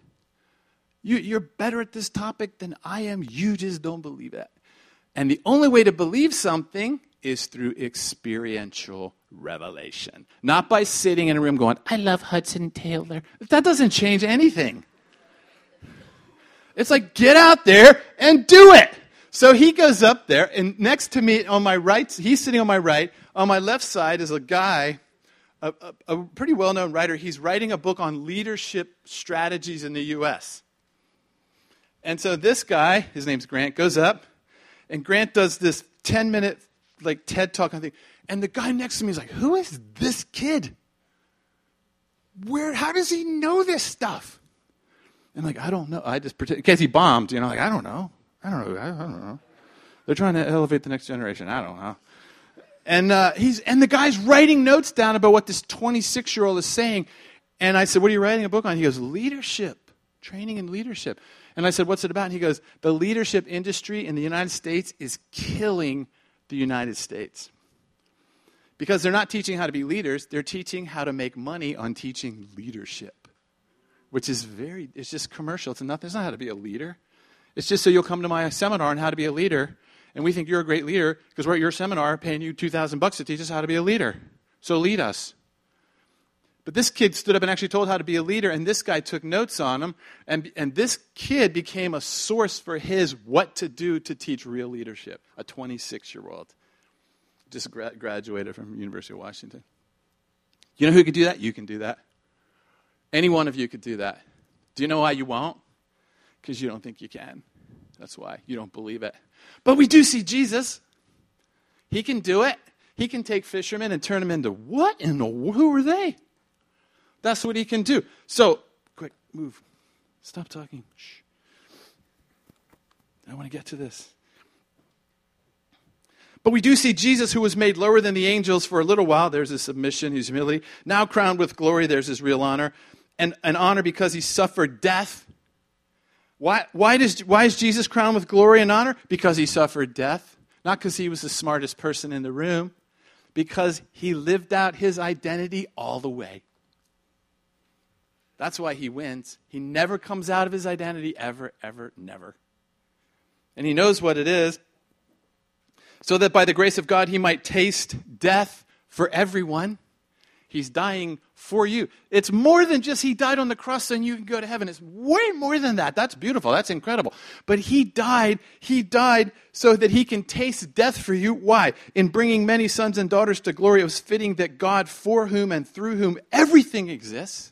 You, 1.01 1.17
you're 1.17 1.39
better 1.39 1.81
at 1.81 1.91
this 1.91 2.09
topic 2.09 2.59
than 2.59 2.75
I 2.83 3.01
am. 3.01 3.23
You 3.27 3.55
just 3.55 3.81
don't 3.81 4.01
believe 4.01 4.33
it. 4.33 4.49
And 5.15 5.31
the 5.31 5.41
only 5.45 5.67
way 5.67 5.83
to 5.83 5.91
believe 5.91 6.33
something 6.33 6.99
is 7.21 7.45
through 7.45 7.73
experiential 7.77 9.15
revelation, 9.31 10.25
not 10.43 10.69
by 10.69 10.83
sitting 10.83 11.27
in 11.27 11.37
a 11.37 11.41
room 11.41 11.57
going, 11.57 11.77
I 11.87 11.95
love 11.95 12.21
Hudson 12.21 12.69
Taylor. 12.69 13.23
That 13.49 13.63
doesn't 13.63 13.91
change 13.91 14.23
anything. 14.23 14.83
It's 16.75 16.89
like, 16.89 17.13
get 17.13 17.37
out 17.37 17.65
there 17.65 18.01
and 18.17 18.45
do 18.45 18.73
it. 18.73 18.93
So 19.31 19.53
he 19.53 19.71
goes 19.73 20.01
up 20.01 20.27
there, 20.27 20.49
and 20.55 20.79
next 20.79 21.11
to 21.13 21.21
me 21.21 21.45
on 21.45 21.61
my 21.61 21.75
right, 21.75 22.09
he's 22.11 22.41
sitting 22.41 22.61
on 22.61 22.67
my 22.67 22.77
right. 22.77 23.11
On 23.35 23.47
my 23.47 23.59
left 23.59 23.83
side 23.83 24.21
is 24.21 24.31
a 24.31 24.39
guy, 24.39 24.99
a, 25.61 25.73
a, 25.81 25.93
a 26.07 26.23
pretty 26.23 26.53
well 26.53 26.73
known 26.73 26.93
writer. 26.93 27.15
He's 27.15 27.37
writing 27.37 27.71
a 27.73 27.77
book 27.77 27.99
on 27.99 28.25
leadership 28.25 28.95
strategies 29.03 29.83
in 29.83 29.91
the 29.91 30.03
U.S. 30.03 30.63
And 32.01 32.21
so 32.21 32.35
this 32.37 32.63
guy, 32.63 33.01
his 33.01 33.25
name's 33.25 33.45
Grant, 33.45 33.75
goes 33.75 33.97
up, 33.97 34.23
and 34.89 35.03
Grant 35.03 35.33
does 35.33 35.57
this 35.57 35.83
10 36.03 36.31
minute 36.31 36.59
like 37.01 37.25
TED 37.25 37.53
talk 37.53 37.71
kind 37.71 37.83
of 37.83 37.91
thing. 37.91 37.99
And 38.29 38.41
the 38.41 38.47
guy 38.47 38.71
next 38.71 38.99
to 38.99 39.05
me 39.05 39.11
is 39.11 39.17
like, 39.17 39.31
Who 39.31 39.55
is 39.55 39.79
this 39.95 40.23
kid? 40.31 40.75
Where, 42.45 42.73
how 42.73 42.91
does 42.91 43.09
he 43.09 43.23
know 43.23 43.63
this 43.63 43.83
stuff? 43.83 44.39
And 45.35 45.43
like, 45.45 45.59
I 45.59 45.69
don't 45.69 45.89
know. 45.89 46.01
I 46.05 46.19
just 46.19 46.37
pretend, 46.37 46.57
in 46.57 46.63
case 46.63 46.79
he 46.79 46.87
bombed, 46.87 47.31
you 47.31 47.39
know, 47.39 47.47
like, 47.47 47.59
I 47.59 47.69
don't 47.69 47.83
know. 47.83 48.11
I 48.43 48.49
don't 48.49 48.73
know. 48.73 48.79
I 48.79 48.87
don't 48.89 49.19
know. 49.19 49.39
They're 50.05 50.15
trying 50.15 50.35
to 50.35 50.47
elevate 50.47 50.83
the 50.83 50.89
next 50.89 51.07
generation. 51.07 51.49
I 51.49 51.63
don't 51.63 51.79
know. 51.79 51.95
And 52.85 53.11
uh, 53.11 53.33
he's 53.33 53.59
and 53.61 53.81
the 53.81 53.87
guy's 53.87 54.17
writing 54.17 54.63
notes 54.63 54.91
down 54.91 55.15
about 55.15 55.31
what 55.31 55.47
this 55.47 55.63
26 55.63 56.35
year 56.35 56.45
old 56.45 56.59
is 56.59 56.65
saying. 56.65 57.07
And 57.59 57.77
I 57.77 57.85
said, 57.85 58.01
"What 58.01 58.09
are 58.09 58.13
you 58.13 58.21
writing 58.21 58.45
a 58.45 58.49
book 58.49 58.65
on?" 58.65 58.77
He 58.77 58.83
goes, 58.83 58.99
"Leadership, 58.99 59.91
training 60.21 60.57
in 60.57 60.71
leadership." 60.71 61.19
And 61.55 61.65
I 61.65 61.71
said, 61.71 61.87
"What's 61.87 62.03
it 62.03 62.11
about?" 62.11 62.25
And 62.25 62.33
he 62.33 62.39
goes, 62.39 62.61
"The 62.81 62.93
leadership 62.93 63.45
industry 63.47 64.05
in 64.05 64.13
the 64.13 64.21
United 64.21 64.51
States 64.51 64.93
is 64.99 65.17
killing 65.31 66.07
the 66.49 66.57
United 66.57 66.95
States." 66.95 67.49
Because 68.77 69.01
they're 69.01 69.11
not 69.11 69.29
teaching 69.29 69.57
how 69.57 69.65
to 69.65 69.71
be 69.71 69.83
leaders, 69.83 70.27
they're 70.27 70.43
teaching 70.43 70.85
how 70.85 71.05
to 71.05 71.13
make 71.13 71.37
money 71.37 71.75
on 71.75 71.93
teaching 71.93 72.49
leadership, 72.55 73.24
which 74.15 74.29
is 74.29 74.45
very, 74.45 74.87
it's 74.95 75.09
just 75.09 75.29
commercial. 75.29 75.71
It's, 75.71 75.81
not, 75.81 76.01
it's 76.01 76.13
not 76.13 76.23
how 76.23 76.31
to 76.31 76.37
be 76.37 76.47
a 76.47 76.55
leader. 76.55 76.95
It's 77.53 77.67
just 77.67 77.83
so 77.83 77.89
you'll 77.89 78.01
come 78.01 78.21
to 78.21 78.29
my 78.29 78.47
seminar 78.47 78.87
on 78.87 78.97
how 78.97 79.09
to 79.09 79.17
be 79.17 79.25
a 79.25 79.31
leader, 79.33 79.77
and 80.15 80.23
we 80.23 80.31
think 80.31 80.47
you're 80.47 80.61
a 80.61 80.65
great 80.65 80.85
leader 80.85 81.19
because 81.27 81.45
we're 81.45 81.55
at 81.55 81.59
your 81.59 81.69
seminar 81.69 82.17
paying 82.17 82.41
you 82.41 82.53
2000 82.53 82.99
bucks 82.99 83.17
to 83.17 83.25
teach 83.25 83.41
us 83.41 83.49
how 83.49 83.59
to 83.59 83.67
be 83.67 83.75
a 83.75 83.81
leader. 83.81 84.15
So 84.61 84.77
lead 84.77 85.01
us. 85.01 85.33
But 86.63 86.75
this 86.75 86.89
kid 86.89 87.13
stood 87.13 87.35
up 87.35 87.41
and 87.41 87.51
actually 87.51 87.67
told 87.67 87.89
how 87.89 87.97
to 87.97 88.05
be 88.05 88.15
a 88.15 88.23
leader, 88.23 88.49
and 88.49 88.65
this 88.65 88.83
guy 88.83 89.01
took 89.01 89.21
notes 89.21 89.59
on 89.59 89.83
him, 89.83 89.95
and, 90.25 90.49
and 90.55 90.75
this 90.75 90.97
kid 91.13 91.51
became 91.51 91.93
a 91.93 91.99
source 91.99 92.57
for 92.57 92.77
his 92.77 93.17
what 93.17 93.57
to 93.57 93.67
do 93.67 93.99
to 93.99 94.15
teach 94.15 94.45
real 94.45 94.69
leadership, 94.69 95.19
a 95.35 95.43
26 95.43 96.15
year 96.15 96.23
old. 96.29 96.55
Just 97.49 97.69
gra- 97.69 97.91
graduated 97.93 98.55
from 98.55 98.79
University 98.79 99.13
of 99.13 99.19
Washington. 99.19 99.65
You 100.77 100.87
know 100.87 100.93
who 100.93 101.03
could 101.03 101.13
do 101.13 101.25
that? 101.25 101.41
You 101.41 101.51
can 101.51 101.65
do 101.65 101.79
that. 101.79 101.99
Any 103.15 103.29
one 103.29 103.47
of 103.47 103.55
you 103.55 103.67
could 103.67 103.81
do 103.81 103.97
that. 103.97 104.21
Do 104.75 104.83
you 104.83 104.87
know 104.87 104.99
why 104.99 105.11
you 105.11 105.25
won't? 105.25 105.57
because 106.45 106.61
you 106.61 106.69
don't 106.69 106.83
think 106.83 107.01
you 107.01 107.09
can. 107.09 107.41
That's 107.97 108.19
why 108.19 108.37
you 108.45 108.55
don't 108.55 108.71
believe 108.71 109.01
it. 109.01 109.15
But 109.63 109.77
we 109.77 109.87
do 109.87 110.03
see 110.03 110.21
Jesus. 110.21 110.79
He 111.89 112.03
can 112.03 112.19
do 112.19 112.43
it. 112.43 112.57
He 112.95 113.07
can 113.07 113.23
take 113.23 113.45
fishermen 113.45 113.91
and 113.91 114.01
turn 114.01 114.19
them 114.19 114.29
into 114.29 114.51
what 114.51 115.01
in 115.01 115.17
the 115.17 115.25
who 115.25 115.75
are 115.75 115.81
they? 115.81 116.15
That's 117.23 117.43
what 117.43 117.55
he 117.55 117.65
can 117.65 117.81
do. 117.81 118.03
So, 118.27 118.59
quick, 118.95 119.11
move. 119.33 119.59
Stop 120.21 120.47
talking. 120.47 120.83
Shh. 120.95 121.21
I 123.27 123.33
want 123.33 123.45
to 123.45 123.57
get 123.57 123.65
to 123.67 123.75
this. 123.75 124.13
But 126.43 126.51
we 126.51 126.61
do 126.61 126.75
see 126.75 126.93
Jesus, 126.93 127.33
who 127.33 127.41
was 127.41 127.57
made 127.57 127.75
lower 127.75 127.99
than 128.01 128.13
the 128.13 128.27
angels 128.27 128.67
for 128.67 128.79
a 128.79 128.83
little 128.83 129.07
while. 129.07 129.31
There's 129.31 129.49
his 129.49 129.63
submission, 129.63 130.15
his 130.15 130.27
humility. 130.27 130.63
Now 130.85 131.07
crowned 131.07 131.39
with 131.39 131.55
glory, 131.55 131.87
there's 131.87 132.05
his 132.05 132.21
real 132.21 132.43
honor. 132.43 132.71
And 133.17 133.33
an 133.43 133.55
honor 133.55 133.83
because 133.83 134.13
he 134.13 134.21
suffered 134.21 134.81
death 134.81 135.25
why, 136.37 136.65
why, 136.73 136.97
does, 136.97 137.23
why 137.23 137.45
is 137.45 137.55
Jesus 137.55 137.87
crowned 137.87 138.15
with 138.15 138.27
glory 138.27 138.61
and 138.61 138.71
honor? 138.71 138.95
Because 139.07 139.37
he 139.37 139.45
suffered 139.45 139.93
death. 139.93 140.37
Not 140.63 140.79
because 140.79 140.97
he 140.97 141.09
was 141.09 141.21
the 141.21 141.29
smartest 141.29 141.77
person 141.77 142.11
in 142.11 142.23
the 142.23 142.31
room, 142.31 142.73
because 143.33 143.81
he 143.91 144.15
lived 144.15 144.51
out 144.51 144.75
his 144.75 144.97
identity 144.97 145.67
all 145.77 145.99
the 145.99 146.09
way. 146.09 146.41
That's 148.37 148.59
why 148.59 148.73
he 148.73 148.89
wins. 148.89 149.37
He 149.47 149.59
never 149.59 149.97
comes 149.97 150.29
out 150.29 150.47
of 150.47 150.53
his 150.53 150.65
identity, 150.65 151.15
ever, 151.17 151.53
ever, 151.61 151.93
never. 151.95 152.35
And 153.55 153.65
he 153.65 153.73
knows 153.73 154.01
what 154.01 154.17
it 154.17 154.27
is, 154.27 154.59
so 156.01 156.17
that 156.17 156.33
by 156.33 156.45
the 156.45 156.53
grace 156.53 156.77
of 156.77 156.87
God 156.87 157.09
he 157.09 157.17
might 157.17 157.43
taste 157.43 157.95
death 158.19 158.65
for 158.89 159.07
everyone. 159.09 159.77
He's 160.55 160.69
dying 160.69 161.19
for 161.33 161.67
you. 161.67 161.89
It's 162.09 162.31
more 162.31 162.65
than 162.65 162.81
just 162.81 163.01
He 163.01 163.13
died 163.13 163.39
on 163.39 163.49
the 163.49 163.57
cross 163.57 163.91
and 163.91 164.05
you 164.05 164.15
can 164.15 164.23
go 164.23 164.39
to 164.39 164.47
heaven. 164.47 164.69
It's 164.69 164.81
way 164.81 165.31
more 165.35 165.59
than 165.59 165.75
that. 165.75 165.97
That's 165.97 166.15
beautiful. 166.15 166.53
That's 166.53 166.69
incredible. 166.69 167.13
But 167.45 167.59
He 167.59 167.83
died. 167.83 168.39
He 168.61 168.81
died 168.81 169.33
so 169.51 169.75
that 169.75 169.91
He 169.91 170.05
can 170.05 170.23
taste 170.23 170.73
death 170.73 170.97
for 170.97 171.13
you. 171.13 171.33
Why? 171.33 171.73
In 171.93 172.07
bringing 172.07 172.45
many 172.45 172.69
sons 172.69 172.97
and 172.97 173.09
daughters 173.09 173.41
to 173.41 173.51
glory, 173.51 173.81
it 173.81 173.83
was 173.83 173.99
fitting 173.99 174.35
that 174.35 174.57
God, 174.57 174.87
for 174.87 175.27
whom 175.27 175.51
and 175.51 175.67
through 175.67 175.97
whom 175.97 176.17
everything 176.31 176.87
exists, 176.89 177.51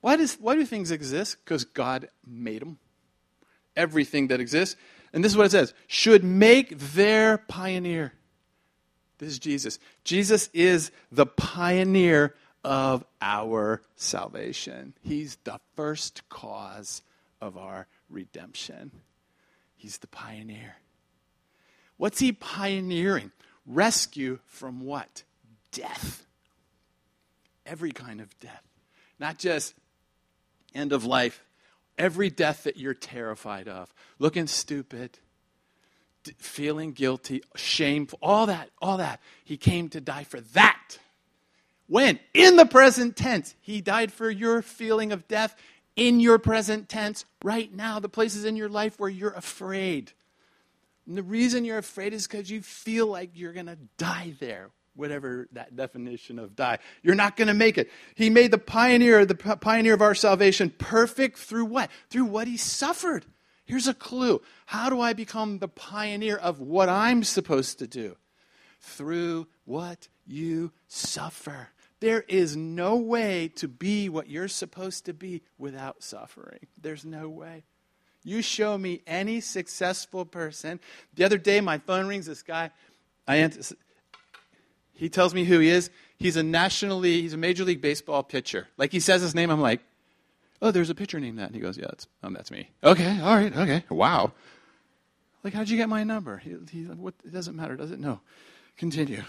Why, 0.00 0.16
does, 0.16 0.34
why 0.34 0.54
do 0.54 0.64
things 0.64 0.92
exist? 0.92 1.38
Because 1.44 1.64
God 1.64 2.08
made 2.24 2.62
them. 2.62 2.78
Everything 3.74 4.28
that 4.28 4.40
exists. 4.40 4.76
And 5.12 5.24
this 5.24 5.32
is 5.32 5.36
what 5.36 5.46
it 5.46 5.50
says 5.50 5.74
should 5.88 6.22
make 6.22 6.78
their 6.78 7.38
pioneer. 7.38 8.12
This 9.22 9.34
is 9.34 9.38
Jesus. 9.38 9.78
Jesus 10.02 10.50
is 10.52 10.90
the 11.12 11.26
pioneer 11.26 12.34
of 12.64 13.04
our 13.20 13.80
salvation. 13.94 14.94
He's 15.00 15.36
the 15.44 15.60
first 15.76 16.28
cause 16.28 17.02
of 17.40 17.56
our 17.56 17.86
redemption. 18.10 18.90
He's 19.76 19.98
the 19.98 20.08
pioneer. 20.08 20.74
What's 21.98 22.18
he 22.18 22.32
pioneering? 22.32 23.30
Rescue 23.64 24.40
from 24.44 24.80
what? 24.80 25.22
Death. 25.70 26.26
Every 27.64 27.92
kind 27.92 28.20
of 28.20 28.36
death. 28.40 28.64
Not 29.20 29.38
just 29.38 29.74
end 30.74 30.92
of 30.92 31.04
life, 31.04 31.44
every 31.96 32.28
death 32.28 32.64
that 32.64 32.76
you're 32.76 32.92
terrified 32.92 33.68
of. 33.68 33.94
Looking 34.18 34.48
stupid, 34.48 35.20
feeling 36.38 36.92
guilty, 36.92 37.42
shameful, 37.56 38.18
all 38.22 38.46
that, 38.46 38.70
all 38.80 38.98
that. 38.98 39.20
He 39.44 39.56
came 39.56 39.88
to 39.90 40.00
die 40.00 40.24
for 40.24 40.40
that. 40.40 40.98
When? 41.86 42.18
In 42.32 42.56
the 42.56 42.66
present 42.66 43.16
tense. 43.16 43.54
He 43.60 43.80
died 43.80 44.12
for 44.12 44.30
your 44.30 44.62
feeling 44.62 45.12
of 45.12 45.28
death 45.28 45.54
in 45.96 46.20
your 46.20 46.38
present 46.38 46.88
tense 46.88 47.24
right 47.44 47.72
now. 47.72 47.98
The 47.98 48.08
places 48.08 48.44
in 48.44 48.56
your 48.56 48.68
life 48.68 48.98
where 48.98 49.10
you're 49.10 49.30
afraid. 49.30 50.12
And 51.06 51.16
the 51.16 51.22
reason 51.22 51.64
you're 51.64 51.78
afraid 51.78 52.14
is 52.14 52.26
because 52.26 52.50
you 52.50 52.62
feel 52.62 53.06
like 53.06 53.30
you're 53.34 53.52
going 53.52 53.66
to 53.66 53.78
die 53.98 54.34
there 54.40 54.70
whatever 54.94 55.48
that 55.52 55.74
definition 55.74 56.38
of 56.38 56.54
die. 56.54 56.78
You're 57.02 57.14
not 57.14 57.36
going 57.36 57.48
to 57.48 57.54
make 57.54 57.78
it. 57.78 57.90
He 58.14 58.30
made 58.30 58.50
the 58.50 58.58
pioneer, 58.58 59.24
the 59.24 59.34
pioneer 59.34 59.94
of 59.94 60.02
our 60.02 60.14
salvation, 60.14 60.70
perfect 60.70 61.38
through 61.38 61.66
what? 61.66 61.90
Through 62.10 62.26
what 62.26 62.46
he 62.46 62.56
suffered. 62.56 63.24
Here's 63.64 63.88
a 63.88 63.94
clue. 63.94 64.42
How 64.66 64.90
do 64.90 65.00
I 65.00 65.12
become 65.12 65.58
the 65.58 65.68
pioneer 65.68 66.36
of 66.36 66.60
what 66.60 66.88
I'm 66.88 67.24
supposed 67.24 67.78
to 67.78 67.86
do? 67.86 68.16
Through 68.80 69.46
what 69.64 70.08
you 70.26 70.72
suffer. 70.88 71.68
There 72.00 72.24
is 72.26 72.56
no 72.56 72.96
way 72.96 73.48
to 73.56 73.68
be 73.68 74.08
what 74.08 74.28
you're 74.28 74.48
supposed 74.48 75.04
to 75.04 75.14
be 75.14 75.42
without 75.56 76.02
suffering. 76.02 76.66
There's 76.80 77.04
no 77.04 77.28
way. 77.28 77.64
You 78.24 78.42
show 78.42 78.76
me 78.76 79.02
any 79.06 79.40
successful 79.40 80.24
person. 80.24 80.80
The 81.14 81.24
other 81.24 81.38
day, 81.38 81.60
my 81.60 81.78
phone 81.78 82.06
rings. 82.06 82.26
This 82.26 82.42
guy, 82.42 82.70
I 83.26 83.36
answer, 83.36 83.76
he 84.94 85.08
tells 85.08 85.34
me 85.34 85.44
who 85.44 85.60
he 85.60 85.68
is. 85.68 85.90
He's 86.18 86.36
a 86.36 86.42
nationally, 86.42 87.22
he's 87.22 87.34
a 87.34 87.38
Major 87.38 87.64
League 87.64 87.80
Baseball 87.80 88.22
pitcher. 88.22 88.68
Like 88.76 88.92
he 88.92 89.00
says 89.00 89.22
his 89.22 89.34
name, 89.34 89.50
I'm 89.50 89.60
like, 89.60 89.80
oh, 90.62 90.70
there's 90.70 90.88
a 90.88 90.94
pitcher 90.94 91.20
named 91.20 91.38
that. 91.38 91.46
And 91.46 91.54
he 91.54 91.60
goes, 91.60 91.76
yeah, 91.76 91.86
that's, 91.88 92.06
um, 92.22 92.32
that's 92.32 92.50
me. 92.50 92.70
Okay, 92.82 93.20
all 93.20 93.34
right, 93.34 93.54
okay, 93.54 93.84
wow. 93.90 94.32
Like, 95.44 95.52
how'd 95.52 95.68
you 95.68 95.76
get 95.76 95.88
my 95.88 96.04
number? 96.04 96.38
He, 96.38 96.56
he, 96.70 96.84
what, 96.84 97.14
it 97.24 97.32
doesn't 97.32 97.56
matter, 97.56 97.76
does 97.76 97.90
it? 97.90 97.98
No. 97.98 98.20
Continue. 98.76 99.22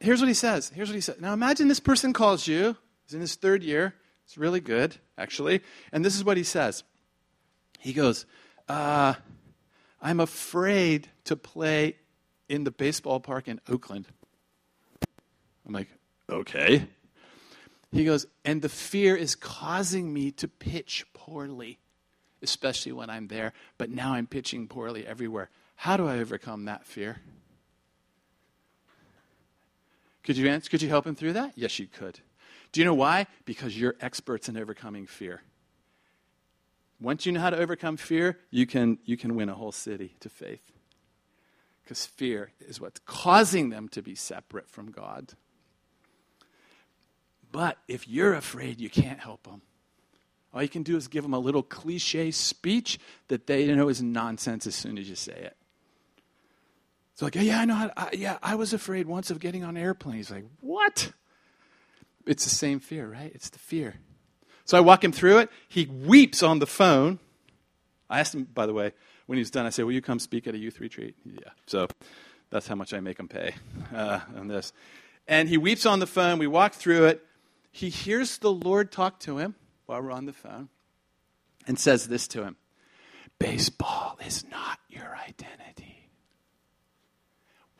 Here's 0.00 0.20
what 0.20 0.28
he 0.28 0.34
says. 0.34 0.70
Here's 0.74 0.88
what 0.88 0.94
he 0.94 1.00
says. 1.00 1.20
Now 1.20 1.32
imagine 1.32 1.68
this 1.68 1.80
person 1.80 2.12
calls 2.12 2.46
you. 2.46 2.76
He's 3.04 3.14
in 3.14 3.20
his 3.20 3.34
third 3.34 3.62
year. 3.62 3.94
It's 4.24 4.38
really 4.38 4.60
good, 4.60 4.96
actually. 5.18 5.62
And 5.92 6.04
this 6.04 6.16
is 6.16 6.24
what 6.24 6.36
he 6.36 6.42
says. 6.42 6.82
He 7.78 7.92
goes, 7.92 8.26
uh, 8.68 9.14
I'm 10.00 10.20
afraid 10.20 11.08
to 11.24 11.36
play 11.36 11.96
in 12.48 12.64
the 12.64 12.70
baseball 12.70 13.20
park 13.20 13.48
in 13.48 13.60
Oakland. 13.68 14.06
I'm 15.66 15.72
like, 15.72 15.88
okay. 16.30 16.86
He 17.96 18.04
goes, 18.04 18.26
and 18.44 18.60
the 18.60 18.68
fear 18.68 19.16
is 19.16 19.34
causing 19.34 20.12
me 20.12 20.30
to 20.32 20.46
pitch 20.46 21.06
poorly, 21.14 21.78
especially 22.42 22.92
when 22.92 23.08
I'm 23.08 23.28
there, 23.28 23.54
but 23.78 23.88
now 23.88 24.12
I'm 24.12 24.26
pitching 24.26 24.68
poorly 24.68 25.06
everywhere. 25.06 25.48
How 25.76 25.96
do 25.96 26.06
I 26.06 26.18
overcome 26.18 26.66
that 26.66 26.84
fear? 26.84 27.22
Could 30.24 30.36
you 30.36 30.46
answer, 30.46 30.68
could 30.68 30.82
you 30.82 30.90
help 30.90 31.06
him 31.06 31.14
through 31.14 31.32
that? 31.34 31.52
Yes, 31.56 31.78
you 31.78 31.86
could. 31.86 32.20
Do 32.70 32.82
you 32.82 32.84
know 32.84 32.92
why? 32.92 33.28
Because 33.46 33.80
you're 33.80 33.96
experts 33.98 34.46
in 34.50 34.58
overcoming 34.58 35.06
fear. 35.06 35.40
Once 37.00 37.24
you 37.24 37.32
know 37.32 37.40
how 37.40 37.48
to 37.48 37.56
overcome 37.56 37.96
fear, 37.96 38.38
you 38.50 38.66
can, 38.66 38.98
you 39.06 39.16
can 39.16 39.34
win 39.34 39.48
a 39.48 39.54
whole 39.54 39.72
city 39.72 40.16
to 40.20 40.28
faith. 40.28 40.70
Because 41.82 42.04
fear 42.04 42.52
is 42.60 42.78
what's 42.78 43.00
causing 43.06 43.70
them 43.70 43.88
to 43.88 44.02
be 44.02 44.14
separate 44.14 44.68
from 44.68 44.90
God. 44.90 45.32
But 47.52 47.78
if 47.88 48.08
you're 48.08 48.34
afraid, 48.34 48.80
you 48.80 48.90
can't 48.90 49.20
help 49.20 49.44
them. 49.44 49.62
All 50.52 50.62
you 50.62 50.68
can 50.68 50.82
do 50.82 50.96
is 50.96 51.06
give 51.06 51.22
them 51.22 51.34
a 51.34 51.38
little 51.38 51.62
cliche 51.62 52.30
speech 52.30 52.98
that 53.28 53.46
they 53.46 53.66
know 53.74 53.88
is 53.88 54.02
nonsense 54.02 54.66
as 54.66 54.74
soon 54.74 54.96
as 54.98 55.08
you 55.08 55.14
say 55.14 55.34
it. 55.34 55.56
It's 57.12 57.22
like, 57.22 57.34
yeah, 57.34 57.60
I 57.60 57.64
know 57.64 57.74
how. 57.74 57.90
I, 57.96 58.10
yeah, 58.12 58.38
I 58.42 58.56
was 58.56 58.72
afraid 58.72 59.06
once 59.06 59.30
of 59.30 59.40
getting 59.40 59.64
on 59.64 59.76
airplanes. 59.76 60.30
Like, 60.30 60.44
what? 60.60 61.12
It's 62.26 62.44
the 62.44 62.50
same 62.50 62.80
fear, 62.80 63.06
right? 63.06 63.32
It's 63.34 63.48
the 63.50 63.58
fear. 63.58 63.94
So 64.64 64.76
I 64.76 64.80
walk 64.80 65.02
him 65.02 65.12
through 65.12 65.38
it. 65.38 65.50
He 65.68 65.86
weeps 65.86 66.42
on 66.42 66.58
the 66.58 66.66
phone. 66.66 67.18
I 68.10 68.20
asked 68.20 68.34
him, 68.34 68.44
by 68.44 68.66
the 68.66 68.74
way, 68.74 68.92
when 69.26 69.38
he's 69.38 69.50
done, 69.50 69.64
I 69.64 69.70
said, 69.70 69.84
"Will 69.84 69.92
you 69.92 70.02
come 70.02 70.18
speak 70.18 70.46
at 70.46 70.54
a 70.54 70.58
youth 70.58 70.80
retreat?" 70.80 71.16
Yeah. 71.24 71.50
So 71.66 71.88
that's 72.50 72.66
how 72.66 72.74
much 72.74 72.92
I 72.92 73.00
make 73.00 73.18
him 73.18 73.28
pay 73.28 73.54
uh, 73.94 74.20
on 74.36 74.48
this. 74.48 74.72
And 75.28 75.48
he 75.48 75.56
weeps 75.56 75.86
on 75.86 76.00
the 76.00 76.06
phone. 76.06 76.38
We 76.38 76.46
walk 76.46 76.74
through 76.74 77.06
it 77.06 77.24
he 77.76 77.90
hears 77.90 78.38
the 78.38 78.50
Lord 78.50 78.90
talk 78.90 79.20
to 79.20 79.36
him 79.36 79.54
while 79.84 80.00
we're 80.00 80.10
on 80.10 80.24
the 80.24 80.32
phone 80.32 80.70
and 81.66 81.78
says 81.78 82.08
this 82.08 82.26
to 82.28 82.42
him 82.42 82.56
Baseball 83.38 84.18
is 84.24 84.46
not 84.50 84.78
your 84.88 85.14
identity. 85.14 86.08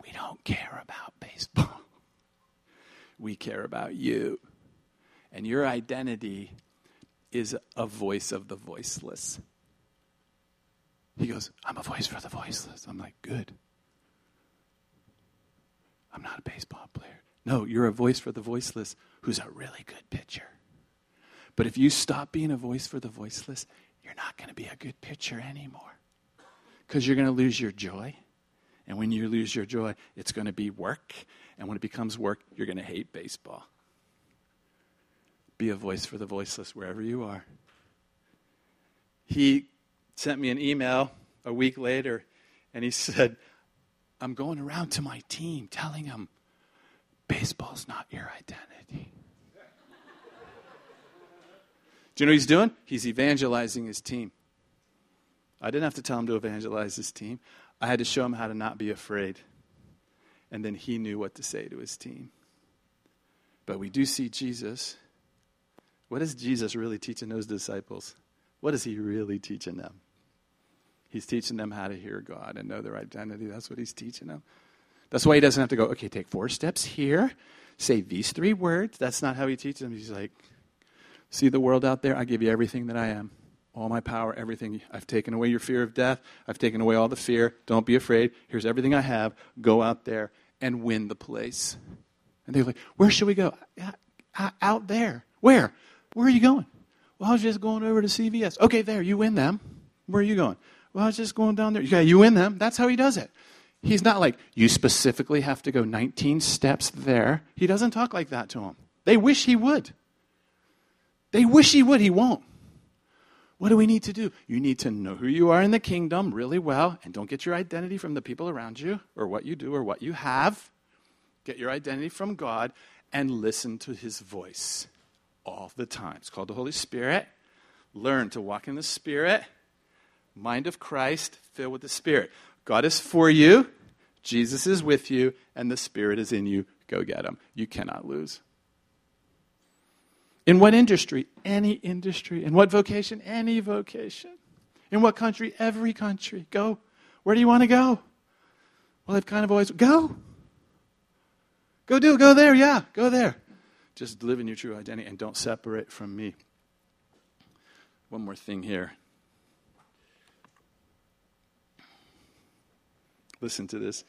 We 0.04 0.12
don't 0.12 0.44
care 0.44 0.82
about 0.82 1.14
baseball, 1.18 1.80
we 3.18 3.36
care 3.36 3.64
about 3.64 3.94
you. 3.94 4.38
And 5.32 5.46
your 5.46 5.66
identity 5.66 6.52
is 7.32 7.56
a 7.74 7.86
voice 7.86 8.32
of 8.32 8.48
the 8.48 8.56
voiceless. 8.56 9.40
He 11.18 11.26
goes, 11.26 11.50
I'm 11.64 11.78
a 11.78 11.82
voice 11.82 12.06
for 12.06 12.20
the 12.20 12.28
voiceless. 12.28 12.84
I'm 12.86 12.98
like, 12.98 13.14
good. 13.22 13.52
I'm 16.12 16.22
not 16.22 16.38
a 16.40 16.42
baseball 16.42 16.90
player. 16.92 17.22
No, 17.46 17.64
you're 17.64 17.86
a 17.86 17.92
voice 17.92 18.18
for 18.18 18.32
the 18.32 18.40
voiceless 18.40 18.96
who's 19.22 19.38
a 19.38 19.48
really 19.48 19.84
good 19.86 20.10
pitcher. 20.10 20.48
But 21.54 21.66
if 21.66 21.78
you 21.78 21.90
stop 21.90 22.32
being 22.32 22.50
a 22.50 22.56
voice 22.56 22.88
for 22.88 22.98
the 22.98 23.08
voiceless, 23.08 23.66
you're 24.02 24.16
not 24.16 24.36
going 24.36 24.48
to 24.48 24.54
be 24.54 24.66
a 24.66 24.74
good 24.76 25.00
pitcher 25.00 25.40
anymore. 25.40 25.96
Because 26.86 27.06
you're 27.06 27.16
going 27.16 27.28
to 27.28 27.32
lose 27.32 27.58
your 27.58 27.70
joy. 27.70 28.16
And 28.88 28.98
when 28.98 29.12
you 29.12 29.28
lose 29.28 29.54
your 29.54 29.64
joy, 29.64 29.94
it's 30.16 30.32
going 30.32 30.46
to 30.46 30.52
be 30.52 30.70
work. 30.70 31.14
And 31.56 31.68
when 31.68 31.76
it 31.76 31.80
becomes 31.80 32.18
work, 32.18 32.40
you're 32.56 32.66
going 32.66 32.76
to 32.78 32.82
hate 32.82 33.12
baseball. 33.12 33.64
Be 35.56 35.70
a 35.70 35.76
voice 35.76 36.04
for 36.04 36.18
the 36.18 36.26
voiceless 36.26 36.74
wherever 36.74 37.00
you 37.00 37.22
are. 37.22 37.44
He 39.24 39.66
sent 40.16 40.40
me 40.40 40.50
an 40.50 40.58
email 40.58 41.12
a 41.44 41.52
week 41.52 41.78
later, 41.78 42.24
and 42.74 42.84
he 42.84 42.90
said, 42.90 43.36
I'm 44.20 44.34
going 44.34 44.58
around 44.58 44.90
to 44.90 45.02
my 45.02 45.22
team 45.28 45.68
telling 45.68 46.06
them 46.06 46.28
Baseball's 47.28 47.88
not 47.88 48.06
your 48.10 48.30
identity. 48.38 49.12
Do 52.14 52.24
you 52.24 52.26
know 52.26 52.30
what 52.30 52.34
he's 52.34 52.46
doing? 52.46 52.70
He's 52.84 53.06
evangelizing 53.06 53.86
his 53.86 54.00
team. 54.00 54.32
I 55.60 55.70
didn't 55.70 55.84
have 55.84 55.94
to 55.94 56.02
tell 56.02 56.18
him 56.18 56.26
to 56.28 56.36
evangelize 56.36 56.96
his 56.96 57.12
team. 57.12 57.40
I 57.80 57.86
had 57.86 57.98
to 57.98 58.04
show 58.04 58.24
him 58.24 58.32
how 58.32 58.46
to 58.46 58.54
not 58.54 58.78
be 58.78 58.90
afraid. 58.90 59.40
And 60.50 60.64
then 60.64 60.74
he 60.74 60.96
knew 60.98 61.18
what 61.18 61.34
to 61.34 61.42
say 61.42 61.68
to 61.68 61.78
his 61.78 61.96
team. 61.96 62.30
But 63.66 63.78
we 63.78 63.90
do 63.90 64.06
see 64.06 64.28
Jesus. 64.28 64.96
What 66.08 66.22
is 66.22 66.34
Jesus 66.34 66.74
really 66.74 66.98
teaching 66.98 67.28
those 67.28 67.46
disciples? 67.46 68.14
What 68.60 68.72
is 68.72 68.84
he 68.84 68.98
really 68.98 69.38
teaching 69.38 69.76
them? 69.76 70.00
He's 71.08 71.26
teaching 71.26 71.56
them 71.56 71.70
how 71.70 71.88
to 71.88 71.96
hear 71.96 72.20
God 72.20 72.56
and 72.56 72.68
know 72.68 72.80
their 72.80 72.96
identity. 72.96 73.46
That's 73.46 73.68
what 73.68 73.78
he's 73.78 73.92
teaching 73.92 74.28
them. 74.28 74.42
That's 75.10 75.24
why 75.24 75.36
he 75.36 75.40
doesn't 75.40 75.60
have 75.60 75.70
to 75.70 75.76
go, 75.76 75.84
okay, 75.86 76.08
take 76.08 76.28
four 76.28 76.48
steps 76.48 76.84
here, 76.84 77.32
say 77.78 78.00
these 78.00 78.32
three 78.32 78.52
words. 78.52 78.98
That's 78.98 79.22
not 79.22 79.36
how 79.36 79.46
he 79.46 79.56
teaches 79.56 79.80
them. 79.80 79.92
He's 79.92 80.10
like, 80.10 80.32
see 81.30 81.48
the 81.48 81.60
world 81.60 81.84
out 81.84 82.02
there? 82.02 82.16
I 82.16 82.24
give 82.24 82.42
you 82.42 82.50
everything 82.50 82.88
that 82.88 82.96
I 82.96 83.08
am. 83.08 83.30
All 83.74 83.88
my 83.88 84.00
power, 84.00 84.34
everything. 84.34 84.80
I've 84.90 85.06
taken 85.06 85.34
away 85.34 85.48
your 85.48 85.60
fear 85.60 85.82
of 85.82 85.92
death. 85.92 86.20
I've 86.48 86.58
taken 86.58 86.80
away 86.80 86.94
all 86.94 87.08
the 87.08 87.16
fear. 87.16 87.54
Don't 87.66 87.84
be 87.84 87.94
afraid. 87.94 88.32
Here's 88.48 88.64
everything 88.64 88.94
I 88.94 89.02
have. 89.02 89.34
Go 89.60 89.82
out 89.82 90.04
there 90.06 90.32
and 90.60 90.82
win 90.82 91.08
the 91.08 91.14
place. 91.14 91.76
And 92.46 92.56
they're 92.56 92.64
like, 92.64 92.78
where 92.96 93.10
should 93.10 93.26
we 93.26 93.34
go? 93.34 93.54
Out 94.62 94.88
there. 94.88 95.24
Where? 95.40 95.74
Where 96.14 96.26
are 96.26 96.30
you 96.30 96.40
going? 96.40 96.66
Well, 97.18 97.30
I 97.30 97.32
was 97.34 97.42
just 97.42 97.60
going 97.60 97.82
over 97.82 98.00
to 98.00 98.08
CVS. 98.08 98.58
Okay, 98.60 98.82
there. 98.82 99.02
You 99.02 99.18
win 99.18 99.34
them. 99.34 99.60
Where 100.06 100.20
are 100.20 100.24
you 100.24 100.36
going? 100.36 100.56
Well, 100.94 101.04
I 101.04 101.08
was 101.08 101.16
just 101.16 101.34
going 101.34 101.54
down 101.54 101.74
there. 101.74 101.82
Yeah, 101.82 102.00
you 102.00 102.18
win 102.18 102.32
them. 102.32 102.56
That's 102.56 102.78
how 102.78 102.88
he 102.88 102.96
does 102.96 103.18
it. 103.18 103.30
He's 103.82 104.02
not 104.02 104.20
like, 104.20 104.36
you 104.54 104.68
specifically 104.68 105.42
have 105.42 105.62
to 105.62 105.72
go 105.72 105.84
19 105.84 106.40
steps 106.40 106.90
there. 106.90 107.42
He 107.54 107.66
doesn't 107.66 107.92
talk 107.92 108.12
like 108.12 108.30
that 108.30 108.48
to 108.50 108.60
them. 108.60 108.76
They 109.04 109.16
wish 109.16 109.44
he 109.44 109.54
would. 109.54 109.90
They 111.30 111.44
wish 111.44 111.72
he 111.72 111.82
would, 111.82 112.00
he 112.00 112.10
won't. 112.10 112.42
What 113.58 113.70
do 113.70 113.76
we 113.76 113.86
need 113.86 114.02
to 114.04 114.12
do? 114.12 114.32
You 114.46 114.60
need 114.60 114.78
to 114.80 114.90
know 114.90 115.14
who 115.14 115.26
you 115.26 115.50
are 115.50 115.62
in 115.62 115.70
the 115.70 115.80
kingdom 115.80 116.34
really 116.34 116.58
well 116.58 116.98
and 117.04 117.14
don't 117.14 117.30
get 117.30 117.46
your 117.46 117.54
identity 117.54 117.96
from 117.96 118.14
the 118.14 118.20
people 118.20 118.48
around 118.48 118.80
you 118.80 119.00
or 119.14 119.26
what 119.26 119.46
you 119.46 119.56
do 119.56 119.74
or 119.74 119.82
what 119.82 120.02
you 120.02 120.12
have. 120.12 120.70
Get 121.44 121.58
your 121.58 121.70
identity 121.70 122.08
from 122.08 122.34
God 122.34 122.72
and 123.12 123.30
listen 123.30 123.78
to 123.78 123.92
his 123.92 124.20
voice 124.20 124.88
all 125.44 125.72
the 125.76 125.86
time. 125.86 126.16
It's 126.16 126.28
called 126.28 126.48
the 126.48 126.54
Holy 126.54 126.72
Spirit. 126.72 127.28
Learn 127.94 128.28
to 128.30 128.40
walk 128.42 128.68
in 128.68 128.74
the 128.74 128.82
Spirit, 128.82 129.42
mind 130.34 130.66
of 130.66 130.78
Christ, 130.78 131.38
filled 131.54 131.72
with 131.72 131.82
the 131.82 131.88
Spirit. 131.88 132.30
God 132.66 132.84
is 132.84 133.00
for 133.00 133.30
you, 133.30 133.70
Jesus 134.22 134.66
is 134.66 134.82
with 134.82 135.10
you, 135.10 135.32
and 135.54 135.70
the 135.70 135.76
Spirit 135.76 136.18
is 136.18 136.32
in 136.32 136.46
you. 136.46 136.66
Go 136.88 137.02
get 137.02 137.24
him. 137.24 137.38
You 137.54 137.66
cannot 137.66 138.06
lose. 138.06 138.40
In 140.44 140.58
what 140.58 140.74
industry? 140.74 141.26
Any 141.44 141.72
industry. 141.72 142.44
In 142.44 142.52
what 142.52 142.70
vocation? 142.70 143.22
Any 143.22 143.60
vocation. 143.60 144.36
In 144.90 145.00
what 145.00 145.16
country? 145.16 145.54
Every 145.58 145.92
country. 145.92 146.46
Go. 146.50 146.78
Where 147.22 147.34
do 147.34 147.40
you 147.40 147.48
want 147.48 147.62
to 147.62 147.66
go? 147.68 148.00
Well, 149.06 149.16
I've 149.16 149.26
kind 149.26 149.44
of 149.44 149.50
always 149.50 149.70
go. 149.70 150.14
Go 151.86 152.00
do, 152.00 152.18
go 152.18 152.34
there, 152.34 152.54
yeah, 152.54 152.82
go 152.92 153.10
there. 153.10 153.36
Just 153.94 154.22
live 154.24 154.40
in 154.40 154.48
your 154.48 154.56
true 154.56 154.76
identity 154.76 155.08
and 155.08 155.16
don't 155.16 155.36
separate 155.36 155.90
from 155.90 156.14
me. 156.14 156.34
One 158.08 158.24
more 158.24 158.34
thing 158.34 158.64
here. 158.64 158.92
Listen 163.40 163.66
to 163.68 163.78
this. 163.78 164.04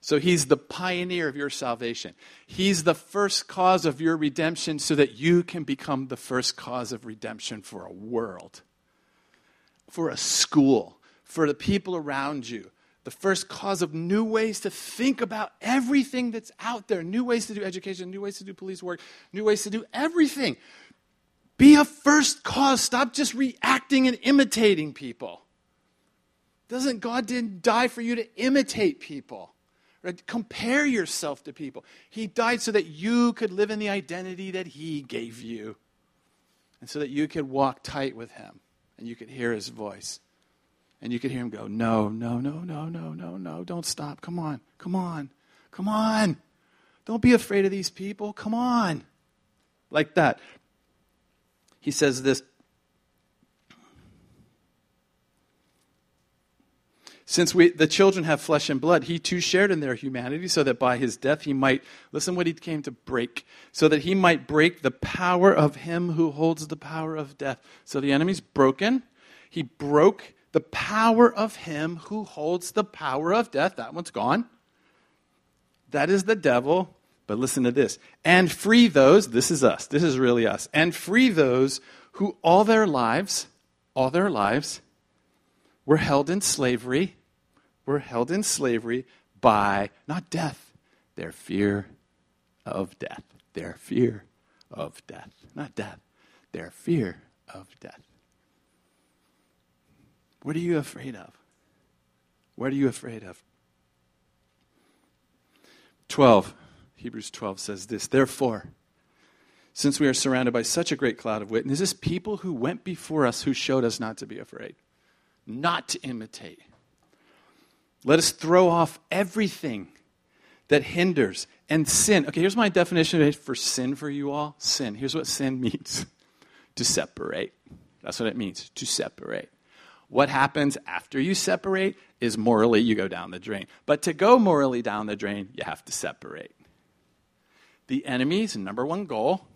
So 0.00 0.18
he's 0.18 0.46
the 0.46 0.56
pioneer 0.56 1.28
of 1.28 1.36
your 1.36 1.48
salvation. 1.48 2.14
He's 2.44 2.82
the 2.82 2.94
first 2.94 3.46
cause 3.46 3.86
of 3.86 4.00
your 4.00 4.16
redemption 4.16 4.80
so 4.80 4.96
that 4.96 5.12
you 5.12 5.44
can 5.44 5.62
become 5.62 6.08
the 6.08 6.16
first 6.16 6.56
cause 6.56 6.92
of 6.92 7.06
redemption 7.06 7.62
for 7.62 7.86
a 7.86 7.92
world, 7.92 8.62
for 9.88 10.08
a 10.08 10.16
school, 10.16 10.98
for 11.22 11.46
the 11.46 11.54
people 11.54 11.94
around 11.94 12.48
you. 12.48 12.72
The 13.04 13.12
first 13.12 13.48
cause 13.48 13.80
of 13.80 13.94
new 13.94 14.24
ways 14.24 14.60
to 14.60 14.70
think 14.70 15.20
about 15.20 15.52
everything 15.60 16.32
that's 16.32 16.50
out 16.58 16.88
there, 16.88 17.04
new 17.04 17.24
ways 17.24 17.46
to 17.46 17.54
do 17.54 17.62
education, 17.62 18.10
new 18.10 18.22
ways 18.22 18.38
to 18.38 18.44
do 18.44 18.54
police 18.54 18.82
work, 18.82 19.00
new 19.32 19.44
ways 19.44 19.62
to 19.62 19.70
do 19.70 19.84
everything. 19.92 20.56
Be 21.58 21.76
a 21.76 21.84
first 21.84 22.42
cause. 22.42 22.80
Stop 22.80 23.12
just 23.12 23.34
reacting 23.34 24.08
and 24.08 24.18
imitating 24.22 24.94
people. 24.94 25.41
Doesn't 26.72 27.00
God 27.00 27.26
didn't 27.26 27.60
die 27.60 27.88
for 27.88 28.00
you 28.00 28.14
to 28.14 28.34
imitate 28.34 28.98
people? 28.98 29.52
Right? 30.02 30.26
Compare 30.26 30.86
yourself 30.86 31.44
to 31.44 31.52
people. 31.52 31.84
He 32.08 32.26
died 32.26 32.62
so 32.62 32.72
that 32.72 32.86
you 32.86 33.34
could 33.34 33.52
live 33.52 33.70
in 33.70 33.78
the 33.78 33.90
identity 33.90 34.52
that 34.52 34.68
He 34.68 35.02
gave 35.02 35.42
you, 35.42 35.76
and 36.80 36.88
so 36.88 36.98
that 37.00 37.10
you 37.10 37.28
could 37.28 37.50
walk 37.50 37.80
tight 37.82 38.16
with 38.16 38.30
Him, 38.30 38.60
and 38.96 39.06
you 39.06 39.14
could 39.14 39.28
hear 39.28 39.52
His 39.52 39.68
voice. 39.68 40.20
And 41.02 41.12
you 41.12 41.20
could 41.20 41.30
hear 41.30 41.40
Him 41.40 41.50
go, 41.50 41.66
No, 41.66 42.08
no, 42.08 42.38
no, 42.38 42.60
no, 42.60 42.86
no, 42.86 43.12
no, 43.12 43.36
no, 43.36 43.64
don't 43.64 43.84
stop. 43.84 44.22
Come 44.22 44.38
on, 44.38 44.62
come 44.78 44.96
on, 44.96 45.28
come 45.72 45.88
on. 45.88 46.38
Don't 47.04 47.20
be 47.20 47.34
afraid 47.34 47.66
of 47.66 47.70
these 47.70 47.90
people. 47.90 48.32
Come 48.32 48.54
on. 48.54 49.04
Like 49.90 50.14
that. 50.14 50.40
He 51.80 51.90
says 51.90 52.22
this 52.22 52.42
Since 57.32 57.54
we, 57.54 57.70
the 57.70 57.86
children 57.86 58.26
have 58.26 58.42
flesh 58.42 58.68
and 58.68 58.78
blood, 58.78 59.04
he 59.04 59.18
too 59.18 59.40
shared 59.40 59.70
in 59.70 59.80
their 59.80 59.94
humanity, 59.94 60.48
so 60.48 60.62
that 60.64 60.78
by 60.78 60.98
his 60.98 61.16
death 61.16 61.44
he 61.44 61.54
might, 61.54 61.82
listen 62.12 62.34
what 62.34 62.46
he 62.46 62.52
came 62.52 62.82
to 62.82 62.90
break, 62.90 63.46
so 63.72 63.88
that 63.88 64.02
he 64.02 64.14
might 64.14 64.46
break 64.46 64.82
the 64.82 64.90
power 64.90 65.50
of 65.50 65.76
him 65.76 66.10
who 66.10 66.30
holds 66.30 66.66
the 66.68 66.76
power 66.76 67.16
of 67.16 67.38
death. 67.38 67.58
So 67.86 68.00
the 68.00 68.12
enemy's 68.12 68.40
broken. 68.40 69.02
He 69.48 69.62
broke 69.62 70.34
the 70.52 70.60
power 70.60 71.32
of 71.32 71.56
him 71.56 72.00
who 72.04 72.24
holds 72.24 72.72
the 72.72 72.84
power 72.84 73.32
of 73.32 73.50
death. 73.50 73.76
That 73.76 73.94
one's 73.94 74.10
gone. 74.10 74.44
That 75.88 76.10
is 76.10 76.24
the 76.24 76.36
devil. 76.36 76.94
But 77.26 77.38
listen 77.38 77.64
to 77.64 77.72
this. 77.72 77.98
And 78.26 78.52
free 78.52 78.88
those, 78.88 79.30
this 79.30 79.50
is 79.50 79.64
us, 79.64 79.86
this 79.86 80.02
is 80.02 80.18
really 80.18 80.46
us, 80.46 80.68
and 80.74 80.94
free 80.94 81.30
those 81.30 81.80
who 82.16 82.36
all 82.42 82.64
their 82.64 82.86
lives, 82.86 83.46
all 83.94 84.10
their 84.10 84.28
lives, 84.28 84.82
were 85.86 85.96
held 85.96 86.28
in 86.28 86.42
slavery 86.42 87.16
were 87.92 88.00
held 88.00 88.30
in 88.30 88.42
slavery 88.42 89.06
by 89.40 89.90
not 90.08 90.30
death, 90.30 90.72
their 91.14 91.30
fear 91.30 91.86
of 92.64 92.98
death. 92.98 93.22
Their 93.52 93.74
fear 93.78 94.24
of 94.70 95.06
death. 95.06 95.32
Not 95.54 95.74
death, 95.74 96.00
their 96.52 96.70
fear 96.70 97.22
of 97.52 97.68
death. 97.80 98.00
What 100.42 100.56
are 100.56 100.60
you 100.60 100.78
afraid 100.78 101.14
of? 101.14 101.36
What 102.56 102.72
are 102.72 102.76
you 102.76 102.88
afraid 102.88 103.22
of? 103.22 103.42
12. 106.08 106.54
Hebrews 106.96 107.30
12 107.30 107.60
says 107.60 107.86
this 107.86 108.06
Therefore, 108.06 108.68
since 109.74 110.00
we 110.00 110.08
are 110.08 110.14
surrounded 110.14 110.52
by 110.52 110.62
such 110.62 110.92
a 110.92 110.96
great 110.96 111.18
cloud 111.18 111.42
of 111.42 111.50
witnesses, 111.50 111.92
people 111.92 112.38
who 112.38 112.52
went 112.52 112.84
before 112.84 113.26
us 113.26 113.42
who 113.42 113.52
showed 113.52 113.84
us 113.84 114.00
not 114.00 114.16
to 114.18 114.26
be 114.26 114.38
afraid, 114.38 114.76
not 115.46 115.88
to 115.88 116.00
imitate, 116.00 116.60
let 118.04 118.18
us 118.18 118.32
throw 118.32 118.68
off 118.68 118.98
everything 119.10 119.88
that 120.68 120.82
hinders 120.82 121.46
and 121.68 121.88
sin. 121.88 122.26
Okay, 122.26 122.40
here's 122.40 122.56
my 122.56 122.68
definition 122.68 123.30
for 123.32 123.54
sin 123.54 123.94
for 123.94 124.10
you 124.10 124.30
all 124.30 124.54
sin. 124.58 124.94
Here's 124.94 125.14
what 125.14 125.26
sin 125.26 125.60
means 125.60 126.06
to 126.74 126.84
separate. 126.84 127.52
That's 128.02 128.18
what 128.18 128.28
it 128.28 128.36
means 128.36 128.70
to 128.70 128.86
separate. 128.86 129.48
What 130.08 130.28
happens 130.28 130.76
after 130.86 131.18
you 131.18 131.34
separate 131.34 131.96
is 132.20 132.36
morally 132.36 132.80
you 132.80 132.94
go 132.94 133.08
down 133.08 133.30
the 133.30 133.38
drain. 133.38 133.66
But 133.86 134.02
to 134.02 134.12
go 134.12 134.38
morally 134.38 134.82
down 134.82 135.06
the 135.06 135.16
drain, 135.16 135.48
you 135.54 135.64
have 135.64 135.84
to 135.86 135.92
separate. 135.92 136.52
The 137.86 138.04
enemy's 138.04 138.56
number 138.56 138.84
one 138.84 139.06
goal 139.06 139.46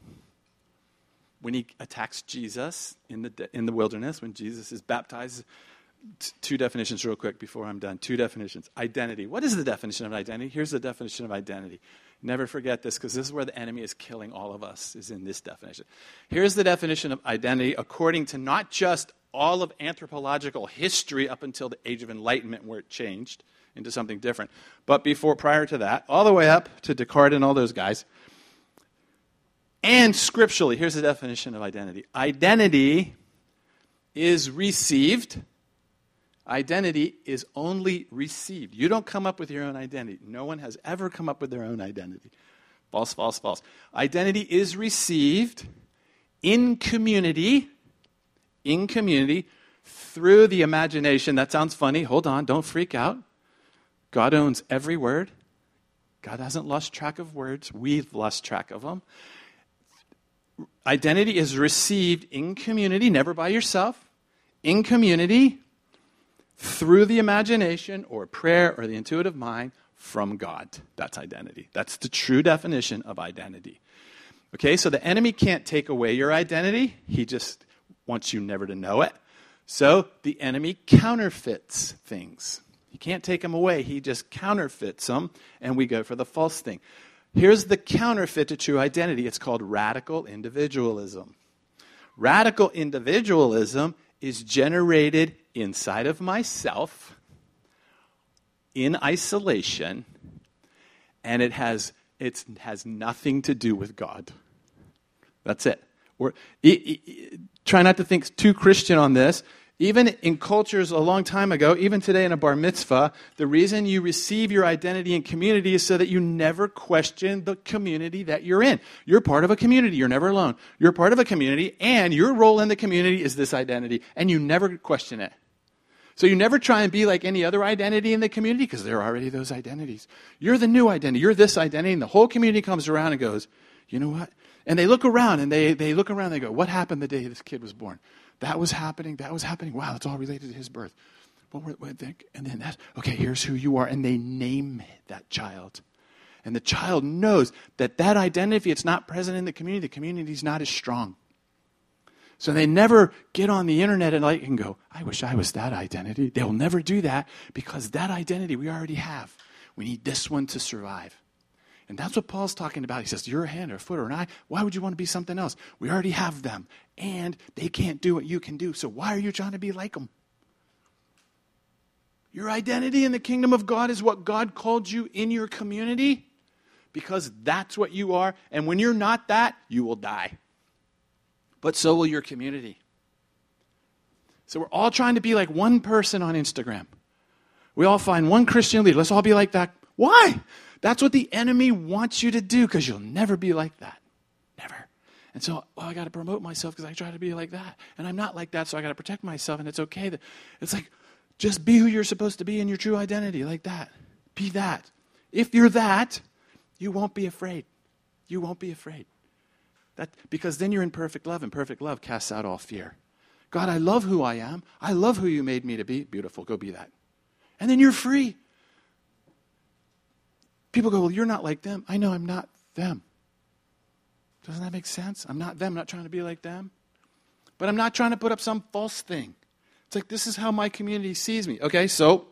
when 1.42 1.54
he 1.54 1.66
attacks 1.78 2.22
Jesus 2.22 2.96
in 3.08 3.22
the, 3.22 3.48
in 3.52 3.66
the 3.66 3.72
wilderness, 3.72 4.22
when 4.22 4.32
Jesus 4.32 4.72
is 4.72 4.80
baptized 4.80 5.44
two 6.40 6.56
definitions 6.56 7.04
real 7.04 7.16
quick 7.16 7.38
before 7.38 7.66
I'm 7.66 7.78
done. 7.78 7.98
Two 7.98 8.16
definitions. 8.16 8.70
Identity. 8.76 9.26
What 9.26 9.44
is 9.44 9.56
the 9.56 9.64
definition 9.64 10.06
of 10.06 10.12
identity? 10.12 10.48
Here's 10.48 10.70
the 10.70 10.80
definition 10.80 11.24
of 11.24 11.32
identity. 11.32 11.80
Never 12.22 12.46
forget 12.46 12.82
this 12.82 12.96
because 12.96 13.14
this 13.14 13.26
is 13.26 13.32
where 13.32 13.44
the 13.44 13.58
enemy 13.58 13.82
is 13.82 13.94
killing 13.94 14.32
all 14.32 14.52
of 14.52 14.64
us, 14.64 14.96
is 14.96 15.10
in 15.10 15.24
this 15.24 15.40
definition. 15.40 15.84
Here's 16.28 16.54
the 16.54 16.64
definition 16.64 17.12
of 17.12 17.20
identity 17.26 17.74
according 17.74 18.26
to 18.26 18.38
not 18.38 18.70
just 18.70 19.12
all 19.32 19.62
of 19.62 19.72
anthropological 19.80 20.66
history 20.66 21.28
up 21.28 21.42
until 21.42 21.68
the 21.68 21.78
age 21.84 22.02
of 22.02 22.10
enlightenment 22.10 22.64
where 22.64 22.78
it 22.78 22.88
changed 22.88 23.44
into 23.74 23.92
something 23.92 24.18
different, 24.18 24.50
but 24.86 25.04
before 25.04 25.36
prior 25.36 25.66
to 25.66 25.78
that, 25.78 26.04
all 26.08 26.24
the 26.24 26.32
way 26.32 26.48
up 26.48 26.68
to 26.80 26.94
Descartes 26.94 27.34
and 27.34 27.44
all 27.44 27.52
those 27.52 27.72
guys. 27.72 28.06
And 29.82 30.16
scripturally, 30.16 30.76
here's 30.76 30.94
the 30.94 31.02
definition 31.02 31.54
of 31.54 31.60
identity. 31.60 32.06
Identity 32.14 33.14
is 34.14 34.50
received 34.50 35.42
Identity 36.48 37.16
is 37.24 37.44
only 37.56 38.06
received. 38.10 38.74
You 38.74 38.88
don't 38.88 39.04
come 39.04 39.26
up 39.26 39.40
with 39.40 39.50
your 39.50 39.64
own 39.64 39.74
identity. 39.74 40.20
No 40.24 40.44
one 40.44 40.60
has 40.60 40.78
ever 40.84 41.10
come 41.10 41.28
up 41.28 41.40
with 41.40 41.50
their 41.50 41.64
own 41.64 41.80
identity. 41.80 42.30
False, 42.92 43.12
false, 43.12 43.38
false. 43.38 43.62
Identity 43.94 44.42
is 44.42 44.76
received 44.76 45.66
in 46.42 46.76
community, 46.76 47.68
in 48.64 48.86
community, 48.86 49.48
through 49.84 50.46
the 50.46 50.62
imagination. 50.62 51.34
That 51.34 51.50
sounds 51.50 51.74
funny. 51.74 52.04
Hold 52.04 52.26
on, 52.26 52.44
don't 52.44 52.64
freak 52.64 52.94
out. 52.94 53.18
God 54.12 54.32
owns 54.32 54.62
every 54.70 54.96
word. 54.96 55.32
God 56.22 56.38
hasn't 56.38 56.66
lost 56.66 56.92
track 56.92 57.18
of 57.18 57.34
words. 57.34 57.72
We've 57.72 58.12
lost 58.14 58.44
track 58.44 58.70
of 58.70 58.82
them. 58.82 59.02
Identity 60.86 61.36
is 61.36 61.58
received 61.58 62.26
in 62.30 62.54
community, 62.54 63.10
never 63.10 63.34
by 63.34 63.48
yourself, 63.48 64.08
in 64.62 64.82
community 64.84 65.58
through 66.56 67.04
the 67.04 67.18
imagination 67.18 68.04
or 68.08 68.26
prayer 68.26 68.74
or 68.76 68.86
the 68.86 68.96
intuitive 68.96 69.36
mind 69.36 69.72
from 69.94 70.36
God. 70.36 70.68
That's 70.96 71.18
identity. 71.18 71.68
That's 71.72 71.96
the 71.96 72.08
true 72.08 72.42
definition 72.42 73.02
of 73.02 73.18
identity. 73.18 73.80
Okay, 74.54 74.76
so 74.76 74.88
the 74.88 75.02
enemy 75.04 75.32
can't 75.32 75.66
take 75.66 75.88
away 75.88 76.12
your 76.12 76.32
identity, 76.32 76.96
he 77.06 77.26
just 77.26 77.64
wants 78.06 78.32
you 78.32 78.40
never 78.40 78.66
to 78.66 78.74
know 78.74 79.02
it. 79.02 79.12
So 79.66 80.08
the 80.22 80.40
enemy 80.40 80.78
counterfeits 80.86 81.92
things. 81.92 82.60
He 82.88 82.98
can't 82.98 83.24
take 83.24 83.42
them 83.42 83.52
away, 83.52 83.82
he 83.82 84.00
just 84.00 84.30
counterfeits 84.30 85.08
them, 85.08 85.30
and 85.60 85.76
we 85.76 85.86
go 85.86 86.02
for 86.02 86.14
the 86.14 86.24
false 86.24 86.60
thing. 86.60 86.80
Here's 87.34 87.66
the 87.66 87.76
counterfeit 87.76 88.48
to 88.48 88.56
true 88.56 88.78
identity 88.78 89.26
it's 89.26 89.38
called 89.38 89.60
radical 89.60 90.24
individualism. 90.24 91.34
Radical 92.16 92.70
individualism 92.70 93.94
is 94.22 94.42
generated 94.42 95.36
inside 95.56 96.06
of 96.06 96.20
myself 96.20 97.16
in 98.74 98.96
isolation 99.02 100.04
and 101.24 101.42
it 101.42 101.52
has 101.52 101.92
it 102.18 102.44
has 102.58 102.86
nothing 102.86 103.42
to 103.42 103.54
do 103.54 103.74
with 103.74 103.96
God. 103.96 104.32
That's 105.44 105.66
it. 105.66 105.82
or 106.18 106.32
e- 106.62 107.00
e- 107.04 107.38
try 107.64 107.82
not 107.82 107.96
to 107.98 108.04
think 108.04 108.34
too 108.36 108.54
Christian 108.54 108.98
on 108.98 109.12
this. 109.14 109.42
Even 109.78 110.08
in 110.22 110.38
cultures 110.38 110.90
a 110.90 110.98
long 110.98 111.22
time 111.22 111.52
ago, 111.52 111.76
even 111.78 112.00
today 112.00 112.24
in 112.24 112.32
a 112.32 112.36
bar 112.38 112.56
mitzvah, 112.56 113.12
the 113.36 113.46
reason 113.46 113.84
you 113.84 114.00
receive 114.00 114.50
your 114.50 114.64
identity 114.64 115.14
in 115.14 115.22
community 115.22 115.74
is 115.74 115.84
so 115.84 115.98
that 115.98 116.08
you 116.08 116.18
never 116.18 116.66
question 116.66 117.44
the 117.44 117.56
community 117.56 118.22
that 118.22 118.42
you're 118.42 118.62
in. 118.62 118.80
You're 119.04 119.20
part 119.20 119.44
of 119.44 119.50
a 119.50 119.56
community. 119.56 119.96
You're 119.96 120.08
never 120.08 120.28
alone. 120.28 120.56
You're 120.78 120.92
part 120.92 121.12
of 121.12 121.18
a 121.18 121.26
community, 121.26 121.76
and 121.78 122.14
your 122.14 122.32
role 122.32 122.60
in 122.60 122.68
the 122.68 122.76
community 122.76 123.22
is 123.22 123.36
this 123.36 123.52
identity, 123.52 124.00
and 124.16 124.30
you 124.30 124.38
never 124.38 124.78
question 124.78 125.20
it. 125.20 125.34
So 126.16 126.26
you 126.26 126.34
never 126.34 126.58
try 126.58 126.82
and 126.82 126.90
be 126.90 127.04
like 127.04 127.24
any 127.24 127.44
other 127.44 127.62
identity 127.62 128.12
in 128.14 128.20
the 128.20 128.28
community 128.28 128.64
because 128.64 128.84
there 128.84 129.00
are 129.00 129.06
already 129.06 129.28
those 129.28 129.52
identities. 129.52 130.08
You're 130.38 130.58
the 130.58 130.66
new 130.66 130.88
identity. 130.88 131.20
You're 131.20 131.34
this 131.34 131.58
identity, 131.58 131.92
and 131.92 132.02
the 132.02 132.06
whole 132.06 132.26
community 132.26 132.62
comes 132.62 132.88
around 132.88 133.12
and 133.12 133.20
goes, 133.20 133.48
you 133.88 134.00
know 134.00 134.08
what? 134.08 134.30
And 134.66 134.78
they 134.78 134.86
look 134.86 135.04
around 135.04 135.40
and 135.40 135.52
they, 135.52 135.74
they 135.74 135.94
look 135.94 136.10
around 136.10 136.32
and 136.32 136.34
they 136.34 136.40
go, 136.40 136.50
what 136.50 136.68
happened 136.68 137.00
the 137.00 137.08
day 137.08 137.26
this 137.28 137.42
kid 137.42 137.62
was 137.62 137.72
born? 137.72 138.00
That 138.40 138.58
was 138.58 138.72
happening. 138.72 139.16
That 139.16 139.32
was 139.32 139.42
happening. 139.42 139.74
Wow, 139.74 139.94
it's 139.94 140.06
all 140.06 140.18
related 140.18 140.50
to 140.50 140.56
his 140.56 140.68
birth. 140.68 140.94
And 141.52 142.46
then 142.46 142.58
that's, 142.58 142.76
okay, 142.98 143.12
here's 143.12 143.44
who 143.44 143.54
you 143.54 143.76
are. 143.76 143.86
And 143.86 144.04
they 144.04 144.18
name 144.18 144.82
that 145.06 145.30
child. 145.30 145.82
And 146.44 146.56
the 146.56 146.60
child 146.60 147.04
knows 147.04 147.52
that 147.76 147.98
that 147.98 148.16
identity, 148.16 148.56
if 148.56 148.66
it's 148.66 148.84
not 148.84 149.06
present 149.06 149.36
in 149.36 149.44
the 149.44 149.52
community, 149.52 149.86
the 149.86 149.92
community 149.92 150.32
is 150.32 150.42
not 150.42 150.60
as 150.60 150.68
strong. 150.68 151.16
So 152.38 152.52
they 152.52 152.66
never 152.66 153.12
get 153.32 153.48
on 153.48 153.66
the 153.66 153.82
internet 153.82 154.12
and 154.12 154.22
like 154.22 154.42
and 154.42 154.58
go, 154.58 154.76
I 154.92 155.02
wish 155.02 155.22
I 155.22 155.34
was 155.34 155.52
that 155.52 155.72
identity. 155.72 156.30
They'll 156.30 156.52
never 156.52 156.82
do 156.82 157.00
that 157.00 157.28
because 157.54 157.90
that 157.92 158.10
identity 158.10 158.56
we 158.56 158.68
already 158.68 158.96
have. 158.96 159.34
We 159.74 159.86
need 159.86 160.04
this 160.04 160.30
one 160.30 160.46
to 160.48 160.60
survive. 160.60 161.16
And 161.88 161.96
that's 161.96 162.16
what 162.16 162.26
Paul's 162.26 162.54
talking 162.54 162.84
about. 162.84 163.02
He 163.02 163.06
says, 163.06 163.28
You're 163.28 163.44
a 163.44 163.48
hand 163.48 163.72
or 163.72 163.76
a 163.76 163.80
foot 163.80 163.98
or 163.98 164.06
an 164.06 164.12
eye. 164.12 164.26
Why 164.48 164.62
would 164.62 164.74
you 164.74 164.80
want 164.80 164.92
to 164.92 164.96
be 164.96 165.06
something 165.06 165.38
else? 165.38 165.56
We 165.78 165.90
already 165.90 166.10
have 166.10 166.42
them. 166.42 166.66
And 166.98 167.36
they 167.54 167.68
can't 167.68 168.00
do 168.00 168.14
what 168.14 168.24
you 168.24 168.40
can 168.40 168.56
do. 168.56 168.72
So 168.72 168.88
why 168.88 169.14
are 169.14 169.18
you 169.18 169.32
trying 169.32 169.52
to 169.52 169.58
be 169.58 169.72
like 169.72 169.94
them? 169.94 170.08
Your 172.32 172.50
identity 172.50 173.04
in 173.04 173.12
the 173.12 173.18
kingdom 173.18 173.52
of 173.52 173.64
God 173.64 173.90
is 173.90 174.02
what 174.02 174.24
God 174.24 174.54
called 174.54 174.90
you 174.90 175.08
in 175.14 175.30
your 175.30 175.48
community 175.48 176.28
because 176.92 177.30
that's 177.42 177.78
what 177.78 177.92
you 177.92 178.14
are. 178.14 178.34
And 178.50 178.66
when 178.66 178.78
you're 178.78 178.92
not 178.92 179.28
that, 179.28 179.56
you 179.68 179.84
will 179.84 179.96
die. 179.96 180.38
But 181.66 181.74
so 181.74 181.96
will 181.96 182.06
your 182.06 182.22
community. 182.22 182.78
So 184.46 184.60
we're 184.60 184.66
all 184.66 184.92
trying 184.92 185.16
to 185.16 185.20
be 185.20 185.34
like 185.34 185.50
one 185.50 185.80
person 185.80 186.22
on 186.22 186.36
Instagram. 186.36 186.86
We 187.74 187.86
all 187.86 187.98
find 187.98 188.30
one 188.30 188.46
Christian 188.46 188.84
leader. 188.84 188.96
Let's 188.96 189.10
all 189.10 189.20
be 189.20 189.34
like 189.34 189.50
that. 189.50 189.74
Why? 189.96 190.38
That's 190.80 191.02
what 191.02 191.10
the 191.10 191.28
enemy 191.32 191.72
wants 191.72 192.22
you 192.22 192.30
to 192.30 192.40
do 192.40 192.68
because 192.68 192.86
you'll 192.86 193.00
never 193.00 193.36
be 193.36 193.52
like 193.52 193.76
that. 193.78 194.00
Never. 194.56 194.76
And 195.34 195.42
so, 195.42 195.64
well, 195.74 195.86
I 195.86 195.92
got 195.92 196.04
to 196.04 196.10
promote 196.10 196.40
myself 196.40 196.76
because 196.76 196.88
I 196.88 196.92
try 196.92 197.10
to 197.10 197.18
be 197.18 197.34
like 197.34 197.50
that. 197.50 197.76
And 197.98 198.06
I'm 198.06 198.14
not 198.14 198.36
like 198.36 198.52
that, 198.52 198.68
so 198.68 198.78
I 198.78 198.80
got 198.80 198.90
to 198.90 198.94
protect 198.94 199.24
myself. 199.24 199.58
And 199.58 199.68
it's 199.68 199.80
okay. 199.80 200.10
That, 200.10 200.20
it's 200.60 200.72
like, 200.72 200.88
just 201.36 201.64
be 201.64 201.78
who 201.78 201.86
you're 201.86 202.04
supposed 202.04 202.38
to 202.38 202.44
be 202.44 202.60
in 202.60 202.68
your 202.68 202.76
true 202.76 202.94
identity, 202.94 203.44
like 203.44 203.64
that. 203.64 203.90
Be 204.36 204.50
that. 204.50 204.88
If 205.32 205.52
you're 205.52 205.70
that, 205.70 206.20
you 206.78 206.92
won't 206.92 207.12
be 207.12 207.26
afraid. 207.26 207.64
You 208.28 208.40
won't 208.40 208.60
be 208.60 208.70
afraid. 208.70 209.06
That, 209.96 210.10
because 210.30 210.58
then 210.58 210.72
you're 210.72 210.82
in 210.82 210.90
perfect 210.90 211.26
love, 211.26 211.42
and 211.42 211.50
perfect 211.50 211.80
love 211.80 212.00
casts 212.00 212.30
out 212.30 212.44
all 212.44 212.58
fear. 212.58 212.96
God, 213.50 213.68
I 213.68 213.78
love 213.78 214.04
who 214.04 214.22
I 214.22 214.34
am. 214.34 214.62
I 214.80 214.92
love 214.92 215.16
who 215.16 215.26
you 215.26 215.42
made 215.42 215.64
me 215.64 215.76
to 215.76 215.84
be. 215.84 216.04
Beautiful. 216.04 216.44
Go 216.44 216.56
be 216.56 216.70
that. 216.70 216.90
And 217.58 217.70
then 217.70 217.78
you're 217.78 217.92
free. 217.92 218.36
People 220.72 220.90
go, 220.90 221.00
Well, 221.00 221.10
you're 221.10 221.26
not 221.26 221.42
like 221.42 221.62
them. 221.62 221.84
I 221.88 221.96
know 221.96 222.12
I'm 222.12 222.26
not 222.26 222.48
them. 222.74 223.02
Doesn't 224.46 224.62
that 224.62 224.72
make 224.72 224.86
sense? 224.86 225.26
I'm 225.28 225.38
not 225.38 225.58
them. 225.58 225.68
I'm 225.68 225.74
not 225.74 225.88
trying 225.88 226.04
to 226.04 226.10
be 226.10 226.22
like 226.22 226.42
them. 226.42 226.70
But 227.58 227.68
I'm 227.68 227.76
not 227.76 227.94
trying 227.94 228.10
to 228.10 228.16
put 228.16 228.32
up 228.32 228.40
some 228.40 228.62
false 228.72 229.00
thing. 229.00 229.34
It's 229.86 229.96
like, 229.96 230.08
this 230.08 230.26
is 230.26 230.36
how 230.36 230.52
my 230.52 230.68
community 230.68 231.14
sees 231.14 231.48
me. 231.48 231.58
Okay, 231.60 231.86
so 231.86 232.28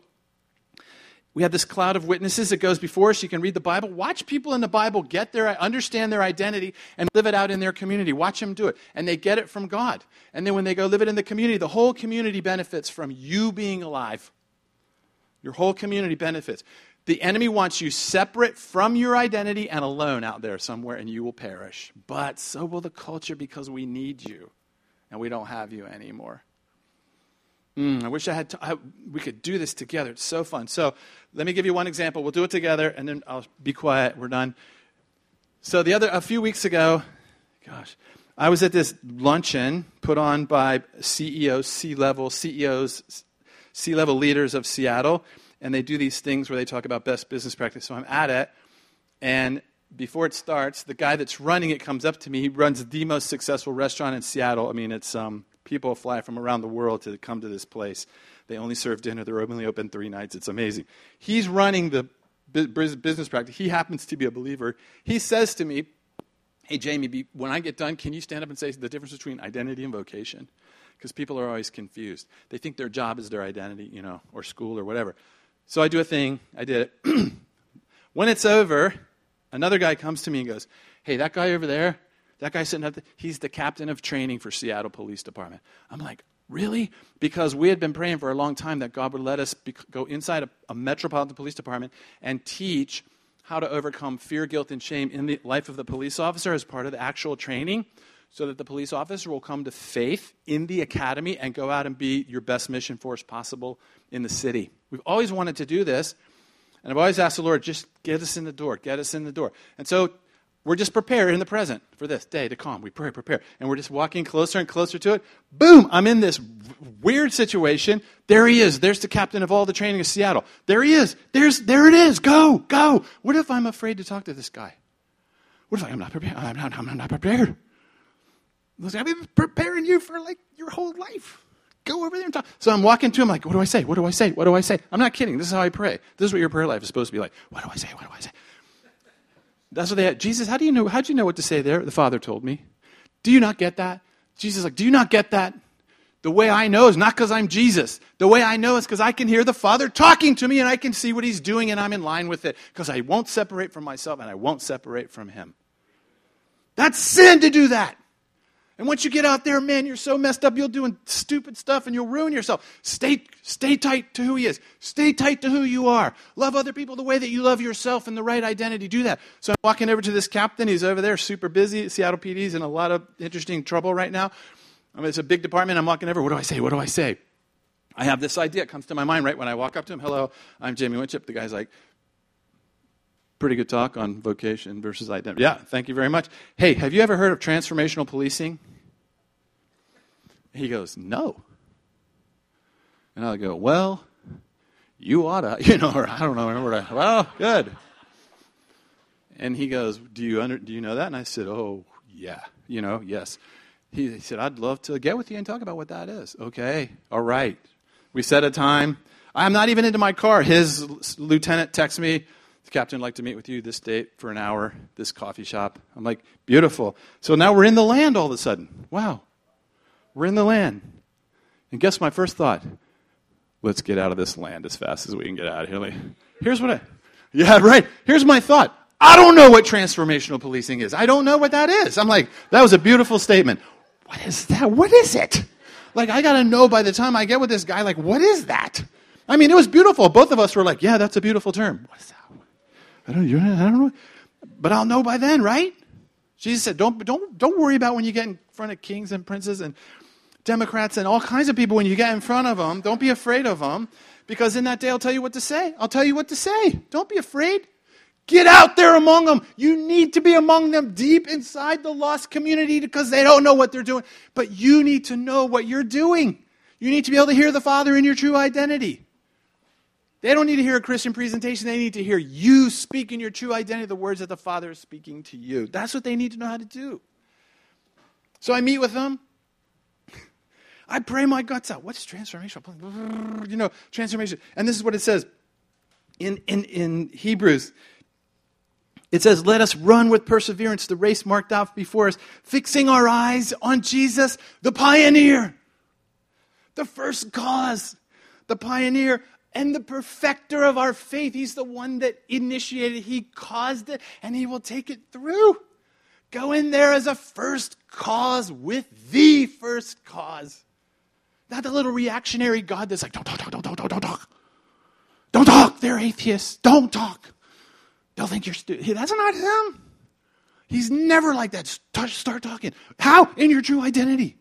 we 1.35 1.43
have 1.43 1.51
this 1.51 1.65
cloud 1.65 1.97
of 1.97 2.07
witnesses 2.07 2.49
that 2.49 2.57
goes 2.57 2.79
before 2.79 3.09
us. 3.09 3.21
You 3.21 3.27
can 3.27 3.41
read 3.41 3.53
the 3.53 3.59
Bible. 3.59 3.89
Watch 3.89 4.25
people 4.25 4.53
in 4.53 4.61
the 4.61 4.69
Bible 4.69 5.03
get 5.03 5.33
their, 5.33 5.49
understand 5.61 6.11
their 6.11 6.23
identity 6.23 6.73
and 6.97 7.09
live 7.13 7.27
it 7.27 7.35
out 7.35 7.51
in 7.51 7.59
their 7.59 7.73
community. 7.73 8.13
Watch 8.13 8.39
them 8.39 8.53
do 8.53 8.67
it. 8.67 8.77
And 8.95 9.05
they 9.05 9.17
get 9.17 9.37
it 9.37 9.49
from 9.49 9.67
God. 9.67 10.05
And 10.33 10.47
then 10.47 10.55
when 10.55 10.63
they 10.63 10.73
go 10.73 10.85
live 10.85 11.01
it 11.01 11.09
in 11.09 11.15
the 11.15 11.23
community, 11.23 11.57
the 11.57 11.67
whole 11.67 11.93
community 11.93 12.39
benefits 12.39 12.89
from 12.89 13.11
you 13.11 13.51
being 13.51 13.83
alive. 13.83 14.31
Your 15.43 15.51
whole 15.51 15.73
community 15.73 16.15
benefits. 16.15 16.63
The 17.03 17.21
enemy 17.21 17.49
wants 17.49 17.81
you 17.81 17.91
separate 17.91 18.57
from 18.57 18.95
your 18.95 19.17
identity 19.17 19.69
and 19.69 19.83
alone 19.83 20.23
out 20.23 20.41
there 20.41 20.57
somewhere, 20.57 20.95
and 20.95 21.09
you 21.09 21.21
will 21.21 21.33
perish. 21.33 21.91
But 22.07 22.39
so 22.39 22.63
will 22.63 22.81
the 22.81 22.89
culture 22.89 23.35
because 23.35 23.69
we 23.69 23.85
need 23.85 24.27
you, 24.27 24.51
and 25.11 25.19
we 25.19 25.27
don't 25.27 25.47
have 25.47 25.73
you 25.73 25.85
anymore. 25.85 26.44
Mm, 27.77 28.03
I 28.03 28.07
wish 28.07 28.27
I 28.27 28.33
had. 28.33 28.49
To, 28.51 28.59
I, 28.61 28.77
we 29.11 29.19
could 29.19 29.41
do 29.41 29.57
this 29.57 29.73
together. 29.73 30.11
It's 30.11 30.23
so 30.23 30.43
fun. 30.43 30.67
So 30.67 30.93
let 31.33 31.45
me 31.45 31.53
give 31.53 31.65
you 31.65 31.73
one 31.73 31.87
example. 31.87 32.23
We'll 32.23 32.31
do 32.31 32.43
it 32.43 32.51
together, 32.51 32.89
and 32.89 33.07
then 33.07 33.23
I'll 33.27 33.45
be 33.61 33.73
quiet. 33.73 34.17
We're 34.17 34.29
done. 34.29 34.55
So 35.61 35.83
the 35.83 35.93
other, 35.93 36.09
a 36.11 36.21
few 36.21 36.41
weeks 36.41 36.63
ago, 36.63 37.01
gosh, 37.65 37.97
I 38.37 38.49
was 38.49 38.63
at 38.63 38.71
this 38.71 38.93
luncheon 39.03 39.85
put 40.01 40.17
on 40.17 40.45
by 40.45 40.83
CEOs, 41.01 41.67
C-level 41.67 42.29
CEOs, 42.29 43.23
C-level 43.73 44.15
leaders 44.15 44.53
of 44.53 44.65
Seattle 44.65 45.25
and 45.65 45.73
they 45.73 45.81
do 45.81 45.97
these 45.97 46.19
things 46.19 46.49
where 46.49 46.57
they 46.57 46.63
talk 46.63 46.85
about 46.85 47.05
best 47.05 47.27
business 47.29 47.55
practice. 47.55 47.85
So 47.85 47.95
I'm 47.95 48.05
at 48.07 48.29
it, 48.29 48.49
and 49.19 49.63
before 49.95 50.25
it 50.25 50.33
starts, 50.33 50.83
the 50.83 50.93
guy 50.93 51.15
that's 51.15 51.39
running 51.39 51.71
it 51.71 51.79
comes 51.79 52.05
up 52.05 52.17
to 52.21 52.29
me. 52.29 52.41
He 52.41 52.49
runs 52.49 52.85
the 52.85 53.03
most 53.05 53.27
successful 53.27 53.73
restaurant 53.73 54.15
in 54.15 54.21
Seattle. 54.21 54.69
I 54.69 54.73
mean, 54.73 54.91
it's 54.91 55.15
um, 55.15 55.45
people 55.65 55.93
fly 55.95 56.21
from 56.21 56.39
around 56.39 56.61
the 56.61 56.67
world 56.67 57.01
to 57.01 57.17
come 57.17 57.41
to 57.41 57.49
this 57.49 57.65
place. 57.65 58.07
They 58.47 58.57
only 58.57 58.75
serve 58.75 59.01
dinner. 59.01 59.23
They're 59.23 59.41
only 59.41 59.65
open 59.65 59.89
three 59.89 60.07
nights. 60.07 60.35
It's 60.35 60.47
amazing. 60.47 60.85
He's 61.19 61.49
running 61.49 61.89
the 61.89 62.07
business 62.53 63.27
practice. 63.27 63.57
He 63.57 63.67
happens 63.67 64.05
to 64.05 64.15
be 64.15 64.25
a 64.25 64.31
believer. 64.31 64.77
He 65.03 65.19
says 65.19 65.55
to 65.55 65.65
me, 65.65 65.87
"Hey, 66.63 66.77
Jamie, 66.77 67.25
when 67.33 67.51
I 67.51 67.59
get 67.59 67.75
done, 67.75 67.97
can 67.97 68.13
you 68.13 68.21
stand 68.21 68.43
up 68.43 68.49
and 68.49 68.57
say 68.57 68.71
the 68.71 68.87
difference 68.87 69.11
between 69.11 69.41
identity 69.41 69.83
and 69.83 69.91
vocation?" 69.91 70.47
Because 70.97 71.11
people 71.11 71.37
are 71.37 71.47
always 71.47 71.69
confused. 71.69 72.27
They 72.49 72.57
think 72.57 72.77
their 72.77 72.87
job 72.87 73.19
is 73.19 73.29
their 73.29 73.43
identity, 73.43 73.89
you 73.91 74.01
know, 74.01 74.21
or 74.31 74.43
school 74.43 74.79
or 74.79 74.85
whatever. 74.85 75.15
So 75.65 75.81
I 75.81 75.89
do 75.89 75.99
a 75.99 76.05
thing. 76.05 76.39
I 76.55 76.63
did 76.63 76.89
it. 77.03 77.33
when 78.13 78.29
it's 78.29 78.45
over, 78.45 78.93
another 79.51 79.77
guy 79.77 79.95
comes 79.95 80.21
to 80.23 80.31
me 80.31 80.39
and 80.39 80.47
goes, 80.47 80.67
Hey, 81.03 81.17
that 81.17 81.33
guy 81.33 81.51
over 81.51 81.67
there, 81.67 81.99
that 82.39 82.51
guy 82.51 82.65
up 82.85 82.95
he's 83.15 83.39
the 83.39 83.49
captain 83.49 83.89
of 83.89 84.01
training 84.01 84.39
for 84.39 84.51
Seattle 84.51 84.91
Police 84.91 85.23
Department. 85.23 85.61
I'm 85.89 85.99
like, 85.99 86.23
Really? 86.47 86.91
Because 87.19 87.55
we 87.55 87.69
had 87.69 87.79
been 87.79 87.93
praying 87.93 88.19
for 88.19 88.29
a 88.29 88.35
long 88.35 88.55
time 88.55 88.79
that 88.79 88.93
God 88.93 89.13
would 89.13 89.21
let 89.21 89.39
us 89.39 89.53
be, 89.53 89.73
go 89.89 90.05
inside 90.05 90.43
a, 90.43 90.49
a 90.69 90.75
metropolitan 90.75 91.35
police 91.35 91.55
department 91.55 91.91
and 92.21 92.45
teach 92.45 93.03
how 93.43 93.59
to 93.59 93.69
overcome 93.69 94.17
fear, 94.17 94.45
guilt, 94.45 94.71
and 94.71 94.81
shame 94.81 95.09
in 95.11 95.25
the 95.25 95.39
life 95.43 95.69
of 95.69 95.75
the 95.75 95.85
police 95.85 96.19
officer 96.19 96.53
as 96.53 96.63
part 96.63 96.85
of 96.85 96.91
the 96.91 97.01
actual 97.01 97.35
training 97.35 97.85
so 98.29 98.47
that 98.47 98.57
the 98.57 98.65
police 98.65 98.91
officer 98.91 99.29
will 99.29 99.39
come 99.39 99.63
to 99.63 99.71
faith 99.71 100.33
in 100.45 100.67
the 100.67 100.81
academy 100.81 101.37
and 101.37 101.53
go 101.53 101.71
out 101.71 101.85
and 101.85 101.97
be 101.97 102.25
your 102.27 102.41
best 102.41 102.69
mission 102.69 102.97
force 102.97 103.23
possible 103.23 103.79
in 104.11 104.23
the 104.23 104.29
city. 104.29 104.69
We've 104.91 105.01
always 105.05 105.31
wanted 105.31 105.55
to 105.57 105.65
do 105.65 105.83
this, 105.83 106.15
and 106.83 106.91
I've 106.91 106.97
always 106.97 107.17
asked 107.17 107.37
the 107.37 107.43
Lord, 107.43 107.63
just 107.63 107.87
get 108.03 108.21
us 108.21 108.35
in 108.37 108.43
the 108.43 108.51
door, 108.51 108.77
get 108.77 108.99
us 108.99 109.13
in 109.13 109.23
the 109.23 109.31
door. 109.31 109.51
And 109.77 109.87
so 109.87 110.11
we're 110.65 110.75
just 110.75 110.93
prepared 110.93 111.33
in 111.33 111.39
the 111.39 111.45
present 111.45 111.83
for 111.95 112.07
this 112.07 112.25
day 112.25 112.47
to 112.47 112.55
come. 112.55 112.81
We 112.81 112.89
pray, 112.89 113.11
prepare. 113.11 113.41
And 113.59 113.69
we're 113.69 113.75
just 113.75 113.91
walking 113.91 114.25
closer 114.25 114.57
and 114.57 114.67
closer 114.67 114.97
to 114.97 115.13
it. 115.13 115.23
Boom, 115.51 115.87
I'm 115.91 116.07
in 116.07 116.21
this 116.21 116.39
weird 117.01 117.31
situation. 117.31 118.01
There 118.27 118.47
he 118.47 118.59
is. 118.59 118.79
There's 118.79 118.99
the 118.99 119.07
captain 119.07 119.43
of 119.43 119.51
all 119.51 119.67
the 119.67 119.73
training 119.73 120.01
of 120.01 120.07
Seattle. 120.07 120.43
There 120.65 120.81
he 120.81 120.93
is. 120.93 121.15
There's, 121.33 121.61
there 121.61 121.87
it 121.87 121.93
is. 121.93 122.17
Go, 122.17 122.57
go. 122.57 123.05
What 123.21 123.35
if 123.35 123.51
I'm 123.51 123.67
afraid 123.67 123.97
to 123.97 124.03
talk 124.03 124.23
to 124.25 124.33
this 124.33 124.49
guy? 124.49 124.73
What 125.69 125.81
if 125.81 125.87
I'm 125.87 125.99
not 125.99 126.11
prepared? 126.11 126.35
I'm 126.35 126.55
not, 126.55 126.77
I'm 126.77 126.97
not 126.97 127.09
prepared. 127.09 127.55
I've 128.83 129.05
been 129.05 129.27
preparing 129.35 129.85
you 129.85 129.99
for 129.99 130.19
like 130.19 130.39
your 130.57 130.71
whole 130.71 130.93
life. 130.97 131.45
Go 131.85 132.05
over 132.05 132.15
there 132.15 132.25
and 132.25 132.33
talk. 132.33 132.47
So 132.57 132.71
I'm 132.71 132.81
walking 132.81 133.11
to 133.11 133.21
him 133.21 133.27
like, 133.27 133.45
what 133.45 133.53
do 133.53 133.59
I 133.59 133.65
say? 133.65 133.83
What 133.83 133.95
do 133.95 134.05
I 134.05 134.09
say? 134.09 134.31
What 134.31 134.45
do 134.45 134.55
I 134.55 134.61
say? 134.61 134.79
I'm 134.91 134.99
not 134.99 135.13
kidding. 135.13 135.37
This 135.37 135.47
is 135.47 135.53
how 135.53 135.61
I 135.61 135.69
pray. 135.69 135.99
This 136.17 136.25
is 136.25 136.33
what 136.33 136.39
your 136.39 136.49
prayer 136.49 136.65
life 136.65 136.81
is 136.81 136.87
supposed 136.87 137.09
to 137.09 137.13
be 137.13 137.19
like. 137.19 137.31
What 137.51 137.63
do 137.63 137.69
I 137.71 137.75
say? 137.75 137.87
What 137.89 138.01
do 138.01 138.09
I 138.11 138.19
say? 138.19 138.31
That's 139.75 139.91
what 139.91 139.97
they 139.97 140.05
had. 140.05 140.19
Jesus, 140.19 140.47
how 140.47 140.57
do 140.57 140.65
you 140.65 140.71
know? 140.71 140.87
How 140.87 141.01
do 141.01 141.11
you 141.11 141.15
know 141.15 141.25
what 141.25 141.35
to 141.35 141.41
say 141.41 141.61
there? 141.61 141.79
The 141.79 141.91
Father 141.91 142.17
told 142.17 142.43
me. 142.43 142.63
Do 143.23 143.31
you 143.31 143.39
not 143.39 143.57
get 143.57 143.77
that? 143.77 144.01
Jesus 144.37 144.63
like, 144.63 144.75
do 144.75 144.85
you 144.85 144.91
not 144.91 145.09
get 145.09 145.31
that? 145.31 145.53
The 146.21 146.31
way 146.31 146.49
I 146.49 146.69
know 146.69 146.87
is 146.87 146.97
not 146.97 147.15
because 147.15 147.29
I'm 147.29 147.47
Jesus. 147.47 147.99
The 148.17 148.27
way 148.27 148.41
I 148.41 148.57
know 148.57 148.77
is 148.77 148.85
because 148.85 148.99
I 148.99 149.11
can 149.11 149.27
hear 149.27 149.43
the 149.43 149.53
Father 149.53 149.89
talking 149.89 150.35
to 150.35 150.47
me 150.47 150.59
and 150.59 150.67
I 150.67 150.77
can 150.77 150.93
see 150.93 151.13
what 151.13 151.23
He's 151.23 151.39
doing 151.39 151.71
and 151.71 151.79
I'm 151.79 151.93
in 151.93 152.03
line 152.03 152.29
with 152.29 152.45
it 152.45 152.57
because 152.73 152.89
I 152.89 153.01
won't 153.01 153.27
separate 153.27 153.71
from 153.71 153.83
myself 153.83 154.19
and 154.19 154.29
I 154.29 154.35
won't 154.35 154.61
separate 154.61 155.11
from 155.11 155.29
Him. 155.29 155.53
That's 156.75 156.97
sin 156.97 157.41
to 157.41 157.49
do 157.49 157.67
that. 157.67 157.97
And 158.77 158.87
once 158.87 159.05
you 159.05 159.11
get 159.11 159.23
out 159.23 159.45
there, 159.45 159.61
man, 159.61 159.85
you're 159.85 159.95
so 159.95 160.17
messed 160.17 160.43
up, 160.43 160.57
you'll 160.57 160.67
doing 160.67 160.97
stupid 161.05 161.55
stuff 161.55 161.85
and 161.85 161.93
you'll 161.95 162.07
ruin 162.07 162.33
yourself. 162.33 162.79
Stay, 162.81 163.23
stay 163.41 163.77
tight 163.77 164.13
to 164.15 164.23
who 164.23 164.35
he 164.35 164.45
is. 164.47 164.59
Stay 164.81 165.13
tight 165.13 165.41
to 165.43 165.49
who 165.49 165.61
you 165.61 165.87
are. 165.87 166.13
Love 166.35 166.57
other 166.57 166.73
people 166.73 166.97
the 166.97 167.03
way 167.03 167.17
that 167.17 167.29
you 167.29 167.41
love 167.41 167.61
yourself 167.61 168.07
and 168.07 168.17
the 168.17 168.23
right 168.23 168.43
identity. 168.43 168.89
Do 168.89 169.03
that. 169.03 169.19
So 169.39 169.53
I'm 169.53 169.57
walking 169.63 169.89
over 169.89 170.01
to 170.01 170.11
this 170.11 170.27
captain. 170.27 170.67
He's 170.67 170.83
over 170.83 171.01
there, 171.01 171.15
super 171.15 171.47
busy. 171.47 171.87
Seattle 171.87 172.19
PD's 172.19 172.53
in 172.53 172.61
a 172.61 172.67
lot 172.67 172.91
of 172.91 173.07
interesting 173.17 173.63
trouble 173.63 173.93
right 173.93 174.11
now. 174.11 174.31
I 174.93 174.99
mean, 174.99 175.07
it's 175.07 175.17
a 175.17 175.23
big 175.23 175.41
department. 175.41 175.79
I'm 175.79 175.85
walking 175.85 176.09
over. 176.09 176.21
What 176.21 176.29
do 176.29 176.35
I 176.35 176.41
say? 176.41 176.59
What 176.59 176.71
do 176.71 176.79
I 176.79 176.85
say? 176.85 177.17
I 177.95 178.03
have 178.03 178.19
this 178.19 178.37
idea. 178.37 178.63
It 178.63 178.69
comes 178.69 178.87
to 178.87 178.95
my 178.95 179.05
mind 179.05 179.23
right 179.23 179.37
when 179.37 179.47
I 179.47 179.55
walk 179.55 179.77
up 179.77 179.85
to 179.85 179.93
him. 179.93 179.99
Hello, 179.99 180.31
I'm 180.59 180.75
Jamie 180.75 180.97
Winship. 180.97 181.25
The 181.25 181.33
guy's 181.33 181.53
like, 181.53 181.69
pretty 183.39 183.55
good 183.55 183.69
talk 183.69 183.97
on 183.97 184.21
vocation 184.21 184.81
versus 184.81 185.09
identity. 185.09 185.43
Yeah, 185.43 185.55
thank 185.55 185.87
you 185.87 185.95
very 185.95 186.09
much. 186.09 186.27
Hey, 186.57 186.73
have 186.73 186.93
you 186.93 187.01
ever 187.01 187.17
heard 187.17 187.31
of 187.31 187.39
transformational 187.39 188.07
policing? 188.07 188.59
He 190.53 190.69
goes, 190.69 190.97
No. 190.97 191.41
And 193.15 193.25
I 193.25 193.37
go, 193.37 193.55
Well, 193.55 194.03
you 194.97 195.27
oughta, 195.27 195.57
you 195.61 195.77
know, 195.77 195.91
or 195.93 196.09
I 196.09 196.19
don't 196.19 196.35
know, 196.35 196.47
remember 196.47 196.73
I, 196.73 196.93
well, 196.93 197.27
good. 197.37 197.75
And 199.37 199.55
he 199.55 199.67
goes, 199.67 199.97
Do 199.97 200.23
you 200.23 200.41
under, 200.41 200.57
do 200.57 200.73
you 200.73 200.81
know 200.81 200.95
that? 200.95 201.07
And 201.07 201.15
I 201.15 201.23
said, 201.23 201.47
Oh, 201.47 201.85
yeah, 202.13 202.41
you 202.67 202.81
know, 202.81 203.01
yes. 203.05 203.37
He, 203.91 204.11
he 204.11 204.19
said, 204.19 204.39
I'd 204.39 204.59
love 204.59 204.81
to 204.83 204.97
get 204.99 205.17
with 205.17 205.31
you 205.31 205.37
and 205.37 205.45
talk 205.45 205.61
about 205.61 205.77
what 205.77 205.89
that 205.89 206.09
is. 206.09 206.35
Okay, 206.39 206.89
all 207.11 207.21
right. 207.21 207.57
We 208.13 208.23
set 208.23 208.43
a 208.43 208.51
time. 208.51 208.97
I'm 209.33 209.51
not 209.51 209.67
even 209.67 209.83
into 209.83 209.97
my 209.97 210.13
car. 210.13 210.41
His 210.41 211.19
lieutenant 211.19 211.73
texts 211.73 211.99
me, 211.99 212.25
the 212.65 212.71
captain 212.71 212.99
would 212.99 213.05
like 213.05 213.15
to 213.15 213.23
meet 213.23 213.35
with 213.35 213.47
you 213.47 213.61
this 213.61 213.79
date 213.79 214.11
for 214.17 214.31
an 214.31 214.37
hour, 214.37 214.73
this 214.95 215.11
coffee 215.11 215.43
shop. 215.43 215.79
I'm 215.95 216.03
like, 216.03 216.19
beautiful. 216.45 216.97
So 217.21 217.35
now 217.35 217.53
we're 217.53 217.65
in 217.65 217.75
the 217.75 217.83
land 217.83 218.17
all 218.17 218.25
of 218.25 218.31
a 218.31 218.37
sudden. 218.37 218.87
Wow. 218.89 219.21
We're 220.13 220.25
in 220.25 220.35
the 220.35 220.43
land. 220.43 220.81
And 221.71 221.79
guess 221.79 222.01
my 222.01 222.09
first 222.09 222.35
thought? 222.37 222.63
Let's 223.61 223.81
get 223.81 223.97
out 223.97 224.11
of 224.11 224.17
this 224.17 224.37
land 224.37 224.65
as 224.65 224.75
fast 224.75 225.07
as 225.07 225.15
we 225.15 225.25
can 225.25 225.35
get 225.35 225.47
out 225.47 225.63
of 225.63 225.69
here. 225.69 225.93
Here's 226.41 226.61
what 226.61 226.71
I, 226.71 226.81
yeah, 227.33 227.57
right. 227.59 227.85
Here's 228.05 228.23
my 228.23 228.39
thought. 228.39 228.77
I 228.99 229.15
don't 229.15 229.35
know 229.35 229.49
what 229.49 229.65
transformational 229.65 230.39
policing 230.39 230.79
is. 230.79 230.93
I 230.93 231.05
don't 231.05 231.25
know 231.25 231.37
what 231.37 231.51
that 231.51 231.69
is. 231.69 231.97
I'm 231.97 232.07
like, 232.07 232.29
that 232.51 232.61
was 232.61 232.73
a 232.73 232.79
beautiful 232.79 233.19
statement. 233.19 233.59
What 234.05 234.25
is 234.25 234.45
that? 234.47 234.71
What 234.71 234.93
is 234.93 235.15
it? 235.15 235.43
Like, 235.95 236.09
I 236.09 236.21
got 236.21 236.33
to 236.33 236.43
know 236.43 236.67
by 236.67 236.81
the 236.81 236.91
time 236.91 237.15
I 237.15 237.25
get 237.25 237.39
with 237.39 237.49
this 237.49 237.63
guy, 237.63 237.81
like, 237.81 237.97
what 237.97 238.21
is 238.21 238.45
that? 238.45 238.83
I 239.27 239.37
mean, 239.37 239.51
it 239.51 239.55
was 239.55 239.67
beautiful. 239.67 240.07
Both 240.09 240.31
of 240.31 240.39
us 240.39 240.55
were 240.55 240.63
like, 240.63 240.81
yeah, 240.81 240.97
that's 240.97 241.17
a 241.17 241.21
beautiful 241.21 241.51
term. 241.51 241.85
What 241.89 241.99
is 241.99 242.07
that? 242.07 242.15
I 243.07 243.11
don't, 243.11 243.25
I 243.25 243.69
don't 243.69 243.79
know. 243.79 243.91
But 244.59 244.71
I'll 244.71 244.85
know 244.85 245.03
by 245.03 245.17
then, 245.17 245.41
right? 245.41 245.73
Jesus 246.37 246.63
said, 246.63 246.77
don't, 246.77 247.03
don't, 247.05 247.37
don't 247.37 247.59
worry 247.59 247.75
about 247.75 247.95
when 247.95 248.05
you 248.05 248.11
get 248.11 248.27
in 248.27 248.39
front 248.51 248.71
of 248.71 248.81
kings 248.81 249.11
and 249.11 249.25
princes 249.25 249.61
and 249.61 249.75
Democrats 250.43 250.97
and 250.97 251.07
all 251.07 251.19
kinds 251.19 251.49
of 251.49 251.55
people 251.55 251.75
when 251.75 251.85
you 251.85 251.95
get 251.95 252.13
in 252.13 252.21
front 252.21 252.47
of 252.47 252.57
them. 252.57 252.81
Don't 252.81 252.99
be 252.99 253.09
afraid 253.09 253.47
of 253.47 253.59
them 253.59 253.89
because 254.27 254.55
in 254.55 254.63
that 254.65 254.79
day 254.79 254.89
I'll 254.89 254.99
tell 254.99 255.11
you 255.11 255.21
what 255.21 255.33
to 255.33 255.41
say. 255.41 255.73
I'll 255.79 255.87
tell 255.87 256.03
you 256.03 256.15
what 256.15 256.27
to 256.29 256.35
say. 256.35 256.71
Don't 256.89 257.09
be 257.09 257.17
afraid. 257.17 257.67
Get 258.27 258.47
out 258.47 258.75
there 258.75 258.95
among 258.95 259.25
them. 259.25 259.45
You 259.55 259.77
need 259.77 260.13
to 260.13 260.21
be 260.21 260.33
among 260.33 260.71
them 260.71 260.93
deep 260.93 261.27
inside 261.27 261.83
the 261.83 261.93
lost 261.93 262.31
community 262.31 262.79
because 262.79 263.11
they 263.11 263.23
don't 263.23 263.43
know 263.43 263.53
what 263.53 263.71
they're 263.71 263.83
doing. 263.83 264.03
But 264.33 264.51
you 264.51 264.83
need 264.83 265.05
to 265.05 265.17
know 265.17 265.45
what 265.45 265.67
you're 265.67 265.83
doing. 265.83 266.43
You 266.79 266.89
need 266.89 267.05
to 267.05 267.11
be 267.11 267.17
able 267.17 267.27
to 267.27 267.33
hear 267.33 267.51
the 267.51 267.61
Father 267.61 267.95
in 267.95 268.03
your 268.03 268.15
true 268.15 268.35
identity. 268.35 269.04
They 270.25 270.33
don't 270.33 270.47
need 270.47 270.55
to 270.55 270.63
hear 270.63 270.75
a 270.75 270.81
Christian 270.81 271.13
presentation. 271.13 271.67
They 271.67 271.77
need 271.77 271.93
to 271.93 272.03
hear 272.03 272.17
you 272.17 272.71
speak 272.71 273.11
in 273.11 273.19
your 273.19 273.29
true 273.29 273.53
identity 273.53 273.85
the 273.85 273.95
words 273.95 274.21
that 274.21 274.27
the 274.27 274.35
Father 274.35 274.71
is 274.71 274.79
speaking 274.79 275.21
to 275.21 275.37
you. 275.37 275.67
That's 275.67 275.93
what 275.93 276.03
they 276.03 276.15
need 276.15 276.31
to 276.31 276.39
know 276.39 276.47
how 276.47 276.57
to 276.57 276.65
do. 276.65 276.99
So 278.39 278.51
I 278.51 278.61
meet 278.61 278.79
with 278.79 278.91
them. 278.91 279.19
I 280.89 280.99
pray 281.01 281.27
my 281.27 281.43
guts 281.43 281.69
out. 281.69 281.83
What's 281.83 282.03
transformation? 282.03 282.63
You 283.47 283.55
know, 283.55 283.69
transformation. 283.91 284.41
And 284.55 284.67
this 284.67 284.75
is 284.75 284.83
what 284.83 284.95
it 284.95 285.01
says 285.03 285.27
in, 286.17 286.37
in, 286.47 286.63
in 286.63 287.09
Hebrews. 287.09 287.71
It 289.11 289.21
says, 289.21 289.45
Let 289.45 289.61
us 289.61 289.75
run 289.75 290.09
with 290.09 290.25
perseverance 290.25 290.87
the 290.87 290.95
race 290.95 291.23
marked 291.23 291.51
out 291.51 291.75
before 291.75 292.07
us, 292.07 292.17
fixing 292.41 292.89
our 292.89 293.07
eyes 293.07 293.53
on 293.61 293.81
Jesus, 293.81 294.39
the 294.63 294.71
pioneer, 294.71 295.55
the 296.73 296.85
first 296.85 297.31
cause, 297.31 297.95
the 298.47 298.55
pioneer 298.55 299.21
and 299.55 299.73
the 299.73 299.79
perfecter 299.79 300.63
of 300.63 300.77
our 300.77 300.93
faith. 300.93 301.33
He's 301.33 301.55
the 301.55 301.63
one 301.63 301.99
that 301.99 302.21
initiated, 302.29 303.03
He 303.03 303.21
caused 303.21 303.89
it, 303.89 304.01
and 304.21 304.35
He 304.35 304.45
will 304.45 304.59
take 304.59 304.89
it 304.89 304.99
through. 305.11 305.57
Go 306.29 306.51
in 306.51 306.71
there 306.71 306.91
as 306.91 307.07
a 307.07 307.15
first 307.15 307.77
cause 307.89 308.51
with 308.51 308.85
the 309.11 309.45
first 309.45 310.03
cause. 310.03 310.65
Not 311.49 311.63
the 311.63 311.71
little 311.71 311.91
reactionary 311.91 312.61
God 312.61 312.89
that's 312.89 313.01
like, 313.03 313.13
don't 313.13 313.23
talk, 313.23 313.39
don't 313.39 313.61
talk, 313.61 313.63
don't 313.63 313.77
talk, 313.77 313.89
don't 313.89 314.01
talk. 314.01 314.29
Don't 315.31 315.45
talk. 315.45 315.79
They're 315.79 315.99
atheists. 315.99 316.57
Don't 316.57 316.91
talk. 316.91 317.31
They'll 318.15 318.27
think 318.27 318.45
you're 318.45 318.53
stupid. 318.53 318.97
That's 318.97 319.11
not 319.11 319.35
him. 319.35 319.81
He's 320.67 320.89
never 320.89 321.35
like 321.35 321.51
that. 321.51 321.67
Start 321.67 322.41
talking. 322.41 322.73
How? 322.99 323.29
In 323.37 323.51
your 323.51 323.61
true 323.61 323.81
identity. 323.81 324.37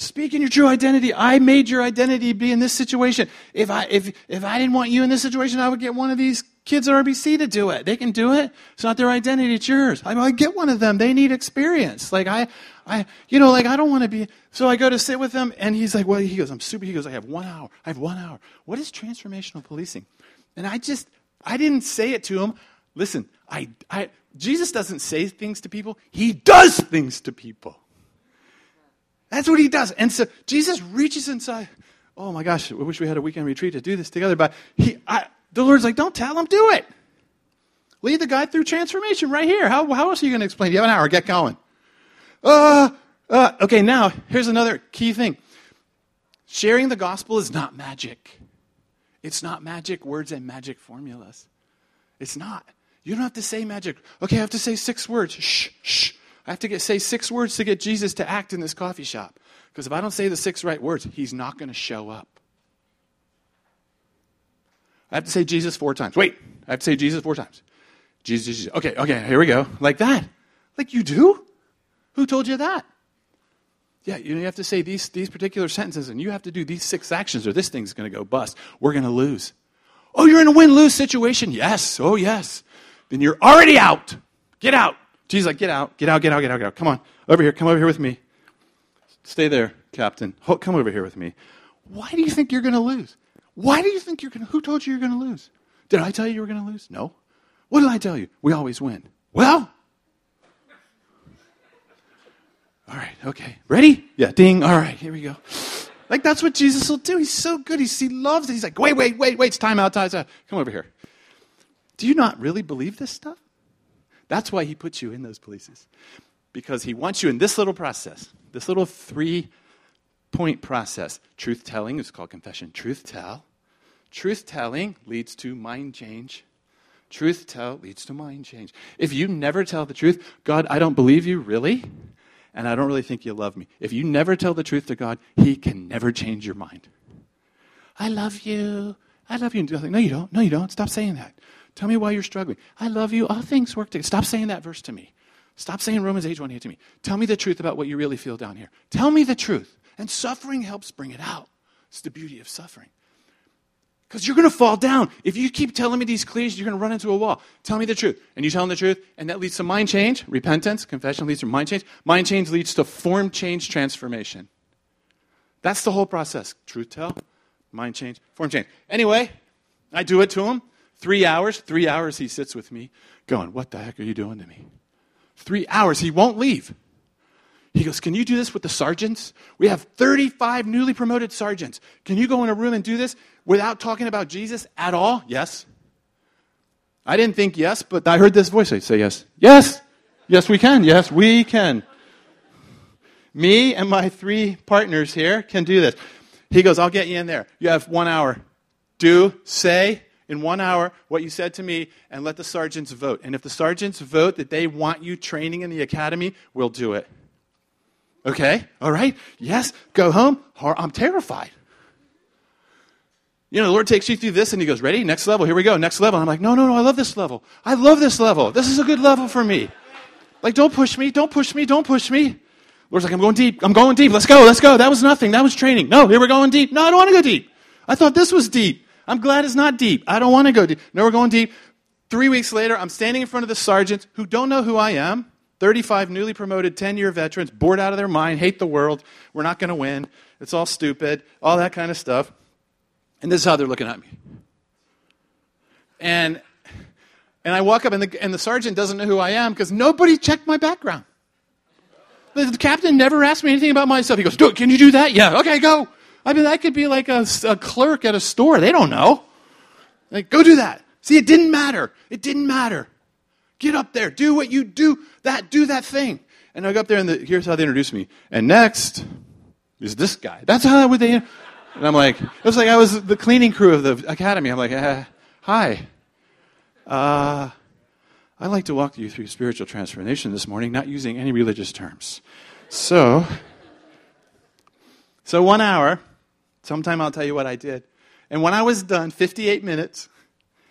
Speak 0.00 0.32
in 0.32 0.40
your 0.40 0.48
true 0.48 0.66
identity. 0.66 1.12
I 1.12 1.40
made 1.40 1.68
your 1.68 1.82
identity 1.82 2.32
be 2.32 2.52
in 2.52 2.58
this 2.58 2.72
situation. 2.72 3.28
If 3.52 3.70
I, 3.70 3.84
if, 3.90 4.10
if 4.28 4.44
I 4.44 4.58
didn't 4.58 4.72
want 4.72 4.88
you 4.88 5.02
in 5.02 5.10
this 5.10 5.20
situation, 5.20 5.60
I 5.60 5.68
would 5.68 5.78
get 5.78 5.94
one 5.94 6.10
of 6.10 6.16
these 6.16 6.42
kids 6.64 6.88
at 6.88 6.94
RBC 6.94 7.36
to 7.36 7.46
do 7.46 7.68
it. 7.68 7.84
They 7.84 7.98
can 7.98 8.10
do 8.10 8.32
it. 8.32 8.50
It's 8.72 8.82
not 8.82 8.96
their 8.96 9.10
identity, 9.10 9.52
it's 9.52 9.68
yours. 9.68 10.00
I, 10.06 10.18
I 10.18 10.30
get 10.30 10.56
one 10.56 10.70
of 10.70 10.80
them. 10.80 10.96
They 10.96 11.12
need 11.12 11.32
experience. 11.32 12.14
Like 12.14 12.28
I, 12.28 12.48
I, 12.86 13.04
you 13.28 13.38
know, 13.38 13.50
like 13.50 13.66
I 13.66 13.76
don't 13.76 13.90
want 13.90 14.02
to 14.02 14.08
be. 14.08 14.26
So 14.52 14.66
I 14.66 14.76
go 14.76 14.88
to 14.88 14.98
sit 14.98 15.20
with 15.20 15.34
him, 15.34 15.52
and 15.58 15.76
he's 15.76 15.94
like, 15.94 16.06
well, 16.06 16.18
he 16.18 16.34
goes, 16.34 16.50
I'm 16.50 16.60
super. 16.60 16.86
He 16.86 16.94
goes, 16.94 17.06
I 17.06 17.10
have 17.10 17.26
one 17.26 17.44
hour. 17.44 17.68
I 17.84 17.90
have 17.90 17.98
one 17.98 18.16
hour. 18.16 18.40
What 18.64 18.78
is 18.78 18.90
transformational 18.90 19.62
policing? 19.62 20.06
And 20.56 20.66
I 20.66 20.78
just, 20.78 21.10
I 21.44 21.58
didn't 21.58 21.82
say 21.82 22.12
it 22.12 22.24
to 22.24 22.42
him. 22.42 22.54
Listen, 22.94 23.28
I, 23.50 23.68
I, 23.90 24.08
Jesus 24.34 24.72
doesn't 24.72 25.00
say 25.00 25.28
things 25.28 25.60
to 25.60 25.68
people. 25.68 25.98
He 26.10 26.32
does 26.32 26.80
things 26.80 27.20
to 27.20 27.32
people. 27.32 27.76
That's 29.30 29.48
what 29.48 29.58
he 29.58 29.68
does. 29.68 29.92
And 29.92 30.12
so 30.12 30.26
Jesus 30.46 30.82
reaches 30.82 31.28
inside. 31.28 31.68
Oh 32.16 32.32
my 32.32 32.42
gosh, 32.42 32.70
I 32.70 32.74
wish 32.74 33.00
we 33.00 33.08
had 33.08 33.16
a 33.16 33.22
weekend 33.22 33.46
retreat 33.46 33.72
to 33.72 33.80
do 33.80 33.96
this 33.96 34.10
together. 34.10 34.36
But 34.36 34.52
he, 34.76 34.98
I, 35.06 35.26
the 35.52 35.64
Lord's 35.64 35.84
like, 35.84 35.96
don't 35.96 36.14
tell 36.14 36.38
him, 36.38 36.44
do 36.46 36.70
it. 36.70 36.86
Lead 38.02 38.20
the 38.20 38.26
guy 38.26 38.46
through 38.46 38.64
transformation 38.64 39.30
right 39.30 39.44
here. 39.44 39.68
How, 39.68 39.92
how 39.92 40.10
else 40.10 40.22
are 40.22 40.26
you 40.26 40.32
going 40.32 40.40
to 40.40 40.44
explain? 40.44 40.72
You 40.72 40.78
have 40.78 40.84
an 40.84 40.90
hour, 40.90 41.08
get 41.08 41.26
going. 41.26 41.56
Uh, 42.42 42.90
uh, 43.28 43.52
okay, 43.60 43.82
now, 43.82 44.12
here's 44.28 44.48
another 44.48 44.78
key 44.92 45.12
thing 45.12 45.36
sharing 46.46 46.88
the 46.88 46.96
gospel 46.96 47.38
is 47.38 47.52
not 47.52 47.76
magic. 47.76 48.40
It's 49.22 49.42
not 49.42 49.62
magic 49.62 50.04
words 50.04 50.32
and 50.32 50.46
magic 50.46 50.80
formulas. 50.80 51.46
It's 52.18 52.36
not. 52.36 52.66
You 53.04 53.14
don't 53.14 53.22
have 53.22 53.34
to 53.34 53.42
say 53.42 53.64
magic. 53.64 53.96
Okay, 54.20 54.36
I 54.36 54.40
have 54.40 54.50
to 54.50 54.58
say 54.58 54.76
six 54.76 55.08
words. 55.08 55.34
Shh, 55.34 55.70
shh. 55.82 56.12
I 56.46 56.50
have 56.50 56.60
to 56.60 56.68
get, 56.68 56.80
say 56.80 56.98
six 56.98 57.30
words 57.30 57.56
to 57.56 57.64
get 57.64 57.80
Jesus 57.80 58.14
to 58.14 58.28
act 58.28 58.52
in 58.52 58.60
this 58.60 58.74
coffee 58.74 59.04
shop. 59.04 59.38
Because 59.72 59.86
if 59.86 59.92
I 59.92 60.00
don't 60.00 60.10
say 60.10 60.28
the 60.28 60.36
six 60.36 60.64
right 60.64 60.80
words, 60.80 61.06
he's 61.12 61.32
not 61.32 61.58
going 61.58 61.68
to 61.68 61.74
show 61.74 62.10
up. 62.10 62.28
I 65.10 65.16
have 65.16 65.24
to 65.24 65.30
say 65.30 65.44
Jesus 65.44 65.76
four 65.76 65.94
times. 65.94 66.16
Wait, 66.16 66.36
I 66.66 66.72
have 66.72 66.80
to 66.80 66.84
say 66.84 66.96
Jesus 66.96 67.22
four 67.22 67.34
times. 67.34 67.62
Jesus, 68.22 68.56
Jesus. 68.56 68.72
Okay, 68.74 68.94
okay, 68.94 69.24
here 69.26 69.38
we 69.38 69.46
go. 69.46 69.66
Like 69.80 69.98
that. 69.98 70.24
Like 70.78 70.92
you 70.92 71.02
do? 71.02 71.44
Who 72.14 72.26
told 72.26 72.46
you 72.46 72.56
that? 72.58 72.84
Yeah, 74.04 74.16
you 74.16 74.36
have 74.44 74.56
to 74.56 74.64
say 74.64 74.82
these, 74.82 75.08
these 75.10 75.28
particular 75.28 75.68
sentences, 75.68 76.08
and 76.08 76.20
you 76.20 76.30
have 76.30 76.42
to 76.42 76.50
do 76.50 76.64
these 76.64 76.82
six 76.82 77.12
actions, 77.12 77.46
or 77.46 77.52
this 77.52 77.68
thing's 77.68 77.92
going 77.92 78.10
to 78.10 78.16
go 78.16 78.24
bust. 78.24 78.56
We're 78.80 78.92
going 78.92 79.04
to 79.04 79.10
lose. 79.10 79.52
Oh, 80.14 80.26
you're 80.26 80.40
in 80.40 80.46
a 80.46 80.52
win 80.52 80.74
lose 80.74 80.94
situation? 80.94 81.52
Yes. 81.52 82.00
Oh, 82.00 82.16
yes. 82.16 82.64
Then 83.10 83.20
you're 83.20 83.38
already 83.42 83.78
out. 83.78 84.16
Get 84.58 84.74
out. 84.74 84.96
Jesus 85.30 85.46
like, 85.46 85.58
get 85.58 85.70
out, 85.70 85.96
get 85.96 86.08
out, 86.08 86.20
get 86.22 86.32
out, 86.32 86.40
get 86.40 86.50
out, 86.50 86.58
get 86.58 86.66
out. 86.66 86.74
Come 86.74 86.88
on, 86.88 87.00
over 87.28 87.40
here, 87.40 87.52
come 87.52 87.68
over 87.68 87.78
here 87.78 87.86
with 87.86 88.00
me. 88.00 88.18
Stay 89.22 89.46
there, 89.46 89.74
Captain. 89.92 90.34
Come 90.44 90.74
over 90.74 90.90
here 90.90 91.04
with 91.04 91.16
me. 91.16 91.34
Why 91.84 92.10
do 92.10 92.20
you 92.20 92.30
think 92.30 92.50
you're 92.50 92.62
going 92.62 92.74
to 92.74 92.80
lose? 92.80 93.16
Why 93.54 93.80
do 93.80 93.88
you 93.88 94.00
think 94.00 94.22
you're 94.22 94.32
going 94.32 94.44
to? 94.44 94.50
Who 94.50 94.60
told 94.60 94.84
you 94.84 94.92
you're 94.92 94.98
going 95.00 95.12
to 95.12 95.24
lose? 95.24 95.50
Did 95.88 96.00
I 96.00 96.10
tell 96.10 96.26
you 96.26 96.34
you 96.34 96.40
were 96.40 96.48
going 96.48 96.58
to 96.58 96.68
lose? 96.68 96.88
No. 96.90 97.12
What 97.68 97.80
did 97.80 97.90
I 97.90 97.98
tell 97.98 98.16
you? 98.16 98.26
We 98.42 98.52
always 98.52 98.80
win. 98.80 99.08
Well, 99.32 99.70
all 102.88 102.96
right, 102.96 103.14
okay. 103.24 103.58
Ready? 103.68 104.04
Yeah, 104.16 104.32
ding. 104.32 104.64
All 104.64 104.76
right, 104.76 104.96
here 104.96 105.12
we 105.12 105.20
go. 105.20 105.36
Like 106.08 106.24
that's 106.24 106.42
what 106.42 106.54
Jesus 106.54 106.88
will 106.90 106.96
do. 106.96 107.18
He's 107.18 107.32
so 107.32 107.58
good. 107.58 107.78
He's, 107.78 107.96
he 107.96 108.08
loves 108.08 108.50
it. 108.50 108.54
He's 108.54 108.64
like, 108.64 108.80
wait, 108.80 108.94
wait, 108.94 109.16
wait, 109.16 109.38
wait. 109.38 109.46
It's 109.46 109.58
time 109.58 109.78
out, 109.78 109.92
time 109.92 110.10
out. 110.12 110.26
Come 110.48 110.58
over 110.58 110.72
here. 110.72 110.86
Do 111.98 112.08
you 112.08 112.14
not 112.14 112.40
really 112.40 112.62
believe 112.62 112.96
this 112.96 113.12
stuff? 113.12 113.38
That's 114.30 114.50
why 114.50 114.64
he 114.64 114.74
puts 114.74 115.02
you 115.02 115.12
in 115.12 115.22
those 115.22 115.38
places. 115.38 115.86
Because 116.54 116.84
he 116.84 116.94
wants 116.94 117.22
you 117.22 117.28
in 117.28 117.36
this 117.36 117.58
little 117.58 117.74
process, 117.74 118.30
this 118.52 118.66
little 118.66 118.86
three 118.86 119.48
point 120.32 120.62
process. 120.62 121.20
Truth 121.36 121.64
telling 121.64 121.98
is 121.98 122.10
called 122.10 122.30
confession. 122.30 122.70
Truth 122.72 123.04
tell. 123.04 123.44
Truth 124.10 124.46
telling 124.46 124.96
leads 125.06 125.36
to 125.36 125.54
mind 125.54 125.94
change. 125.94 126.44
Truth 127.10 127.46
tell 127.46 127.78
leads 127.82 128.06
to 128.06 128.14
mind 128.14 128.46
change. 128.46 128.72
If 128.96 129.12
you 129.12 129.28
never 129.28 129.64
tell 129.64 129.84
the 129.84 129.94
truth, 129.94 130.24
God, 130.44 130.66
I 130.70 130.78
don't 130.78 130.94
believe 130.94 131.26
you, 131.26 131.40
really? 131.40 131.84
and 132.54 132.68
I 132.68 132.74
don't 132.74 132.86
really 132.86 133.02
think 133.02 133.24
you 133.24 133.34
love 133.34 133.56
me. 133.56 133.68
If 133.78 133.92
you 133.92 134.04
never 134.04 134.36
tell 134.36 134.54
the 134.54 134.62
truth 134.62 134.86
to 134.86 134.96
God, 134.96 135.18
He 135.36 135.56
can 135.56 135.88
never 135.88 136.12
change 136.12 136.46
your 136.46 136.54
mind. 136.54 136.88
I 137.98 138.08
love 138.08 138.40
you. 138.40 138.96
I 139.28 139.36
love 139.36 139.54
you. 139.54 139.62
No, 139.62 139.98
you 139.98 140.10
don't. 140.10 140.32
No, 140.32 140.40
you 140.40 140.50
don't. 140.50 140.72
Stop 140.72 140.88
saying 140.88 141.14
that. 141.14 141.34
Tell 141.74 141.88
me 141.88 141.96
why 141.96 142.10
you're 142.10 142.22
struggling. 142.22 142.56
I 142.78 142.88
love 142.88 143.12
you. 143.12 143.26
All 143.28 143.42
things 143.42 143.76
work 143.76 143.90
together. 143.90 144.06
Stop 144.06 144.24
saying 144.24 144.48
that 144.48 144.62
verse 144.62 144.82
to 144.82 144.92
me. 144.92 145.12
Stop 145.56 145.80
saying 145.80 146.02
Romans 146.02 146.26
8 146.26 146.40
1 146.40 146.50
8 146.50 146.62
to 146.62 146.68
me. 146.68 146.78
Tell 147.02 147.16
me 147.16 147.26
the 147.26 147.36
truth 147.36 147.60
about 147.60 147.76
what 147.76 147.86
you 147.86 147.96
really 147.96 148.16
feel 148.16 148.36
down 148.36 148.56
here. 148.56 148.70
Tell 148.90 149.10
me 149.10 149.24
the 149.24 149.34
truth. 149.34 149.78
And 149.98 150.10
suffering 150.10 150.62
helps 150.62 150.90
bring 150.90 151.10
it 151.10 151.20
out. 151.20 151.48
It's 151.88 152.00
the 152.00 152.10
beauty 152.10 152.40
of 152.40 152.48
suffering. 152.48 152.88
Because 154.08 154.26
you're 154.26 154.34
going 154.34 154.50
to 154.50 154.56
fall 154.56 154.76
down. 154.76 155.10
If 155.22 155.36
you 155.36 155.50
keep 155.50 155.74
telling 155.74 155.98
me 155.98 156.04
these 156.04 156.24
cliches, 156.24 156.58
you're 156.58 156.64
going 156.64 156.76
to 156.76 156.82
run 156.82 156.90
into 156.90 157.10
a 157.10 157.16
wall. 157.16 157.42
Tell 157.62 157.78
me 157.78 157.84
the 157.84 157.94
truth. 157.94 158.20
And 158.34 158.44
you 158.44 158.50
tell 158.50 158.62
them 158.62 158.70
the 158.70 158.76
truth, 158.76 158.98
and 159.16 159.30
that 159.30 159.38
leads 159.38 159.56
to 159.58 159.62
mind 159.62 159.88
change, 159.88 160.24
repentance, 160.26 160.84
confession 160.84 161.28
leads 161.28 161.40
to 161.40 161.46
mind 161.46 161.68
change. 161.68 161.84
Mind 162.04 162.26
change 162.26 162.50
leads 162.50 162.74
to 162.74 162.84
form 162.84 163.30
change, 163.30 163.68
transformation. 163.68 164.48
That's 165.62 165.84
the 165.84 165.92
whole 165.92 166.06
process. 166.06 166.54
Truth 166.66 166.90
tell, 166.90 167.16
mind 167.70 167.94
change, 167.94 168.20
form 168.34 168.50
change. 168.50 168.66
Anyway, 168.88 169.30
I 169.92 170.02
do 170.02 170.20
it 170.22 170.30
to 170.30 170.44
him. 170.44 170.62
Three 171.00 171.24
hours, 171.24 171.60
three 171.60 171.88
hours 171.88 172.18
he 172.18 172.28
sits 172.28 172.54
with 172.54 172.70
me, 172.70 172.90
going, 173.26 173.52
What 173.52 173.70
the 173.70 173.78
heck 173.78 173.98
are 173.98 174.02
you 174.02 174.14
doing 174.14 174.38
to 174.38 174.46
me? 174.46 174.66
Three 175.36 175.66
hours, 175.68 176.00
he 176.00 176.10
won't 176.10 176.36
leave. 176.36 176.74
He 177.72 177.84
goes, 177.84 178.00
Can 178.00 178.14
you 178.14 178.24
do 178.24 178.36
this 178.36 178.52
with 178.52 178.62
the 178.62 178.68
sergeants? 178.68 179.32
We 179.56 179.68
have 179.68 179.82
35 179.82 180.66
newly 180.66 180.92
promoted 180.92 181.32
sergeants. 181.32 181.80
Can 182.04 182.18
you 182.18 182.28
go 182.28 182.44
in 182.44 182.50
a 182.50 182.54
room 182.54 182.74
and 182.74 182.84
do 182.84 182.98
this 182.98 183.16
without 183.46 183.80
talking 183.80 184.08
about 184.08 184.28
Jesus 184.28 184.66
at 184.76 184.92
all? 184.92 185.22
Yes. 185.26 185.64
I 187.06 187.16
didn't 187.16 187.34
think 187.34 187.56
yes, 187.56 187.82
but 187.82 188.06
I 188.06 188.18
heard 188.18 188.34
this 188.34 188.50
voice. 188.50 188.72
I 188.72 188.80
say 188.80 188.98
yes. 188.98 189.24
Yes. 189.38 189.80
Yes, 190.28 190.48
we 190.48 190.58
can. 190.58 190.84
Yes, 190.84 191.10
we 191.10 191.44
can. 191.44 191.82
Me 193.32 193.74
and 193.74 193.88
my 193.88 194.10
three 194.10 194.56
partners 194.66 195.14
here 195.14 195.42
can 195.42 195.64
do 195.64 195.80
this. 195.80 195.96
He 196.50 196.62
goes, 196.62 196.78
I'll 196.78 196.90
get 196.90 197.08
you 197.08 197.18
in 197.18 197.26
there. 197.26 197.46
You 197.58 197.70
have 197.70 197.88
one 197.88 198.06
hour. 198.06 198.42
Do, 198.98 199.32
say 199.44 200.02
in 200.30 200.40
one 200.40 200.60
hour 200.60 200.92
what 201.08 201.22
you 201.22 201.28
said 201.28 201.52
to 201.54 201.62
me, 201.62 201.88
and 202.10 202.24
let 202.24 202.36
the 202.36 202.44
sergeants 202.44 202.92
vote. 202.92 203.20
And 203.24 203.34
if 203.34 203.42
the 203.42 203.50
sergeants 203.50 203.98
vote 203.98 204.36
that 204.36 204.48
they 204.48 204.66
want 204.66 205.02
you 205.02 205.16
training 205.16 205.62
in 205.62 205.70
the 205.70 205.82
academy, 205.82 206.34
we'll 206.54 206.68
do 206.68 206.94
it. 206.94 207.06
Okay? 208.24 208.64
All 208.80 208.92
right? 208.92 209.16
Yes. 209.38 209.72
Go 209.92 210.12
home. 210.12 210.42
I'm 210.60 210.92
terrified. 210.92 211.50
You 213.50 213.60
know, 213.60 213.66
the 213.66 213.72
Lord 213.72 213.88
takes 213.88 214.08
you 214.08 214.16
through 214.16 214.30
this 214.30 214.52
and 214.52 214.62
He 214.62 214.66
goes, 214.66 214.80
Ready? 214.80 215.02
Next 215.02 215.26
level. 215.26 215.44
Here 215.44 215.54
we 215.54 215.64
go. 215.64 215.76
Next 215.76 215.98
level. 215.98 216.20
I'm 216.20 216.26
like, 216.26 216.40
No, 216.40 216.54
no, 216.54 216.68
no. 216.68 216.76
I 216.76 216.80
love 216.80 216.96
this 216.96 217.16
level. 217.16 217.42
I 217.64 217.74
love 217.74 217.98
this 217.98 218.20
level. 218.20 218.52
This 218.52 218.68
is 218.68 218.78
a 218.78 218.84
good 218.84 219.00
level 219.00 219.26
for 219.26 219.42
me. 219.42 219.68
Like, 220.42 220.54
don't 220.54 220.72
push 220.72 220.96
me. 220.96 221.10
Don't 221.10 221.30
push 221.30 221.54
me. 221.54 221.66
Don't 221.66 221.86
push 221.86 222.10
me. 222.10 222.38
Lord's 222.90 223.04
like, 223.04 223.12
I'm 223.12 223.20
going 223.20 223.34
deep. 223.34 223.62
I'm 223.62 223.72
going 223.72 223.96
deep. 223.96 224.12
Let's 224.12 224.26
go. 224.26 224.44
Let's 224.44 224.60
go. 224.60 224.76
That 224.76 224.88
was 224.88 225.02
nothing. 225.02 225.32
That 225.32 225.42
was 225.42 225.54
training. 225.54 225.88
No, 225.88 226.06
here 226.06 226.20
we're 226.20 226.28
going 226.28 226.50
deep. 226.50 226.72
No, 226.72 226.82
I 226.82 226.90
don't 226.90 226.98
want 226.98 227.08
to 227.08 227.14
go 227.14 227.22
deep. 227.22 227.50
I 227.88 227.96
thought 227.96 228.14
this 228.14 228.32
was 228.32 228.48
deep. 228.48 228.79
I'm 229.06 229.20
glad 229.20 229.44
it's 229.44 229.54
not 229.54 229.78
deep. 229.78 230.04
I 230.06 230.18
don't 230.18 230.32
want 230.32 230.46
to 230.46 230.52
go 230.52 230.66
deep. 230.66 230.78
No, 230.92 231.04
we're 231.04 231.10
going 231.10 231.30
deep. 231.30 231.52
Three 232.10 232.28
weeks 232.28 232.52
later, 232.52 232.76
I'm 232.76 232.88
standing 232.88 233.22
in 233.22 233.28
front 233.28 233.44
of 233.44 233.48
the 233.48 233.54
sergeants 233.54 234.06
who 234.14 234.26
don't 234.26 234.48
know 234.48 234.62
who 234.62 234.76
I 234.76 234.90
am. 234.90 235.30
35 235.60 236.10
newly 236.10 236.34
promoted 236.34 236.76
10 236.76 236.96
year 236.96 237.12
veterans, 237.12 237.50
bored 237.50 237.78
out 237.78 237.92
of 237.92 237.98
their 237.98 238.08
mind, 238.08 238.40
hate 238.40 238.58
the 238.58 238.66
world. 238.66 239.04
We're 239.34 239.42
not 239.42 239.58
going 239.58 239.68
to 239.68 239.74
win. 239.74 240.08
It's 240.40 240.54
all 240.54 240.66
stupid, 240.66 241.22
all 241.42 241.58
that 241.58 241.72
kind 241.72 241.90
of 241.90 241.96
stuff. 241.96 242.32
And 243.22 243.30
this 243.30 243.42
is 243.42 243.44
how 243.44 243.56
they're 243.56 243.66
looking 243.66 243.86
at 243.86 244.00
me. 244.00 244.06
And, 246.00 246.40
and 247.44 247.54
I 247.54 247.60
walk 247.60 247.84
up, 247.84 247.92
and 247.92 248.02
the, 248.02 248.22
and 248.22 248.32
the 248.32 248.38
sergeant 248.38 248.74
doesn't 248.74 248.96
know 248.96 249.04
who 249.04 249.18
I 249.18 249.30
am 249.30 249.52
because 249.52 249.70
nobody 249.70 250.16
checked 250.16 250.46
my 250.46 250.56
background. 250.56 251.04
The, 252.32 252.46
the, 252.46 252.58
captain 252.58 252.96
never 252.96 253.22
asked 253.22 253.44
me 253.44 253.50
anything 253.50 253.70
about 253.70 253.88
myself. 253.88 254.16
He 254.16 254.24
goes, 254.24 254.36
Can 254.36 254.70
you 254.70 254.78
do 254.78 254.92
that? 254.92 255.12
Yeah, 255.12 255.40
okay, 255.40 255.58
go. 255.58 255.88
I 256.24 256.32
mean, 256.32 256.44
that 256.44 256.60
could 256.60 256.74
be 256.74 256.86
like 256.86 257.08
a, 257.08 257.26
a 257.44 257.56
clerk 257.56 258.04
at 258.04 258.14
a 258.14 258.20
store. 258.20 258.60
They 258.60 258.72
don't 258.72 258.90
know. 258.90 259.22
Like, 260.10 260.30
go 260.30 260.42
do 260.42 260.56
that. 260.56 260.84
See, 261.02 261.16
it 261.16 261.26
didn't 261.26 261.50
matter. 261.50 261.92
It 262.10 262.20
didn't 262.22 262.46
matter. 262.46 262.88
Get 263.58 263.74
up 263.74 263.92
there. 263.92 264.10
Do 264.10 264.34
what 264.34 264.50
you 264.50 264.64
do. 264.64 264.98
That 265.22 265.50
do 265.50 265.66
that 265.66 265.84
thing. 265.84 266.20
And 266.54 266.66
I 266.66 266.72
go 266.72 266.80
up 266.80 266.88
there, 266.88 266.98
and 266.98 267.08
the, 267.08 267.16
here's 267.18 267.46
how 267.46 267.56
they 267.56 267.62
introduce 267.62 267.92
me. 267.92 268.08
And 268.30 268.48
next 268.48 269.04
is 269.80 269.96
this 269.96 270.16
guy. 270.16 270.42
That's 270.44 270.64
how 270.64 270.86
would 270.88 271.00
they. 271.00 271.14
And 271.14 271.86
I'm 271.86 271.94
like, 271.94 272.20
it 272.20 272.44
was 272.44 272.56
like 272.56 272.68
I 272.68 272.76
was 272.76 273.04
the 273.04 273.16
cleaning 273.16 273.52
crew 273.52 273.74
of 273.74 273.82
the 273.82 274.04
academy. 274.10 274.50
I'm 274.50 274.58
like, 274.58 274.72
uh, 274.72 275.04
hi. 275.42 275.86
Uh, 276.86 277.50
I'd 278.40 278.48
like 278.48 278.64
to 278.64 278.74
walk 278.74 278.98
you 278.98 279.08
through 279.08 279.28
spiritual 279.28 279.66
transformation 279.66 280.32
this 280.32 280.48
morning, 280.48 280.72
not 280.72 280.88
using 280.88 281.18
any 281.18 281.30
religious 281.30 281.72
terms. 281.72 282.20
So, 282.68 283.26
so 285.24 285.42
one 285.42 285.60
hour. 285.60 286.00
Sometime 286.62 287.00
I'll 287.00 287.10
tell 287.10 287.24
you 287.24 287.34
what 287.34 287.46
I 287.46 287.56
did. 287.56 287.84
And 288.28 288.42
when 288.42 288.54
I 288.54 288.62
was 288.62 288.82
done, 288.82 289.10
58 289.10 289.64
minutes. 289.64 290.08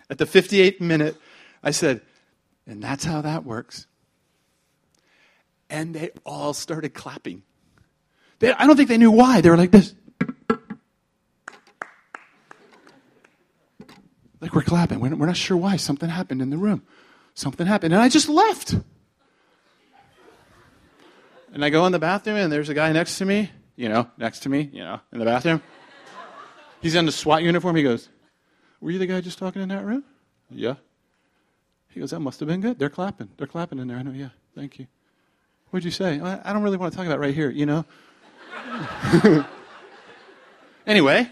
At 0.08 0.18
the 0.18 0.24
58th 0.26 0.80
minute, 0.80 1.16
I 1.62 1.70
said, 1.70 2.00
and 2.66 2.82
that's 2.82 3.04
how 3.04 3.20
that 3.20 3.44
works. 3.44 3.86
And 5.68 5.94
they 5.94 6.10
all 6.26 6.52
started 6.52 6.94
clapping. 6.94 7.42
They, 8.40 8.52
I 8.52 8.66
don't 8.66 8.76
think 8.76 8.88
they 8.88 8.98
knew 8.98 9.12
why. 9.12 9.40
They 9.40 9.50
were 9.50 9.56
like 9.56 9.70
this. 9.70 9.94
Like 14.40 14.54
we're 14.54 14.62
clapping. 14.62 15.00
We're, 15.00 15.14
we're 15.14 15.26
not 15.26 15.36
sure 15.36 15.56
why. 15.56 15.76
Something 15.76 16.08
happened 16.08 16.42
in 16.42 16.50
the 16.50 16.56
room. 16.56 16.82
Something 17.34 17.66
happened. 17.66 17.94
And 17.94 18.02
I 18.02 18.08
just 18.08 18.28
left. 18.28 18.74
And 21.52 21.64
I 21.64 21.70
go 21.70 21.84
in 21.86 21.92
the 21.92 21.98
bathroom, 21.98 22.36
and 22.36 22.50
there's 22.50 22.68
a 22.68 22.74
guy 22.74 22.92
next 22.92 23.18
to 23.18 23.24
me, 23.24 23.50
you 23.76 23.88
know, 23.88 24.08
next 24.16 24.40
to 24.40 24.48
me, 24.48 24.70
you 24.72 24.82
know, 24.82 25.00
in 25.12 25.18
the 25.18 25.24
bathroom. 25.24 25.62
He's 26.80 26.94
in 26.94 27.06
the 27.06 27.12
SWAT 27.12 27.42
uniform. 27.42 27.76
He 27.76 27.82
goes, 27.82 28.08
Were 28.80 28.90
you 28.90 28.98
the 28.98 29.06
guy 29.06 29.20
just 29.20 29.38
talking 29.38 29.62
in 29.62 29.68
that 29.68 29.84
room? 29.84 30.04
Yeah. 30.50 30.76
He 31.88 32.00
goes, 32.00 32.10
That 32.10 32.20
must 32.20 32.40
have 32.40 32.48
been 32.48 32.60
good. 32.60 32.78
They're 32.78 32.90
clapping. 32.90 33.28
They're 33.36 33.46
clapping 33.46 33.78
in 33.78 33.88
there. 33.88 33.98
I 33.98 34.02
know, 34.02 34.12
yeah, 34.12 34.30
thank 34.54 34.78
you. 34.78 34.86
What'd 35.70 35.84
you 35.84 35.90
say? 35.90 36.20
I 36.20 36.52
don't 36.52 36.62
really 36.62 36.76
want 36.76 36.92
to 36.92 36.96
talk 36.96 37.06
about 37.06 37.20
right 37.20 37.34
here, 37.34 37.50
you 37.50 37.64
know? 37.64 37.84
anyway, 40.86 41.28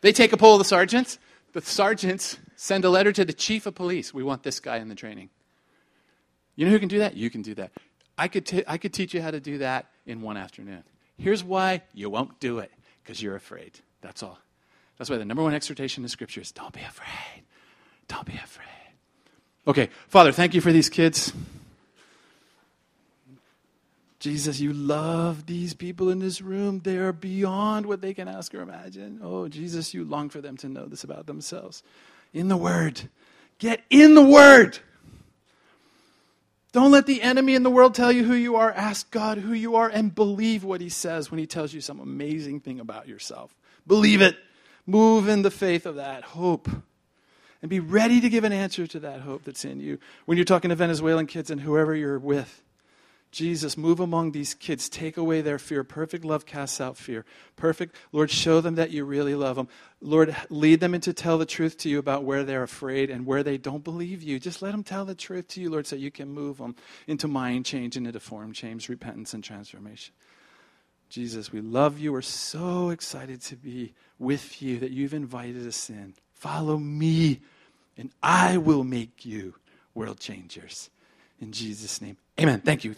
they 0.00 0.12
take 0.12 0.32
a 0.32 0.36
poll 0.36 0.54
of 0.54 0.60
the 0.60 0.64
sergeants. 0.64 1.18
The 1.52 1.60
sergeants 1.60 2.38
send 2.54 2.84
a 2.84 2.90
letter 2.90 3.10
to 3.12 3.24
the 3.24 3.32
chief 3.32 3.66
of 3.66 3.74
police. 3.74 4.14
We 4.14 4.22
want 4.22 4.44
this 4.44 4.60
guy 4.60 4.76
in 4.76 4.88
the 4.88 4.94
training. 4.94 5.30
You 6.54 6.66
know 6.66 6.72
who 6.72 6.78
can 6.78 6.88
do 6.88 7.00
that? 7.00 7.16
You 7.16 7.30
can 7.30 7.42
do 7.42 7.54
that. 7.54 7.72
I 8.16 8.28
could, 8.28 8.46
t- 8.46 8.64
I 8.68 8.78
could 8.78 8.92
teach 8.92 9.12
you 9.12 9.22
how 9.22 9.32
to 9.32 9.40
do 9.40 9.58
that 9.58 9.86
in 10.06 10.20
one 10.20 10.36
afternoon. 10.36 10.84
Here's 11.16 11.42
why 11.42 11.82
you 11.94 12.10
won't 12.10 12.38
do 12.38 12.60
it 12.60 12.70
because 13.10 13.20
you're 13.20 13.34
afraid. 13.34 13.72
That's 14.02 14.22
all. 14.22 14.38
That's 14.96 15.10
why 15.10 15.16
the 15.16 15.24
number 15.24 15.42
one 15.42 15.52
exhortation 15.52 16.04
in 16.04 16.08
Scripture 16.08 16.42
is 16.42 16.52
don't 16.52 16.72
be 16.72 16.80
afraid. 16.80 17.42
Don't 18.06 18.24
be 18.24 18.34
afraid. 18.34 18.68
Okay, 19.66 19.90
Father, 20.06 20.30
thank 20.30 20.54
you 20.54 20.60
for 20.60 20.70
these 20.70 20.88
kids. 20.88 21.32
Jesus, 24.20 24.60
you 24.60 24.72
love 24.72 25.46
these 25.46 25.74
people 25.74 26.08
in 26.08 26.20
this 26.20 26.40
room. 26.40 26.82
They 26.84 26.98
are 26.98 27.12
beyond 27.12 27.86
what 27.86 28.00
they 28.00 28.14
can 28.14 28.28
ask 28.28 28.54
or 28.54 28.60
imagine. 28.60 29.18
Oh, 29.24 29.48
Jesus, 29.48 29.92
you 29.92 30.04
long 30.04 30.28
for 30.28 30.40
them 30.40 30.56
to 30.58 30.68
know 30.68 30.86
this 30.86 31.02
about 31.02 31.26
themselves. 31.26 31.82
In 32.32 32.46
the 32.46 32.56
Word. 32.56 33.08
Get 33.58 33.82
in 33.90 34.14
the 34.14 34.24
Word. 34.24 34.78
Don't 36.72 36.92
let 36.92 37.06
the 37.06 37.22
enemy 37.22 37.54
in 37.54 37.62
the 37.64 37.70
world 37.70 37.94
tell 37.94 38.12
you 38.12 38.24
who 38.24 38.34
you 38.34 38.56
are. 38.56 38.70
Ask 38.72 39.10
God 39.10 39.38
who 39.38 39.52
you 39.52 39.76
are 39.76 39.88
and 39.88 40.14
believe 40.14 40.62
what 40.62 40.80
He 40.80 40.88
says 40.88 41.30
when 41.30 41.38
He 41.38 41.46
tells 41.46 41.74
you 41.74 41.80
some 41.80 41.98
amazing 41.98 42.60
thing 42.60 42.78
about 42.78 43.08
yourself. 43.08 43.54
Believe 43.86 44.20
it. 44.20 44.36
Move 44.86 45.28
in 45.28 45.42
the 45.42 45.50
faith 45.50 45.86
of 45.86 45.96
that 45.96 46.22
hope 46.22 46.68
and 47.62 47.68
be 47.68 47.80
ready 47.80 48.20
to 48.20 48.28
give 48.28 48.44
an 48.44 48.52
answer 48.52 48.86
to 48.86 49.00
that 49.00 49.20
hope 49.20 49.44
that's 49.44 49.64
in 49.64 49.80
you. 49.80 49.98
When 50.26 50.38
you're 50.38 50.44
talking 50.44 50.70
to 50.70 50.76
Venezuelan 50.76 51.26
kids 51.26 51.50
and 51.50 51.60
whoever 51.60 51.94
you're 51.94 52.18
with, 52.18 52.62
Jesus, 53.32 53.76
move 53.76 54.00
among 54.00 54.32
these 54.32 54.54
kids. 54.54 54.88
Take 54.88 55.16
away 55.16 55.40
their 55.40 55.58
fear. 55.58 55.84
Perfect 55.84 56.24
love 56.24 56.46
casts 56.46 56.80
out 56.80 56.96
fear. 56.96 57.24
Perfect. 57.54 57.94
Lord, 58.10 58.30
show 58.30 58.60
them 58.60 58.74
that 58.74 58.90
you 58.90 59.04
really 59.04 59.36
love 59.36 59.54
them. 59.54 59.68
Lord, 60.00 60.34
lead 60.48 60.80
them 60.80 60.94
into 60.94 61.12
tell 61.12 61.38
the 61.38 61.46
truth 61.46 61.78
to 61.78 61.88
you 61.88 62.00
about 62.00 62.24
where 62.24 62.42
they're 62.42 62.64
afraid 62.64 63.08
and 63.08 63.24
where 63.24 63.44
they 63.44 63.56
don't 63.56 63.84
believe 63.84 64.22
you. 64.22 64.40
Just 64.40 64.62
let 64.62 64.72
them 64.72 64.82
tell 64.82 65.04
the 65.04 65.14
truth 65.14 65.46
to 65.48 65.60
you, 65.60 65.70
Lord, 65.70 65.86
so 65.86 65.94
you 65.94 66.10
can 66.10 66.28
move 66.28 66.58
them 66.58 66.74
into 67.06 67.28
mind 67.28 67.66
change 67.66 67.96
and 67.96 68.06
into 68.06 68.18
form 68.18 68.52
change, 68.52 68.88
repentance, 68.88 69.32
and 69.32 69.44
transformation. 69.44 70.12
Jesus, 71.08 71.52
we 71.52 71.60
love 71.60 71.98
you. 71.98 72.12
We're 72.12 72.22
so 72.22 72.90
excited 72.90 73.42
to 73.42 73.56
be 73.56 73.94
with 74.18 74.60
you 74.60 74.78
that 74.80 74.90
you've 74.90 75.14
invited 75.14 75.66
us 75.66 75.88
in. 75.88 76.14
Follow 76.34 76.78
me, 76.78 77.40
and 77.96 78.10
I 78.22 78.56
will 78.56 78.84
make 78.84 79.24
you 79.24 79.54
world 79.94 80.18
changers. 80.18 80.90
In 81.40 81.52
Jesus' 81.52 82.00
name. 82.00 82.16
Amen. 82.38 82.60
Thank 82.60 82.84
you. 82.84 82.88